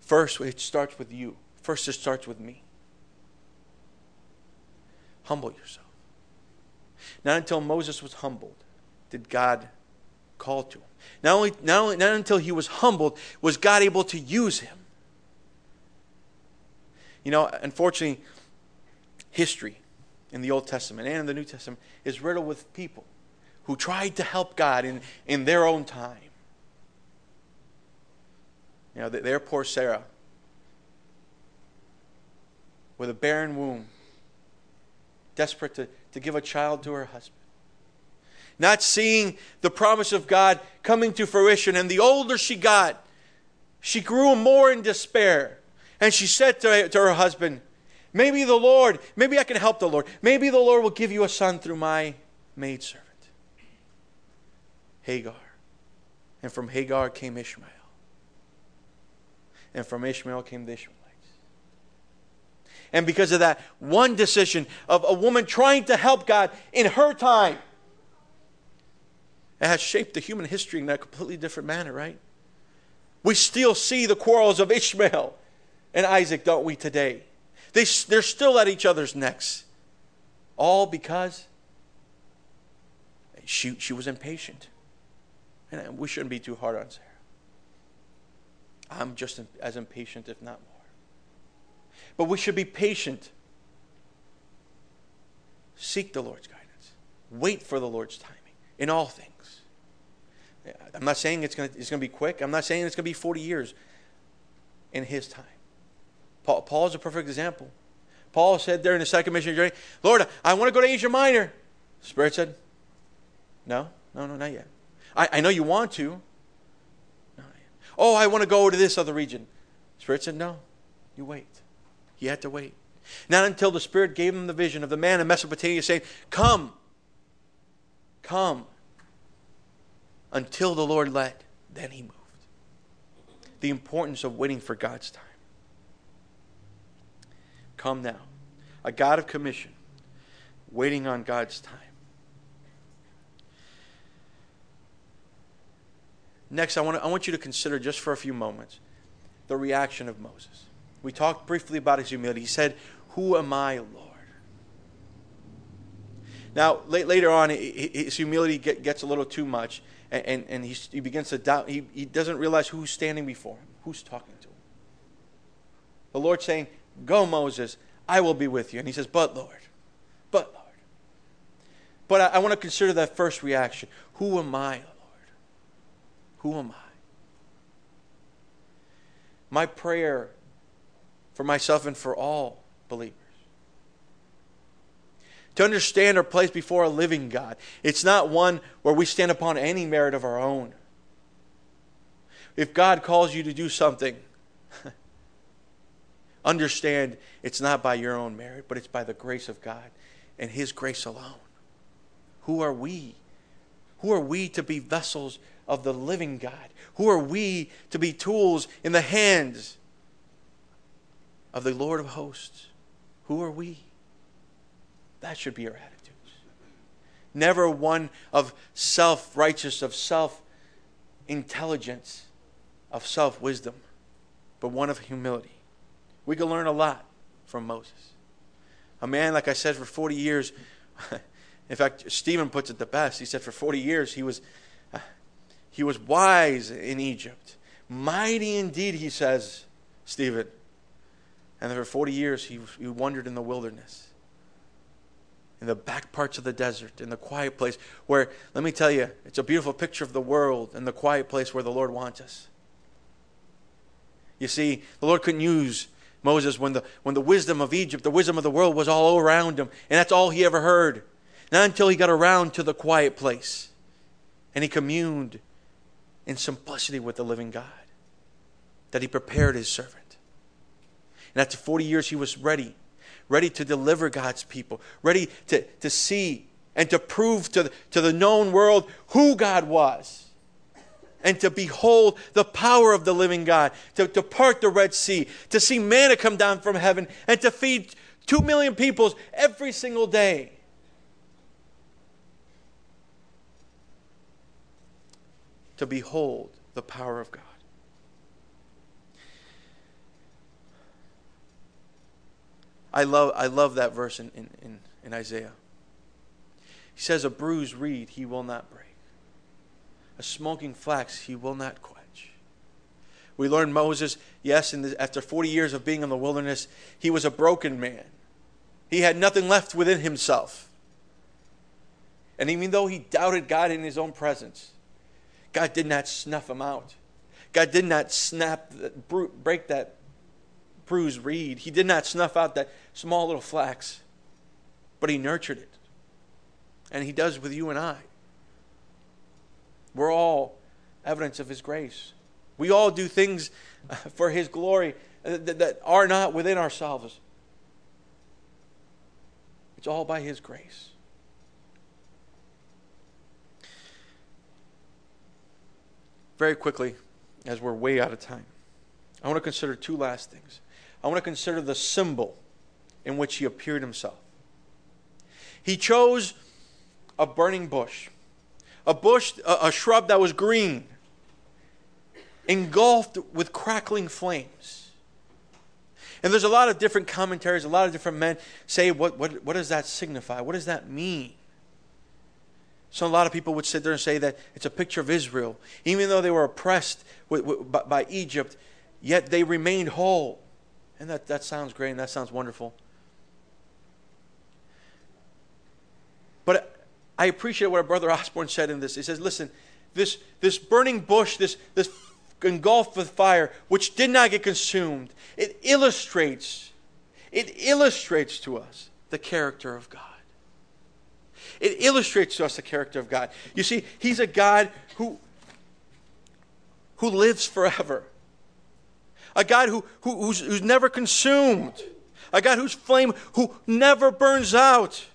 First, 0.00 0.40
it 0.40 0.60
starts 0.60 0.98
with 0.98 1.12
you. 1.12 1.36
First, 1.62 1.88
it 1.88 1.92
starts 1.92 2.26
with 2.26 2.40
me. 2.40 2.62
Humble 5.24 5.52
yourself. 5.52 5.86
Not 7.24 7.38
until 7.38 7.60
Moses 7.60 8.02
was 8.02 8.14
humbled 8.14 8.56
did 9.10 9.28
God 9.28 9.68
call 10.38 10.64
to 10.64 10.78
him. 10.78 10.84
Not, 11.22 11.34
only, 11.34 11.52
not, 11.62 11.80
only, 11.80 11.96
not 11.96 12.14
until 12.14 12.38
he 12.38 12.50
was 12.50 12.66
humbled 12.66 13.16
was 13.40 13.56
God 13.56 13.82
able 13.82 14.02
to 14.04 14.18
use 14.18 14.58
him. 14.58 14.76
You 17.22 17.30
know, 17.30 17.46
unfortunately, 17.62 18.22
history 19.34 19.76
in 20.30 20.42
the 20.42 20.50
Old 20.52 20.66
Testament 20.68 21.08
and 21.08 21.18
in 21.18 21.26
the 21.26 21.34
New 21.34 21.44
Testament 21.44 21.80
is 22.04 22.22
riddled 22.22 22.46
with 22.46 22.72
people 22.72 23.04
who 23.64 23.74
tried 23.74 24.14
to 24.16 24.22
help 24.22 24.54
God 24.54 24.84
in, 24.84 25.00
in 25.26 25.44
their 25.44 25.66
own 25.66 25.84
time. 25.84 26.16
You 28.94 29.02
know, 29.02 29.08
their 29.08 29.40
poor 29.40 29.64
Sarah 29.64 30.04
with 32.96 33.10
a 33.10 33.14
barren 33.14 33.56
womb, 33.56 33.86
desperate 35.34 35.74
to, 35.74 35.88
to 36.12 36.20
give 36.20 36.36
a 36.36 36.40
child 36.40 36.84
to 36.84 36.92
her 36.92 37.06
husband. 37.06 37.40
Not 38.56 38.84
seeing 38.84 39.36
the 39.62 39.70
promise 39.70 40.12
of 40.12 40.28
God 40.28 40.60
coming 40.84 41.12
to 41.14 41.26
fruition. 41.26 41.74
And 41.74 41.90
the 41.90 41.98
older 41.98 42.38
she 42.38 42.54
got, 42.54 43.04
she 43.80 44.00
grew 44.00 44.36
more 44.36 44.70
in 44.70 44.82
despair. 44.82 45.58
And 46.00 46.14
she 46.14 46.28
said 46.28 46.60
to, 46.60 46.88
to 46.88 46.98
her 46.98 47.14
husband, 47.14 47.62
Maybe 48.14 48.44
the 48.44 48.54
Lord, 48.54 49.00
maybe 49.16 49.38
I 49.38 49.44
can 49.44 49.58
help 49.58 49.80
the 49.80 49.88
Lord. 49.88 50.06
Maybe 50.22 50.48
the 50.48 50.58
Lord 50.58 50.82
will 50.82 50.90
give 50.90 51.12
you 51.12 51.24
a 51.24 51.28
son 51.28 51.58
through 51.58 51.76
my 51.76 52.14
maidservant, 52.56 53.04
Hagar. 55.02 55.34
And 56.42 56.50
from 56.50 56.68
Hagar 56.68 57.10
came 57.10 57.36
Ishmael 57.36 57.68
and 59.74 59.84
from 59.84 60.04
Ishmael 60.04 60.42
came 60.42 60.64
the 60.64 60.72
Ishmaelites. 60.72 61.02
And 62.92 63.04
because 63.04 63.32
of 63.32 63.40
that 63.40 63.60
one 63.80 64.14
decision 64.14 64.66
of 64.88 65.04
a 65.06 65.12
woman 65.12 65.46
trying 65.46 65.84
to 65.84 65.96
help 65.96 66.26
God 66.26 66.50
in 66.72 66.86
her 66.86 67.12
time, 67.12 67.58
it 69.60 69.66
has 69.66 69.80
shaped 69.80 70.14
the 70.14 70.20
human 70.20 70.46
history 70.46 70.80
in 70.80 70.88
a 70.88 70.96
completely 70.96 71.36
different 71.36 71.66
manner, 71.66 71.92
right? 71.92 72.18
We 73.24 73.34
still 73.34 73.74
see 73.74 74.06
the 74.06 74.14
quarrels 74.14 74.60
of 74.60 74.70
Ishmael 74.70 75.34
and 75.92 76.06
Isaac, 76.06 76.44
don't 76.44 76.64
we, 76.64 76.76
today? 76.76 77.24
They, 77.74 77.84
they're 78.08 78.22
still 78.22 78.58
at 78.58 78.68
each 78.68 78.86
other's 78.86 79.14
necks. 79.14 79.64
All 80.56 80.86
because 80.86 81.46
she, 83.44 83.76
she 83.78 83.92
was 83.92 84.06
impatient. 84.06 84.68
And 85.70 85.98
we 85.98 86.08
shouldn't 86.08 86.30
be 86.30 86.38
too 86.38 86.54
hard 86.54 86.76
on 86.76 86.88
Sarah. 86.90 87.06
I'm 88.90 89.16
just 89.16 89.40
as 89.60 89.76
impatient, 89.76 90.28
if 90.28 90.40
not 90.40 90.60
more. 90.60 90.82
But 92.16 92.24
we 92.24 92.38
should 92.38 92.54
be 92.54 92.64
patient. 92.64 93.30
Seek 95.74 96.12
the 96.12 96.22
Lord's 96.22 96.46
guidance. 96.46 96.92
Wait 97.32 97.60
for 97.60 97.80
the 97.80 97.88
Lord's 97.88 98.16
timing 98.16 98.38
in 98.78 98.88
all 98.88 99.06
things. 99.06 99.62
I'm 100.94 101.04
not 101.04 101.16
saying 101.16 101.42
it's 101.42 101.56
going 101.56 101.68
to, 101.68 101.76
it's 101.76 101.90
going 101.90 102.00
to 102.00 102.06
be 102.06 102.12
quick. 102.12 102.40
I'm 102.40 102.52
not 102.52 102.64
saying 102.64 102.86
it's 102.86 102.94
going 102.94 103.02
to 103.02 103.10
be 103.10 103.14
40 103.14 103.40
years 103.40 103.74
in 104.92 105.04
His 105.04 105.26
time. 105.26 105.44
Paul, 106.44 106.62
Paul 106.62 106.86
is 106.86 106.94
a 106.94 106.98
perfect 106.98 107.28
example. 107.28 107.70
Paul 108.32 108.58
said 108.58 108.82
there 108.82 108.94
in 108.94 109.00
the 109.00 109.06
second 109.06 109.32
mission 109.32 109.54
journey, 109.54 109.72
Lord, 110.02 110.26
I 110.44 110.54
want 110.54 110.68
to 110.68 110.72
go 110.72 110.80
to 110.80 110.86
Asia 110.86 111.08
Minor. 111.08 111.52
Spirit 112.00 112.34
said, 112.34 112.54
No, 113.66 113.88
no, 114.14 114.26
no, 114.26 114.36
not 114.36 114.52
yet. 114.52 114.66
I, 115.16 115.28
I 115.32 115.40
know 115.40 115.48
you 115.48 115.62
want 115.62 115.92
to. 115.92 116.20
Oh, 117.96 118.14
I 118.14 118.26
want 118.26 118.42
to 118.42 118.48
go 118.48 118.70
to 118.70 118.76
this 118.76 118.98
other 118.98 119.14
region. 119.14 119.46
Spirit 119.98 120.24
said, 120.24 120.34
No, 120.34 120.58
you 121.16 121.24
wait. 121.24 121.46
He 122.16 122.26
had 122.26 122.42
to 122.42 122.50
wait. 122.50 122.74
Not 123.28 123.44
until 123.44 123.70
the 123.70 123.80
Spirit 123.80 124.14
gave 124.14 124.34
him 124.34 124.46
the 124.46 124.52
vision 124.52 124.82
of 124.82 124.90
the 124.90 124.96
man 124.96 125.20
in 125.20 125.26
Mesopotamia 125.26 125.82
saying, 125.82 126.02
Come, 126.30 126.72
come. 128.22 128.66
Until 130.32 130.74
the 130.74 130.84
Lord 130.84 131.12
led, 131.12 131.34
then 131.72 131.92
he 131.92 132.02
moved. 132.02 132.14
The 133.60 133.70
importance 133.70 134.24
of 134.24 134.36
waiting 134.36 134.58
for 134.58 134.74
God's 134.74 135.10
time. 135.12 135.22
Come 137.84 138.00
now. 138.00 138.16
A 138.82 138.90
God 138.90 139.18
of 139.18 139.26
commission, 139.26 139.70
waiting 140.72 141.06
on 141.06 141.22
God's 141.22 141.60
time. 141.60 141.76
Next, 146.48 146.78
I 146.78 146.80
want, 146.80 146.96
to, 146.96 147.04
I 147.04 147.08
want 147.08 147.26
you 147.26 147.32
to 147.32 147.38
consider 147.38 147.78
just 147.78 148.00
for 148.00 148.14
a 148.14 148.16
few 148.16 148.32
moments 148.32 148.80
the 149.48 149.58
reaction 149.58 150.08
of 150.08 150.18
Moses. 150.18 150.64
We 151.02 151.12
talked 151.12 151.46
briefly 151.46 151.76
about 151.76 151.98
his 151.98 152.08
humility. 152.08 152.40
He 152.40 152.46
said, 152.46 152.74
Who 153.10 153.36
am 153.36 153.52
I, 153.52 153.76
Lord? 153.76 154.08
Now, 156.54 156.80
later 156.86 157.28
on, 157.30 157.50
his 157.50 158.16
humility 158.16 158.56
gets 158.56 159.02
a 159.02 159.06
little 159.06 159.26
too 159.26 159.44
much, 159.44 159.82
and, 160.10 160.46
and 160.48 160.64
he 160.64 161.00
begins 161.00 161.28
to 161.28 161.36
doubt. 161.36 161.68
He, 161.68 161.84
he 161.92 162.06
doesn't 162.06 162.38
realize 162.38 162.68
who's 162.68 162.90
standing 162.90 163.26
before 163.26 163.56
him, 163.56 163.66
who's 163.82 164.02
talking 164.02 164.36
to 164.40 164.48
him. 164.48 164.54
The 166.12 166.20
Lord 166.20 166.40
saying, 166.40 166.68
Go, 167.04 167.26
Moses, 167.26 167.76
I 168.08 168.20
will 168.20 168.34
be 168.34 168.48
with 168.48 168.72
you. 168.72 168.78
And 168.78 168.88
he 168.88 168.92
says, 168.92 169.06
But, 169.06 169.34
Lord, 169.34 169.48
but, 170.30 170.52
Lord. 170.52 170.64
But 172.08 172.20
I, 172.20 172.26
I 172.26 172.38
want 172.38 172.52
to 172.52 172.56
consider 172.56 172.92
that 172.94 173.16
first 173.16 173.42
reaction. 173.42 173.88
Who 174.14 174.38
am 174.38 174.54
I, 174.54 174.76
Lord? 174.76 174.84
Who 176.38 176.54
am 176.54 176.70
I? 176.70 176.74
My 179.50 179.66
prayer 179.66 180.30
for 181.34 181.44
myself 181.44 181.86
and 181.86 181.96
for 181.96 182.14
all 182.16 182.62
believers 182.88 183.18
to 185.54 185.64
understand 185.64 186.16
our 186.16 186.24
place 186.24 186.50
before 186.50 186.84
a 186.84 186.88
living 186.88 187.28
God. 187.28 187.56
It's 187.82 188.04
not 188.04 188.28
one 188.28 188.60
where 188.82 188.94
we 188.94 189.04
stand 189.04 189.30
upon 189.30 189.56
any 189.56 189.86
merit 189.86 190.14
of 190.14 190.24
our 190.24 190.38
own. 190.38 190.74
If 192.56 192.74
God 192.74 193.02
calls 193.02 193.34
you 193.34 193.42
to 193.44 193.52
do 193.52 193.68
something, 193.68 194.16
Understand 196.44 197.16
it's 197.42 197.60
not 197.60 197.82
by 197.82 197.94
your 197.94 198.16
own 198.16 198.36
merit, 198.36 198.66
but 198.68 198.76
it's 198.76 198.86
by 198.86 199.04
the 199.04 199.14
grace 199.14 199.48
of 199.48 199.62
God 199.62 199.90
and 200.38 200.50
His 200.50 200.72
grace 200.72 201.04
alone. 201.04 201.40
Who 202.42 202.60
are 202.60 202.72
we? 202.72 203.14
Who 204.00 204.12
are 204.12 204.20
we 204.20 204.48
to 204.50 204.62
be 204.62 204.78
vessels 204.78 205.38
of 205.66 205.82
the 205.82 205.94
living 205.94 206.36
God? 206.36 206.68
Who 206.96 207.08
are 207.08 207.18
we 207.18 207.70
to 207.90 207.98
be 207.98 208.12
tools 208.12 208.68
in 208.82 208.92
the 208.92 209.00
hands 209.00 209.78
of 211.54 211.64
the 211.64 211.72
Lord 211.72 212.00
of 212.00 212.08
hosts? 212.08 212.66
Who 213.28 213.42
are 213.42 213.50
we? 213.50 213.78
That 215.20 215.38
should 215.38 215.54
be 215.54 215.66
our 215.66 215.74
attitudes. 215.74 216.32
Never 217.32 217.70
one 217.70 218.10
of 218.32 218.52
self 218.74 219.34
righteous, 219.34 219.80
of 219.80 219.94
self 219.94 220.42
intelligence, 221.26 222.26
of 222.92 223.06
self 223.06 223.40
wisdom, 223.40 223.74
but 224.60 224.68
one 224.68 224.90
of 224.90 224.98
humility. 224.98 225.53
We 226.26 226.36
can 226.36 226.46
learn 226.46 226.66
a 226.66 226.72
lot 226.72 227.04
from 227.46 227.66
Moses. 227.66 228.12
A 229.02 229.06
man, 229.06 229.34
like 229.34 229.48
I 229.48 229.52
said, 229.52 229.76
for 229.76 229.84
40 229.84 230.14
years, 230.14 230.52
in 231.68 231.76
fact, 231.76 232.10
Stephen 232.10 232.48
puts 232.48 232.70
it 232.70 232.78
the 232.78 232.86
best. 232.86 233.18
He 233.18 233.26
said 233.26 233.42
for 233.42 233.52
40 233.52 233.78
years 233.78 234.14
he 234.14 234.22
was, 234.22 234.40
he 235.70 235.82
was 235.82 235.98
wise 235.98 236.70
in 236.70 237.00
Egypt. 237.00 237.56
Mighty 237.88 238.56
indeed, 238.56 238.94
he 238.94 239.10
says, 239.10 239.64
Stephen. 240.04 240.46
And 241.60 241.72
for 241.72 241.84
40 241.84 242.12
years 242.12 242.44
he, 242.44 242.60
he 242.78 242.86
wandered 242.86 243.26
in 243.26 243.34
the 243.34 243.42
wilderness, 243.42 244.08
in 245.60 245.66
the 245.66 245.74
back 245.74 246.12
parts 246.12 246.38
of 246.38 246.44
the 246.44 246.52
desert, 246.52 247.00
in 247.00 247.10
the 247.10 247.16
quiet 247.16 247.56
place 247.56 247.78
where, 248.06 248.30
let 248.54 248.64
me 248.64 248.72
tell 248.72 248.90
you, 248.90 249.10
it's 249.24 249.38
a 249.38 249.42
beautiful 249.42 249.72
picture 249.72 250.04
of 250.04 250.12
the 250.12 250.20
world 250.20 250.70
and 250.74 250.86
the 250.86 250.92
quiet 250.92 251.28
place 251.28 251.54
where 251.54 251.62
the 251.62 251.70
Lord 251.70 251.90
wants 251.90 252.20
us. 252.20 252.48
You 254.38 254.48
see, 254.48 254.82
the 255.00 255.06
Lord 255.06 255.22
couldn't 255.22 255.40
use 255.40 255.88
Moses 256.24 256.58
when 256.58 256.72
the, 256.72 256.82
when 257.04 257.14
the 257.14 257.20
wisdom 257.20 257.60
of 257.60 257.72
Egypt, 257.72 258.02
the 258.02 258.10
wisdom 258.10 258.36
of 258.36 258.42
the 258.42 258.50
world 258.50 258.74
was 258.74 258.88
all 258.88 259.18
around 259.18 259.60
him, 259.60 259.68
and 259.88 259.98
that's 259.98 260.10
all 260.10 260.30
he 260.30 260.44
ever 260.44 260.62
heard. 260.62 261.04
Not 261.52 261.66
until 261.66 261.88
he 261.88 261.94
got 261.94 262.10
around 262.10 262.54
to 262.54 262.64
the 262.64 262.74
quiet 262.74 263.14
place 263.14 263.68
and 264.54 264.64
he 264.64 264.68
communed 264.68 265.38
in 266.26 266.36
simplicity 266.36 266.98
with 266.98 267.16
the 267.16 267.24
living 267.24 267.50
God 267.50 267.64
that 268.90 269.02
he 269.02 269.08
prepared 269.08 269.54
his 269.54 269.68
servant. 269.68 270.16
And 271.34 271.42
after 271.42 271.56
40 271.56 271.84
years, 271.84 272.08
he 272.08 272.16
was 272.16 272.38
ready, 272.38 272.74
ready 273.28 273.50
to 273.50 273.64
deliver 273.64 274.08
God's 274.08 274.44
people, 274.44 274.80
ready 275.02 275.28
to, 275.48 275.62
to 275.80 275.90
see 275.90 276.46
and 276.74 276.88
to 276.90 276.98
prove 276.98 277.50
to 277.52 277.64
the, 277.64 277.72
to 277.90 278.00
the 278.00 278.12
known 278.12 278.52
world 278.52 278.90
who 279.08 279.36
God 279.36 279.64
was 279.64 280.23
and 281.24 281.40
to 281.40 281.50
behold 281.50 282.18
the 282.34 282.44
power 282.44 282.92
of 282.92 283.04
the 283.04 283.14
living 283.14 283.44
God, 283.44 283.72
to, 283.94 284.06
to 284.06 284.22
part 284.22 284.60
the 284.60 284.68
Red 284.68 284.94
Sea, 284.94 285.26
to 285.48 285.58
see 285.58 285.78
manna 285.78 286.16
come 286.16 286.36
down 286.36 286.60
from 286.60 286.76
heaven, 286.76 287.08
and 287.26 287.40
to 287.40 287.50
feed 287.50 287.94
two 288.26 288.40
million 288.40 288.74
people 288.74 289.14
every 289.32 289.72
single 289.72 290.06
day. 290.06 290.52
To 295.78 295.86
behold 295.86 296.50
the 296.74 296.82
power 296.82 297.20
of 297.20 297.32
God. 297.32 297.42
I 302.92 303.02
love, 303.02 303.32
I 303.34 303.46
love 303.46 303.74
that 303.74 303.92
verse 303.92 304.20
in, 304.20 304.30
in, 304.36 304.78
in 305.02 305.12
Isaiah. 305.12 305.50
He 306.94 307.00
says, 307.00 307.24
A 307.24 307.30
bruised 307.30 307.74
reed 307.74 308.10
he 308.10 308.24
will 308.24 308.44
not 308.44 308.70
break 308.70 308.93
a 310.18 310.22
smoking 310.22 310.74
flax 310.74 311.22
he 311.22 311.34
will 311.34 311.54
not 311.54 311.82
quench. 311.82 312.30
We 313.36 313.48
learn 313.48 313.72
Moses, 313.72 314.16
yes, 314.42 314.70
the, 314.70 314.94
after 315.00 315.20
40 315.20 315.48
years 315.48 315.72
of 315.72 315.84
being 315.84 316.02
in 316.02 316.08
the 316.08 316.16
wilderness, 316.16 316.68
he 316.98 317.10
was 317.10 317.24
a 317.24 317.30
broken 317.30 317.80
man. 317.80 318.04
He 318.88 319.00
had 319.00 319.16
nothing 319.16 319.48
left 319.48 319.74
within 319.74 320.00
himself. 320.00 320.68
And 322.38 322.50
even 322.50 322.70
though 322.70 322.86
he 322.86 322.98
doubted 322.98 323.48
God 323.48 323.70
in 323.70 323.82
his 323.82 323.98
own 323.98 324.12
presence, 324.12 324.70
God 325.52 325.72
did 325.72 325.86
not 325.86 326.06
snuff 326.08 326.50
him 326.50 326.62
out. 326.62 326.94
God 327.52 327.70
did 327.70 327.84
not 327.84 328.12
snap, 328.12 328.72
break 329.08 329.68
that 329.68 329.96
bruised 330.86 331.24
reed. 331.24 331.60
He 331.60 331.70
did 331.70 331.86
not 331.86 332.06
snuff 332.06 332.36
out 332.36 332.54
that 332.56 332.68
small 332.92 333.26
little 333.26 333.40
flax, 333.40 334.00
but 335.00 335.10
he 335.10 335.18
nurtured 335.18 335.58
it. 335.58 335.70
And 336.90 337.04
he 337.04 337.12
does 337.12 337.40
with 337.40 337.52
you 337.52 337.70
and 337.70 337.78
I. 337.78 337.98
We're 339.94 340.12
all 340.12 340.58
evidence 341.04 341.40
of 341.40 341.48
His 341.48 341.62
grace. 341.62 342.12
We 342.58 342.70
all 342.70 342.90
do 342.90 343.08
things 343.08 343.50
uh, 343.88 343.94
for 343.94 344.30
His 344.30 344.48
glory 344.48 344.94
that 345.22 345.80
are 345.84 346.06
not 346.06 346.32
within 346.32 346.58
ourselves. 346.58 347.20
It's 349.78 349.86
all 349.86 350.04
by 350.04 350.20
His 350.20 350.40
grace. 350.40 350.90
Very 356.38 356.56
quickly, 356.56 356.96
as 357.46 357.60
we're 357.60 357.72
way 357.72 358.00
out 358.00 358.12
of 358.12 358.18
time, 358.18 358.46
I 359.22 359.28
want 359.28 359.36
to 359.36 359.40
consider 359.40 359.74
two 359.74 359.96
last 359.96 360.30
things. 360.30 360.60
I 361.02 361.06
want 361.06 361.18
to 361.18 361.22
consider 361.22 361.60
the 361.60 361.74
symbol 361.74 362.36
in 363.04 363.16
which 363.16 363.36
He 363.36 363.44
appeared 363.44 363.82
Himself. 363.82 364.18
He 365.62 365.76
chose 365.76 366.34
a 367.18 367.26
burning 367.26 367.68
bush 367.68 368.08
a 368.86 368.94
bush, 368.94 369.34
a, 369.46 369.68
a 369.68 369.72
shrub 369.72 370.08
that 370.08 370.20
was 370.20 370.32
green, 370.32 370.84
engulfed 372.48 373.18
with 373.32 373.52
crackling 373.52 374.08
flames. 374.08 374.90
And 376.22 376.32
there's 376.32 376.44
a 376.44 376.48
lot 376.48 376.68
of 376.68 376.78
different 376.78 377.06
commentaries, 377.06 377.64
a 377.64 377.68
lot 377.68 377.86
of 377.86 377.92
different 377.92 378.16
men 378.16 378.38
say, 378.66 378.90
what, 378.90 379.18
what, 379.18 379.44
what 379.44 379.52
does 379.54 379.68
that 379.68 379.84
signify? 379.84 380.40
What 380.40 380.54
does 380.54 380.64
that 380.64 380.88
mean? 380.88 381.32
So 382.90 383.06
a 383.06 383.08
lot 383.08 383.26
of 383.26 383.32
people 383.32 383.54
would 383.54 383.66
sit 383.66 383.82
there 383.82 383.92
and 383.92 384.00
say 384.00 384.18
that 384.18 384.38
it's 384.54 384.64
a 384.64 384.70
picture 384.70 385.00
of 385.00 385.10
Israel. 385.10 385.58
Even 385.84 386.08
though 386.08 386.20
they 386.20 386.30
were 386.30 386.44
oppressed 386.44 387.04
with, 387.28 387.44
with, 387.44 387.70
by, 387.70 387.82
by 387.82 388.06
Egypt, 388.08 388.56
yet 389.02 389.26
they 389.26 389.42
remained 389.42 389.90
whole. 389.90 390.38
And 390.98 391.10
that, 391.10 391.26
that 391.26 391.44
sounds 391.44 391.72
great 391.72 391.90
and 391.90 392.00
that 392.00 392.08
sounds 392.08 392.30
wonderful. 392.30 392.72
But 396.44 396.73
I 397.18 397.26
appreciate 397.26 397.68
what 397.68 397.78
our 397.78 397.84
brother 397.84 398.10
Osborne 398.10 398.48
said 398.48 398.70
in 398.70 398.80
this. 398.80 398.94
He 398.94 399.02
says, 399.02 399.20
listen, 399.20 399.50
this, 399.94 400.18
this 400.40 400.58
burning 400.58 401.00
bush, 401.00 401.36
this, 401.36 401.56
this 401.74 401.88
engulfed 402.42 402.96
with 402.96 403.10
fire, 403.10 403.52
which 403.68 403.94
did 403.94 404.10
not 404.10 404.30
get 404.30 404.42
consumed, 404.42 405.10
it 405.36 405.58
illustrates, 405.62 406.72
it 407.32 407.52
illustrates 407.56 408.38
to 408.40 408.58
us 408.58 408.90
the 409.10 409.18
character 409.18 409.74
of 409.76 409.88
God. 409.88 410.02
It 411.60 411.76
illustrates 411.80 412.36
to 412.36 412.44
us 412.44 412.56
the 412.56 412.62
character 412.62 412.98
of 412.98 413.08
God. 413.08 413.30
You 413.54 413.62
see, 413.62 413.84
He's 413.98 414.20
a 414.20 414.26
God 414.26 414.70
who, 414.96 415.18
who 416.96 417.10
lives 417.10 417.46
forever, 417.46 418.04
a 419.36 419.44
God 419.44 419.68
who, 419.68 419.84
who, 420.02 420.20
who's, 420.22 420.40
who's 420.40 420.62
never 420.62 420.88
consumed, 420.88 421.74
a 422.32 422.42
God 422.42 422.58
whose 422.58 422.72
flame 422.72 423.14
who 423.34 423.54
never 423.66 424.10
burns 424.10 424.54
out, 424.54 425.06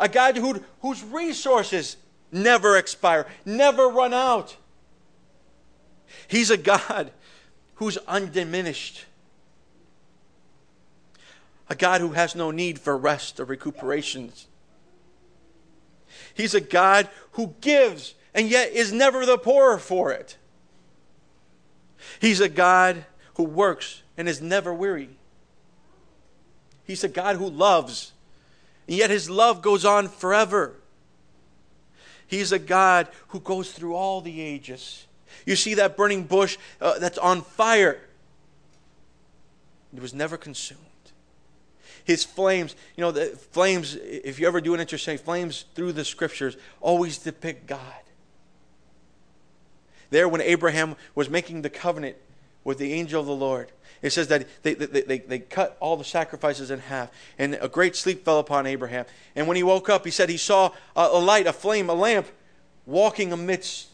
a 0.00 0.08
God 0.08 0.36
who, 0.36 0.60
whose 0.80 1.04
resources 1.04 1.96
never 2.32 2.76
expire, 2.76 3.26
never 3.44 3.86
run 3.86 4.12
out. 4.12 4.56
He's 6.26 6.50
a 6.50 6.56
God 6.56 7.12
who's 7.74 7.96
undiminished. 8.08 9.04
A 11.68 11.76
God 11.76 12.00
who 12.00 12.10
has 12.10 12.34
no 12.34 12.50
need 12.50 12.80
for 12.80 12.96
rest 12.96 13.38
or 13.38 13.44
recuperation. 13.44 14.32
He's 16.34 16.54
a 16.54 16.60
God 16.60 17.08
who 17.32 17.54
gives 17.60 18.14
and 18.34 18.48
yet 18.48 18.72
is 18.72 18.92
never 18.92 19.26
the 19.26 19.38
poorer 19.38 19.78
for 19.78 20.10
it. 20.12 20.36
He's 22.20 22.40
a 22.40 22.48
God 22.48 23.04
who 23.34 23.44
works 23.44 24.02
and 24.16 24.28
is 24.28 24.40
never 24.40 24.72
weary. 24.72 25.10
He's 26.84 27.04
a 27.04 27.08
God 27.08 27.36
who 27.36 27.48
loves, 27.48 28.12
and 28.86 28.96
yet 28.96 29.10
his 29.10 29.30
love 29.30 29.62
goes 29.62 29.84
on 29.84 30.08
forever. 30.08 30.76
He's 32.26 32.52
a 32.52 32.58
God 32.58 33.08
who 33.28 33.40
goes 33.40 33.72
through 33.72 33.94
all 33.94 34.20
the 34.20 34.40
ages. 34.40 35.06
You 35.46 35.56
see 35.56 35.74
that 35.74 35.96
burning 35.96 36.24
bush 36.24 36.58
uh, 36.80 36.98
that's 36.98 37.18
on 37.18 37.42
fire. 37.42 38.00
It 39.94 40.00
was 40.00 40.14
never 40.14 40.36
consumed. 40.36 40.80
His 42.04 42.24
flames, 42.24 42.76
you 42.96 43.02
know, 43.02 43.10
the 43.10 43.26
flames, 43.26 43.94
if 43.94 44.38
you 44.38 44.46
ever 44.46 44.60
do 44.60 44.74
an 44.74 44.80
interesting, 44.80 45.18
flames 45.18 45.64
through 45.74 45.92
the 45.92 46.04
scriptures 46.04 46.56
always 46.80 47.18
depict 47.18 47.66
God. 47.66 47.82
There, 50.10 50.28
when 50.28 50.40
Abraham 50.40 50.96
was 51.14 51.30
making 51.30 51.62
the 51.62 51.70
covenant 51.70 52.16
with 52.64 52.78
the 52.78 52.92
angel 52.92 53.20
of 53.20 53.26
the 53.26 53.34
Lord, 53.34 53.70
it 54.02 54.10
says 54.10 54.28
that 54.28 54.46
they, 54.62 54.74
they, 54.74 55.02
they, 55.02 55.18
they 55.18 55.38
cut 55.38 55.76
all 55.80 55.96
the 55.96 56.04
sacrifices 56.04 56.70
in 56.70 56.78
half, 56.78 57.10
and 57.38 57.58
a 57.60 57.68
great 57.68 57.96
sleep 57.96 58.24
fell 58.24 58.38
upon 58.38 58.66
Abraham. 58.66 59.04
And 59.36 59.46
when 59.46 59.56
he 59.56 59.62
woke 59.62 59.88
up, 59.88 60.04
he 60.04 60.10
said 60.10 60.28
he 60.28 60.38
saw 60.38 60.72
a, 60.96 61.08
a 61.12 61.18
light, 61.18 61.46
a 61.46 61.52
flame, 61.52 61.90
a 61.90 61.94
lamp 61.94 62.26
walking 62.86 63.32
amidst 63.32 63.88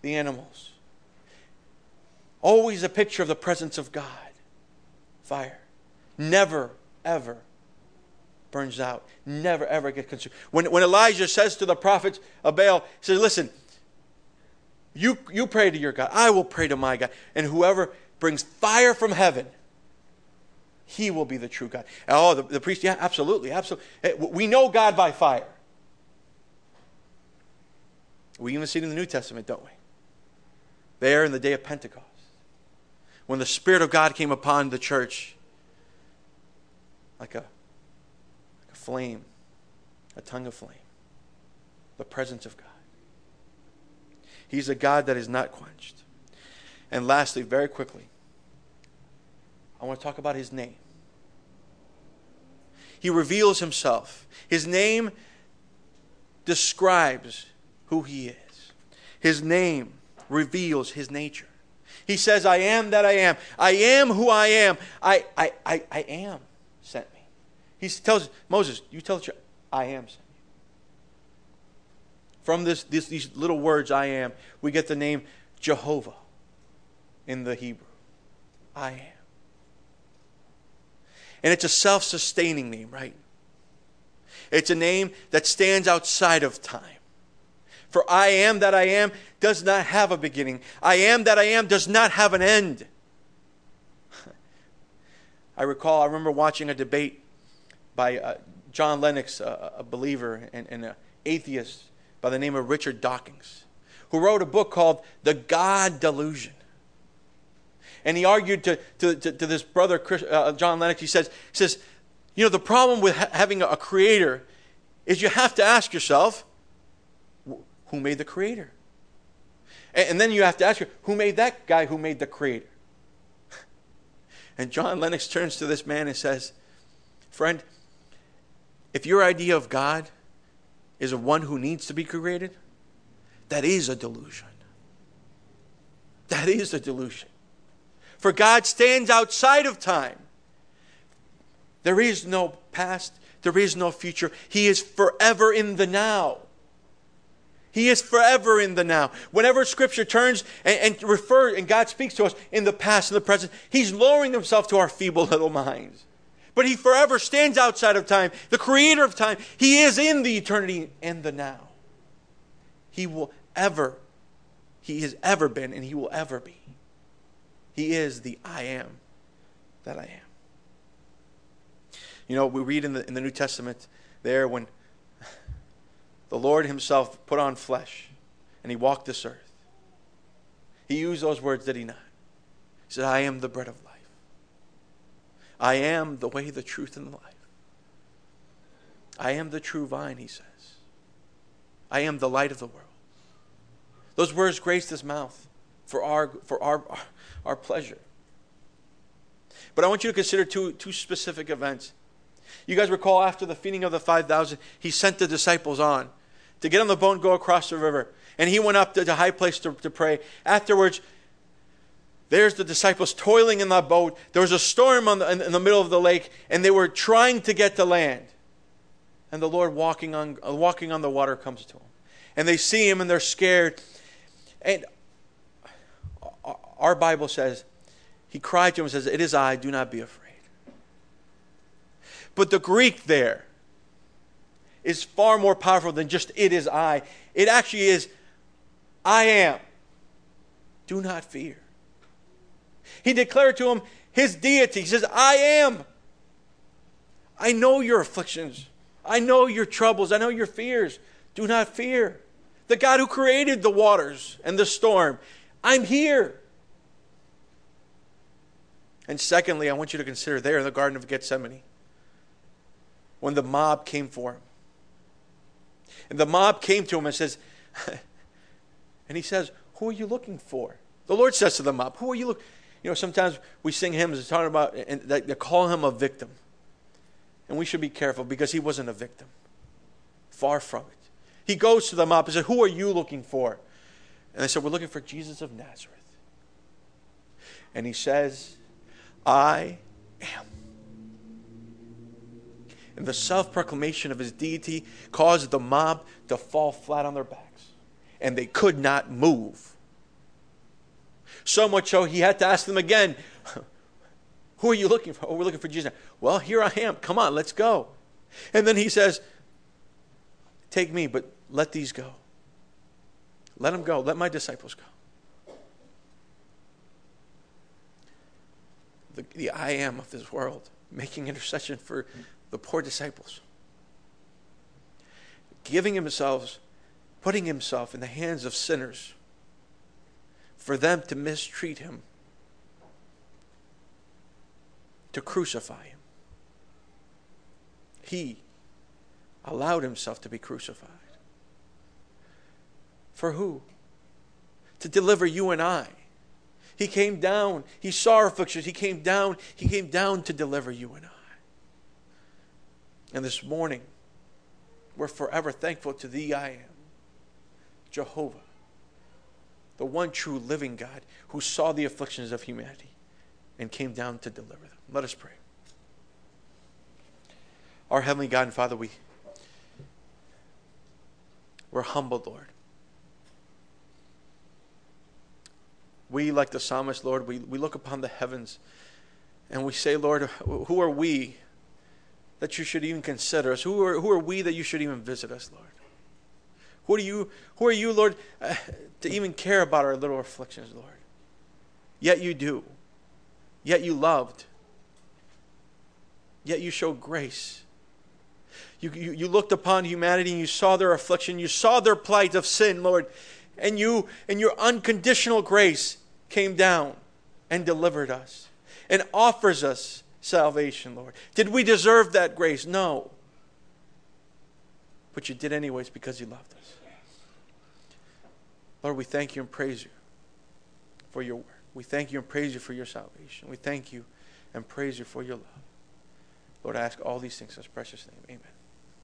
the 0.00 0.14
animals. 0.14 0.70
Always 2.40 2.82
a 2.82 2.88
picture 2.88 3.22
of 3.22 3.28
the 3.28 3.36
presence 3.36 3.78
of 3.78 3.92
God. 3.92 4.06
Fire. 5.24 5.58
Never, 6.18 6.70
ever 7.04 7.38
burns 8.50 8.78
out. 8.78 9.04
Never, 9.26 9.66
ever 9.66 9.90
gets 9.90 10.08
consumed. 10.08 10.34
When, 10.50 10.70
when 10.70 10.82
Elijah 10.82 11.26
says 11.26 11.56
to 11.56 11.66
the 11.66 11.74
prophets 11.74 12.20
of 12.44 12.54
Baal, 12.54 12.80
he 12.80 12.86
says, 13.00 13.20
Listen, 13.20 13.50
you, 14.94 15.18
you 15.32 15.46
pray 15.46 15.70
to 15.70 15.78
your 15.78 15.92
God. 15.92 16.10
I 16.12 16.30
will 16.30 16.44
pray 16.44 16.68
to 16.68 16.76
my 16.76 16.96
God. 16.96 17.10
And 17.34 17.46
whoever 17.46 17.92
brings 18.22 18.44
fire 18.44 18.94
from 18.94 19.10
heaven, 19.10 19.48
he 20.86 21.10
will 21.10 21.24
be 21.24 21.36
the 21.36 21.48
true 21.48 21.66
God. 21.66 21.84
Oh, 22.08 22.34
the, 22.34 22.44
the 22.44 22.60
priest, 22.60 22.84
yeah, 22.84 22.94
absolutely, 23.00 23.50
absolutely. 23.50 23.84
Eh, 24.04 24.12
we 24.14 24.46
know 24.46 24.68
God 24.68 24.96
by 24.96 25.10
fire. 25.10 25.48
We 28.38 28.54
even 28.54 28.68
see 28.68 28.78
it 28.78 28.84
in 28.84 28.90
the 28.90 28.94
New 28.94 29.06
Testament, 29.06 29.48
don't 29.48 29.64
we? 29.64 29.70
There 31.00 31.24
in 31.24 31.32
the 31.32 31.40
day 31.40 31.52
of 31.52 31.64
Pentecost 31.64 32.06
when 33.26 33.40
the 33.40 33.46
Spirit 33.46 33.82
of 33.82 33.90
God 33.90 34.14
came 34.14 34.30
upon 34.30 34.70
the 34.70 34.78
church 34.78 35.34
like 37.18 37.34
a, 37.34 37.38
like 37.38 38.72
a 38.72 38.76
flame, 38.76 39.24
a 40.16 40.20
tongue 40.20 40.46
of 40.46 40.54
flame, 40.54 40.78
the 41.98 42.04
presence 42.04 42.46
of 42.46 42.56
God. 42.56 42.66
He's 44.46 44.68
a 44.68 44.76
God 44.76 45.06
that 45.06 45.16
is 45.16 45.28
not 45.28 45.50
quenched. 45.50 45.96
And 46.92 47.08
lastly, 47.08 47.42
very 47.42 47.66
quickly, 47.66 48.04
I 49.82 49.84
want 49.84 49.98
to 49.98 50.04
talk 50.04 50.18
about 50.18 50.36
his 50.36 50.52
name. 50.52 50.76
He 53.00 53.10
reveals 53.10 53.58
himself. 53.58 54.28
His 54.46 54.64
name 54.64 55.10
describes 56.44 57.46
who 57.86 58.02
he 58.02 58.28
is. 58.28 58.72
His 59.18 59.42
name 59.42 59.94
reveals 60.28 60.92
his 60.92 61.10
nature. 61.10 61.48
He 62.06 62.16
says, 62.16 62.46
I 62.46 62.58
am 62.58 62.90
that 62.90 63.04
I 63.04 63.12
am. 63.12 63.36
I 63.58 63.72
am 63.72 64.10
who 64.10 64.28
I 64.28 64.46
am. 64.46 64.78
I, 65.02 65.24
I, 65.36 65.52
I, 65.66 65.82
I 65.90 66.00
am 66.00 66.38
sent 66.80 67.12
me. 67.12 67.20
He 67.78 67.88
tells 67.88 68.30
Moses, 68.48 68.82
You 68.90 69.00
tell 69.00 69.16
the 69.16 69.22
church, 69.24 69.36
I 69.72 69.84
am 69.86 70.06
sent 70.06 70.18
you. 70.18 70.34
From 72.44 72.64
this, 72.64 72.84
this, 72.84 73.06
these 73.06 73.34
little 73.34 73.58
words, 73.58 73.90
I 73.90 74.06
am, 74.06 74.32
we 74.60 74.70
get 74.70 74.86
the 74.86 74.96
name 74.96 75.22
Jehovah 75.58 76.14
in 77.26 77.42
the 77.42 77.56
Hebrew. 77.56 77.86
I 78.76 78.92
am. 78.92 79.21
And 81.42 81.52
it's 81.52 81.64
a 81.64 81.68
self 81.68 82.02
sustaining 82.02 82.70
name, 82.70 82.90
right? 82.90 83.14
It's 84.50 84.70
a 84.70 84.74
name 84.74 85.10
that 85.30 85.46
stands 85.46 85.88
outside 85.88 86.42
of 86.42 86.60
time. 86.62 86.98
For 87.90 88.10
I 88.10 88.28
am 88.28 88.60
that 88.60 88.74
I 88.74 88.84
am 88.84 89.12
does 89.40 89.62
not 89.62 89.86
have 89.86 90.12
a 90.12 90.16
beginning. 90.16 90.60
I 90.82 90.94
am 90.96 91.24
that 91.24 91.38
I 91.38 91.44
am 91.44 91.66
does 91.66 91.88
not 91.88 92.12
have 92.12 92.32
an 92.32 92.42
end. 92.42 92.86
I 95.56 95.62
recall, 95.62 96.02
I 96.02 96.06
remember 96.06 96.30
watching 96.30 96.70
a 96.70 96.74
debate 96.74 97.22
by 97.94 98.18
uh, 98.18 98.34
John 98.72 99.00
Lennox, 99.00 99.40
a 99.40 99.84
believer 99.88 100.48
and 100.52 100.66
an 100.70 100.94
atheist 101.26 101.84
by 102.22 102.30
the 102.30 102.38
name 102.38 102.54
of 102.54 102.70
Richard 102.70 103.00
Dawkins, 103.00 103.64
who 104.10 104.18
wrote 104.18 104.40
a 104.40 104.46
book 104.46 104.70
called 104.70 105.02
The 105.24 105.34
God 105.34 106.00
Delusion. 106.00 106.54
And 108.04 108.16
he 108.16 108.24
argued 108.24 108.64
to, 108.64 108.78
to, 108.98 109.14
to, 109.14 109.32
to 109.32 109.46
this 109.46 109.62
brother, 109.62 109.98
Chris, 109.98 110.22
uh, 110.28 110.52
John 110.52 110.78
Lennox, 110.78 111.00
he 111.00 111.06
says, 111.06 111.28
he 111.28 111.56
says, 111.56 111.78
you 112.34 112.44
know, 112.44 112.48
the 112.48 112.58
problem 112.58 113.00
with 113.00 113.16
ha- 113.16 113.28
having 113.32 113.62
a 113.62 113.76
creator 113.76 114.44
is 115.06 115.22
you 115.22 115.28
have 115.28 115.54
to 115.56 115.62
ask 115.62 115.92
yourself, 115.92 116.44
who 117.86 118.00
made 118.00 118.18
the 118.18 118.24
creator? 118.24 118.72
And, 119.94 120.10
and 120.10 120.20
then 120.20 120.32
you 120.32 120.42
have 120.42 120.56
to 120.58 120.64
ask, 120.64 120.82
who 121.02 121.14
made 121.14 121.36
that 121.36 121.66
guy 121.66 121.86
who 121.86 121.98
made 121.98 122.18
the 122.18 122.26
creator? 122.26 122.66
And 124.58 124.70
John 124.70 125.00
Lennox 125.00 125.28
turns 125.28 125.56
to 125.56 125.66
this 125.66 125.86
man 125.86 126.08
and 126.08 126.16
says, 126.16 126.52
Friend, 127.30 127.62
if 128.92 129.06
your 129.06 129.24
idea 129.24 129.56
of 129.56 129.70
God 129.70 130.10
is 130.98 131.12
a 131.12 131.16
one 131.16 131.42
who 131.42 131.58
needs 131.58 131.86
to 131.86 131.94
be 131.94 132.04
created, 132.04 132.54
that 133.48 133.64
is 133.64 133.88
a 133.88 133.96
delusion. 133.96 134.48
That 136.28 136.48
is 136.48 136.74
a 136.74 136.80
delusion. 136.80 137.28
For 138.22 138.30
God 138.32 138.66
stands 138.66 139.10
outside 139.10 139.66
of 139.66 139.80
time. 139.80 140.16
There 141.82 142.00
is 142.00 142.24
no 142.24 142.56
past, 142.70 143.12
there 143.42 143.58
is 143.58 143.74
no 143.74 143.90
future. 143.90 144.30
He 144.48 144.68
is 144.68 144.80
forever 144.80 145.52
in 145.52 145.74
the 145.74 145.88
now. 145.88 146.38
He 147.72 147.88
is 147.88 148.00
forever 148.00 148.60
in 148.60 148.76
the 148.76 148.84
now. 148.84 149.10
Whenever 149.32 149.64
Scripture 149.64 150.04
turns 150.04 150.44
and, 150.64 150.94
and 150.94 151.02
refers, 151.02 151.54
and 151.58 151.66
God 151.66 151.88
speaks 151.88 152.14
to 152.14 152.24
us 152.24 152.36
in 152.52 152.62
the 152.62 152.72
past 152.72 153.10
and 153.10 153.16
the 153.16 153.20
present, 153.20 153.50
He's 153.68 153.92
lowering 153.92 154.32
Himself 154.32 154.68
to 154.68 154.76
our 154.76 154.88
feeble 154.88 155.24
little 155.24 155.50
minds. 155.50 156.04
But 156.54 156.66
He 156.66 156.76
forever 156.76 157.18
stands 157.18 157.58
outside 157.58 157.96
of 157.96 158.06
time, 158.06 158.30
the 158.50 158.58
Creator 158.58 159.02
of 159.02 159.16
time. 159.16 159.38
He 159.56 159.82
is 159.82 159.98
in 159.98 160.22
the 160.22 160.36
eternity 160.36 160.90
and 161.02 161.24
the 161.24 161.32
now. 161.32 161.70
He 162.92 163.08
will 163.08 163.32
ever, 163.56 163.96
He 164.80 165.00
has 165.00 165.16
ever 165.24 165.48
been, 165.48 165.72
and 165.72 165.82
He 165.82 165.94
will 165.94 166.10
ever 166.12 166.38
be. 166.38 166.61
He 167.74 167.92
is 167.92 168.20
the 168.20 168.38
I 168.44 168.62
am 168.62 168.98
that 169.84 169.98
I 169.98 170.04
am. 170.04 170.28
You 172.28 172.36
know, 172.36 172.46
we 172.46 172.60
read 172.60 172.84
in 172.84 172.92
the, 172.92 173.06
in 173.06 173.14
the 173.14 173.20
New 173.20 173.30
Testament 173.30 173.88
there 174.22 174.46
when 174.46 174.66
the 176.28 176.38
Lord 176.38 176.66
Himself 176.66 177.24
put 177.26 177.38
on 177.38 177.56
flesh 177.56 178.08
and 178.62 178.70
He 178.70 178.76
walked 178.76 179.06
this 179.06 179.24
earth. 179.24 179.52
He 180.88 180.98
used 180.98 181.22
those 181.22 181.40
words, 181.40 181.64
did 181.64 181.76
He 181.76 181.84
not? 181.84 181.96
He 182.88 182.94
said, 182.94 183.04
I 183.04 183.20
am 183.20 183.40
the 183.40 183.48
bread 183.48 183.68
of 183.68 183.82
life. 183.84 183.92
I 185.58 185.74
am 185.74 186.18
the 186.18 186.28
way, 186.28 186.50
the 186.50 186.62
truth, 186.62 186.96
and 186.96 187.06
the 187.06 187.12
life. 187.12 187.32
I 189.18 189.32
am 189.32 189.50
the 189.50 189.60
true 189.60 189.86
vine, 189.86 190.16
he 190.16 190.26
says. 190.26 190.74
I 191.90 192.00
am 192.00 192.18
the 192.18 192.28
light 192.28 192.50
of 192.50 192.58
the 192.58 192.66
world. 192.66 192.88
Those 194.16 194.34
words 194.34 194.58
graced 194.58 194.90
his 194.90 195.04
mouth 195.04 195.46
for 195.92 196.02
our, 196.02 196.30
for 196.44 196.60
our, 196.62 196.82
our 197.44 197.54
pleasure. 197.54 197.98
But 199.74 199.84
I 199.84 199.88
want 199.88 200.02
you 200.04 200.10
to 200.10 200.14
consider 200.14 200.46
two, 200.46 200.72
two 200.72 200.90
specific 200.90 201.50
events. 201.50 201.92
You 202.66 202.76
guys 202.76 202.90
recall 202.90 203.22
after 203.22 203.44
the 203.44 203.54
feeding 203.54 203.84
of 203.84 203.92
the 203.92 204.00
5,000, 204.00 204.56
he 204.78 204.90
sent 204.90 205.18
the 205.18 205.28
disciples 205.28 205.78
on 205.78 206.08
to 206.62 206.70
get 206.70 206.80
on 206.80 206.86
the 206.86 206.96
boat 206.96 207.12
and 207.12 207.22
go 207.22 207.32
across 207.32 207.68
the 207.68 207.76
river. 207.76 208.08
And 208.38 208.48
he 208.48 208.58
went 208.58 208.78
up 208.78 208.94
to 208.94 209.04
the 209.04 209.16
high 209.16 209.32
place 209.32 209.58
to, 209.60 209.72
to 209.82 209.90
pray. 209.90 210.20
Afterwards, 210.46 211.02
there's 212.30 212.54
the 212.54 212.64
disciples 212.64 213.12
toiling 213.12 213.60
in 213.60 213.68
that 213.68 213.86
boat. 213.90 214.16
There 214.32 214.40
was 214.40 214.52
a 214.52 214.58
storm 214.58 215.04
the, 215.04 215.30
in, 215.30 215.42
in 215.42 215.52
the 215.52 215.60
middle 215.60 215.82
of 215.82 215.90
the 215.90 216.00
lake, 216.00 216.30
and 216.48 216.64
they 216.64 216.70
were 216.70 216.88
trying 216.88 217.42
to 217.42 217.52
get 217.52 217.76
to 217.76 217.84
land. 217.84 218.24
And 219.30 219.42
the 219.42 219.48
Lord 219.48 219.74
walking 219.74 220.14
on, 220.14 220.38
walking 220.42 220.90
on 220.90 221.02
the 221.02 221.10
water 221.10 221.36
comes 221.36 221.66
to 221.66 221.74
them. 221.74 221.82
And 222.34 222.48
they 222.48 222.56
see 222.56 222.88
him 222.88 223.02
and 223.02 223.10
they're 223.10 223.20
scared. 223.20 223.82
And 224.62 224.86
our 226.82 226.94
Bible 226.94 227.28
says, 227.28 227.64
he 228.28 228.38
cried 228.38 228.74
to 228.74 228.80
him 228.80 228.86
and 228.86 228.92
says, 228.92 229.06
It 229.06 229.20
is 229.20 229.34
I, 229.34 229.56
do 229.56 229.70
not 229.70 229.90
be 229.90 230.00
afraid. 230.00 230.32
But 232.34 232.50
the 232.50 232.58
Greek 232.58 233.04
there 233.04 233.44
is 234.82 235.04
far 235.04 235.38
more 235.38 235.54
powerful 235.54 235.92
than 235.92 236.08
just 236.08 236.32
it 236.34 236.52
is 236.52 236.66
I. 236.66 237.02
It 237.34 237.48
actually 237.48 237.82
is 237.82 238.08
I 239.04 239.24
am. 239.24 239.60
Do 240.86 241.00
not 241.00 241.24
fear. 241.24 241.58
He 243.02 243.12
declared 243.12 243.56
to 243.58 243.68
him 243.70 243.82
his 244.10 244.34
deity. 244.34 244.80
He 244.80 244.86
says, 244.86 245.04
I 245.12 245.34
am. 245.34 245.84
I 247.38 247.52
know 247.52 247.80
your 247.80 248.00
afflictions. 248.00 248.66
I 249.04 249.20
know 249.20 249.46
your 249.46 249.66
troubles. 249.66 250.12
I 250.12 250.18
know 250.18 250.28
your 250.28 250.46
fears. 250.46 250.98
Do 251.34 251.46
not 251.46 251.68
fear. 251.68 252.20
The 252.68 252.76
God 252.76 253.00
who 253.00 253.06
created 253.06 253.62
the 253.62 253.70
waters 253.70 254.38
and 254.44 254.58
the 254.58 254.66
storm, 254.66 255.18
I'm 255.62 255.84
here. 255.84 256.40
And 259.08 259.20
secondly, 259.20 259.68
I 259.68 259.72
want 259.72 259.92
you 259.92 259.98
to 259.98 260.04
consider 260.04 260.40
there 260.40 260.58
in 260.58 260.64
the 260.64 260.70
Garden 260.70 260.96
of 260.96 261.08
Gethsemane 261.08 261.62
when 263.20 263.34
the 263.34 263.42
mob 263.42 263.84
came 263.84 264.08
for 264.08 264.32
him. 264.32 264.40
And 266.10 266.18
the 266.18 266.26
mob 266.26 266.60
came 266.60 266.84
to 266.86 266.98
him 266.98 267.06
and 267.06 267.14
says, 267.14 267.38
and 269.08 269.16
he 269.16 269.22
says, 269.22 269.50
Who 269.76 269.88
are 269.88 269.92
you 269.92 270.06
looking 270.06 270.38
for? 270.38 270.76
The 271.06 271.16
Lord 271.16 271.34
says 271.34 271.56
to 271.56 271.62
the 271.62 271.72
mob, 271.72 271.96
Who 271.98 272.12
are 272.12 272.14
you 272.14 272.28
looking 272.28 272.44
You 272.82 272.90
know, 272.90 272.94
sometimes 272.94 273.38
we 273.62 273.72
sing 273.72 273.92
hymns 273.92 274.18
and 274.18 274.26
talking 274.26 274.46
about, 274.46 274.74
and 274.74 275.02
they 275.02 275.34
call 275.34 275.68
him 275.68 275.84
a 275.84 275.90
victim. 275.90 276.30
And 277.48 277.58
we 277.58 277.64
should 277.64 277.80
be 277.80 277.90
careful 277.90 278.24
because 278.24 278.52
he 278.52 278.60
wasn't 278.60 278.88
a 278.88 278.92
victim. 278.92 279.28
Far 280.30 280.60
from 280.60 280.82
it. 280.82 281.10
He 281.44 281.56
goes 281.56 281.90
to 281.90 281.96
the 281.96 282.06
mob 282.06 282.26
and 282.26 282.34
says, 282.34 282.46
Who 282.46 282.62
are 282.62 282.68
you 282.68 282.90
looking 282.92 283.22
for? 283.22 283.58
And 284.34 284.42
they 284.42 284.48
said, 284.48 284.62
We're 284.62 284.70
looking 284.70 284.88
for 284.88 285.00
Jesus 285.00 285.42
of 285.42 285.52
Nazareth. 285.52 285.98
And 287.74 287.86
he 287.86 287.92
says, 287.92 288.56
I 289.24 289.78
am. 290.20 290.46
And 292.96 293.06
the 293.06 293.14
self 293.14 293.52
proclamation 293.52 294.12
of 294.12 294.18
his 294.18 294.32
deity 294.32 294.84
caused 295.10 295.50
the 295.50 295.58
mob 295.58 296.04
to 296.28 296.36
fall 296.36 296.72
flat 296.72 297.06
on 297.06 297.14
their 297.14 297.24
backs. 297.24 297.66
And 298.20 298.36
they 298.36 298.46
could 298.46 298.78
not 298.78 299.10
move. 299.10 299.72
So 301.44 301.68
much 301.68 301.90
so 301.90 302.04
he 302.04 302.20
had 302.20 302.38
to 302.40 302.46
ask 302.46 302.66
them 302.66 302.76
again, 302.76 303.16
Who 304.58 304.70
are 304.70 304.74
you 304.74 304.86
looking 304.86 305.12
for? 305.12 305.28
Oh, 305.28 305.34
we're 305.34 305.44
looking 305.44 305.58
for 305.58 305.66
Jesus. 305.66 305.92
Well, 306.20 306.38
here 306.38 306.62
I 306.62 306.72
am. 306.76 306.94
Come 306.96 307.18
on, 307.18 307.34
let's 307.34 307.50
go. 307.50 307.88
And 308.54 308.64
then 308.64 308.76
he 308.76 308.88
says, 308.88 309.20
Take 310.70 310.92
me, 310.92 311.08
but 311.08 311.30
let 311.50 311.72
these 311.72 311.90
go. 311.90 312.12
Let 313.58 313.72
them 313.72 313.82
go. 313.82 314.00
Let 314.00 314.16
my 314.16 314.28
disciples 314.28 314.74
go. 314.74 314.84
The, 319.14 319.24
the 319.34 319.50
I 319.50 319.70
am 319.70 319.98
of 319.98 320.10
this 320.10 320.32
world, 320.32 320.70
making 320.90 321.28
intercession 321.28 321.76
for 321.76 322.06
the 322.50 322.58
poor 322.58 322.82
disciples, 322.82 323.40
giving 325.64 325.94
himself, 325.94 326.58
putting 327.20 327.44
himself 327.44 327.94
in 327.94 328.00
the 328.00 328.06
hands 328.06 328.44
of 328.44 328.54
sinners 328.54 329.14
for 330.56 330.76
them 330.76 331.02
to 331.08 331.16
mistreat 331.16 331.78
him, 331.78 332.02
to 335.12 335.20
crucify 335.20 335.84
him. 335.84 335.98
He 338.02 338.38
allowed 339.44 339.82
himself 339.82 340.20
to 340.22 340.28
be 340.28 340.38
crucified. 340.38 340.88
For 343.14 343.32
who? 343.32 343.62
To 344.80 344.88
deliver 344.88 345.26
you 345.26 345.50
and 345.50 345.62
I 345.62 345.88
he 346.76 346.86
came 346.86 347.20
down. 347.20 347.64
He 347.80 347.90
saw 347.90 348.16
our 348.16 348.26
afflictions. 348.26 348.64
He 348.64 348.72
came 348.72 349.02
down. 349.02 349.36
He 349.54 349.68
came 349.68 349.88
down 349.88 350.22
to 350.24 350.32
deliver 350.32 350.70
you 350.70 350.94
and 350.94 351.06
I. 351.06 351.08
And 353.14 353.24
this 353.24 353.42
morning, 353.42 353.82
we're 354.96 355.08
forever 355.08 355.52
thankful 355.52 355.92
to 355.94 356.08
Thee, 356.08 356.32
I 356.32 356.50
am, 356.50 356.74
Jehovah, 357.90 358.38
the 359.76 359.84
one 359.84 360.10
true 360.10 360.38
living 360.38 360.76
God 360.76 361.02
who 361.28 361.40
saw 361.40 361.72
the 361.72 361.84
afflictions 361.84 362.32
of 362.32 362.42
humanity 362.42 362.90
and 363.58 363.70
came 363.70 363.92
down 363.92 364.18
to 364.20 364.30
deliver 364.30 364.62
them. 364.62 364.78
Let 364.90 365.04
us 365.04 365.14
pray. 365.14 365.32
Our 367.90 368.00
Heavenly 368.00 368.28
God 368.28 368.42
and 368.42 368.54
Father, 368.54 368.76
we, 368.76 368.90
we're 371.70 371.82
humbled, 371.82 372.26
Lord. 372.26 372.46
We, 376.12 376.30
like 376.30 376.50
the 376.50 376.60
psalmist, 376.60 377.04
Lord, 377.04 377.26
we, 377.26 377.38
we 377.38 377.58
look 377.58 377.74
upon 377.74 378.00
the 378.00 378.08
heavens 378.08 378.58
and 379.50 379.64
we 379.64 379.72
say, 379.72 379.96
Lord, 379.96 380.22
who 380.44 380.80
are 380.80 380.90
we 380.90 381.36
that 382.40 382.58
you 382.58 382.64
should 382.64 382.84
even 382.84 383.02
consider 383.02 383.52
us? 383.52 383.62
Who 383.62 383.82
are, 383.82 384.00
who 384.00 384.10
are 384.10 384.18
we 384.18 384.42
that 384.42 384.52
you 384.52 384.62
should 384.62 384.82
even 384.82 385.00
visit 385.00 385.30
us, 385.30 385.50
Lord? 385.52 385.66
Who 386.86 386.96
are 386.96 387.00
you, 387.00 387.30
who 387.56 387.66
are 387.66 387.72
you 387.72 387.92
Lord, 387.92 388.16
uh, 388.40 388.54
to 389.00 389.10
even 389.10 389.32
care 389.32 389.62
about 389.62 389.84
our 389.84 389.96
little 389.96 390.18
afflictions, 390.18 390.74
Lord? 390.74 390.86
Yet 392.00 392.20
you 392.20 392.34
do. 392.34 392.64
Yet 393.62 393.82
you 393.82 393.94
loved. 393.94 394.44
Yet 396.44 396.60
you 396.60 396.70
showed 396.70 397.00
grace. 397.00 397.62
You, 398.80 398.90
you, 398.90 399.12
you 399.12 399.28
looked 399.28 399.52
upon 399.52 399.84
humanity 399.84 400.32
and 400.32 400.40
you 400.40 400.46
saw 400.46 400.76
their 400.76 400.92
affliction. 400.92 401.38
You 401.38 401.46
saw 401.46 401.78
their 401.78 401.94
plight 401.94 402.34
of 402.34 402.44
sin, 402.44 402.82
Lord. 402.82 403.06
And 403.56 403.78
you, 403.78 404.08
in 404.26 404.40
your 404.40 404.58
unconditional 404.58 405.42
grace, 405.42 405.98
came 406.32 406.56
down 406.56 406.96
and 407.50 407.64
delivered 407.64 408.10
us 408.10 408.48
and 408.90 409.04
offers 409.14 409.62
us 409.62 410.02
salvation, 410.20 410.96
Lord. 410.96 411.14
Did 411.34 411.50
we 411.50 411.62
deserve 411.62 412.12
that 412.14 412.34
grace? 412.34 412.66
No. 412.66 413.10
But 415.14 415.28
you 415.28 415.34
did 415.34 415.52
anyways 415.52 415.90
because 415.90 416.18
you 416.18 416.26
loved 416.26 416.52
us. 416.54 416.72
Lord, 418.82 418.96
we 418.96 419.04
thank 419.04 419.36
you 419.36 419.42
and 419.42 419.50
praise 419.50 419.84
you 419.84 419.90
for 421.12 421.22
your 421.22 421.36
work. 421.36 421.46
We 421.74 421.84
thank 421.84 422.12
you 422.12 422.18
and 422.18 422.28
praise 422.28 422.54
you 422.54 422.60
for 422.60 422.72
your 422.72 422.86
salvation. 422.86 423.48
We 423.48 423.56
thank 423.56 423.92
you 423.92 424.04
and 424.54 424.66
praise 424.66 424.98
you 424.98 425.04
for 425.04 425.22
your 425.22 425.36
love. 425.36 425.46
Lord, 426.64 426.76
I 426.76 426.80
ask 426.80 426.98
all 427.04 427.18
these 427.18 427.38
things 427.38 427.52
in 427.52 427.56
his 427.56 427.66
precious 427.66 428.06
name. 428.06 428.38
Amen. 428.38 428.61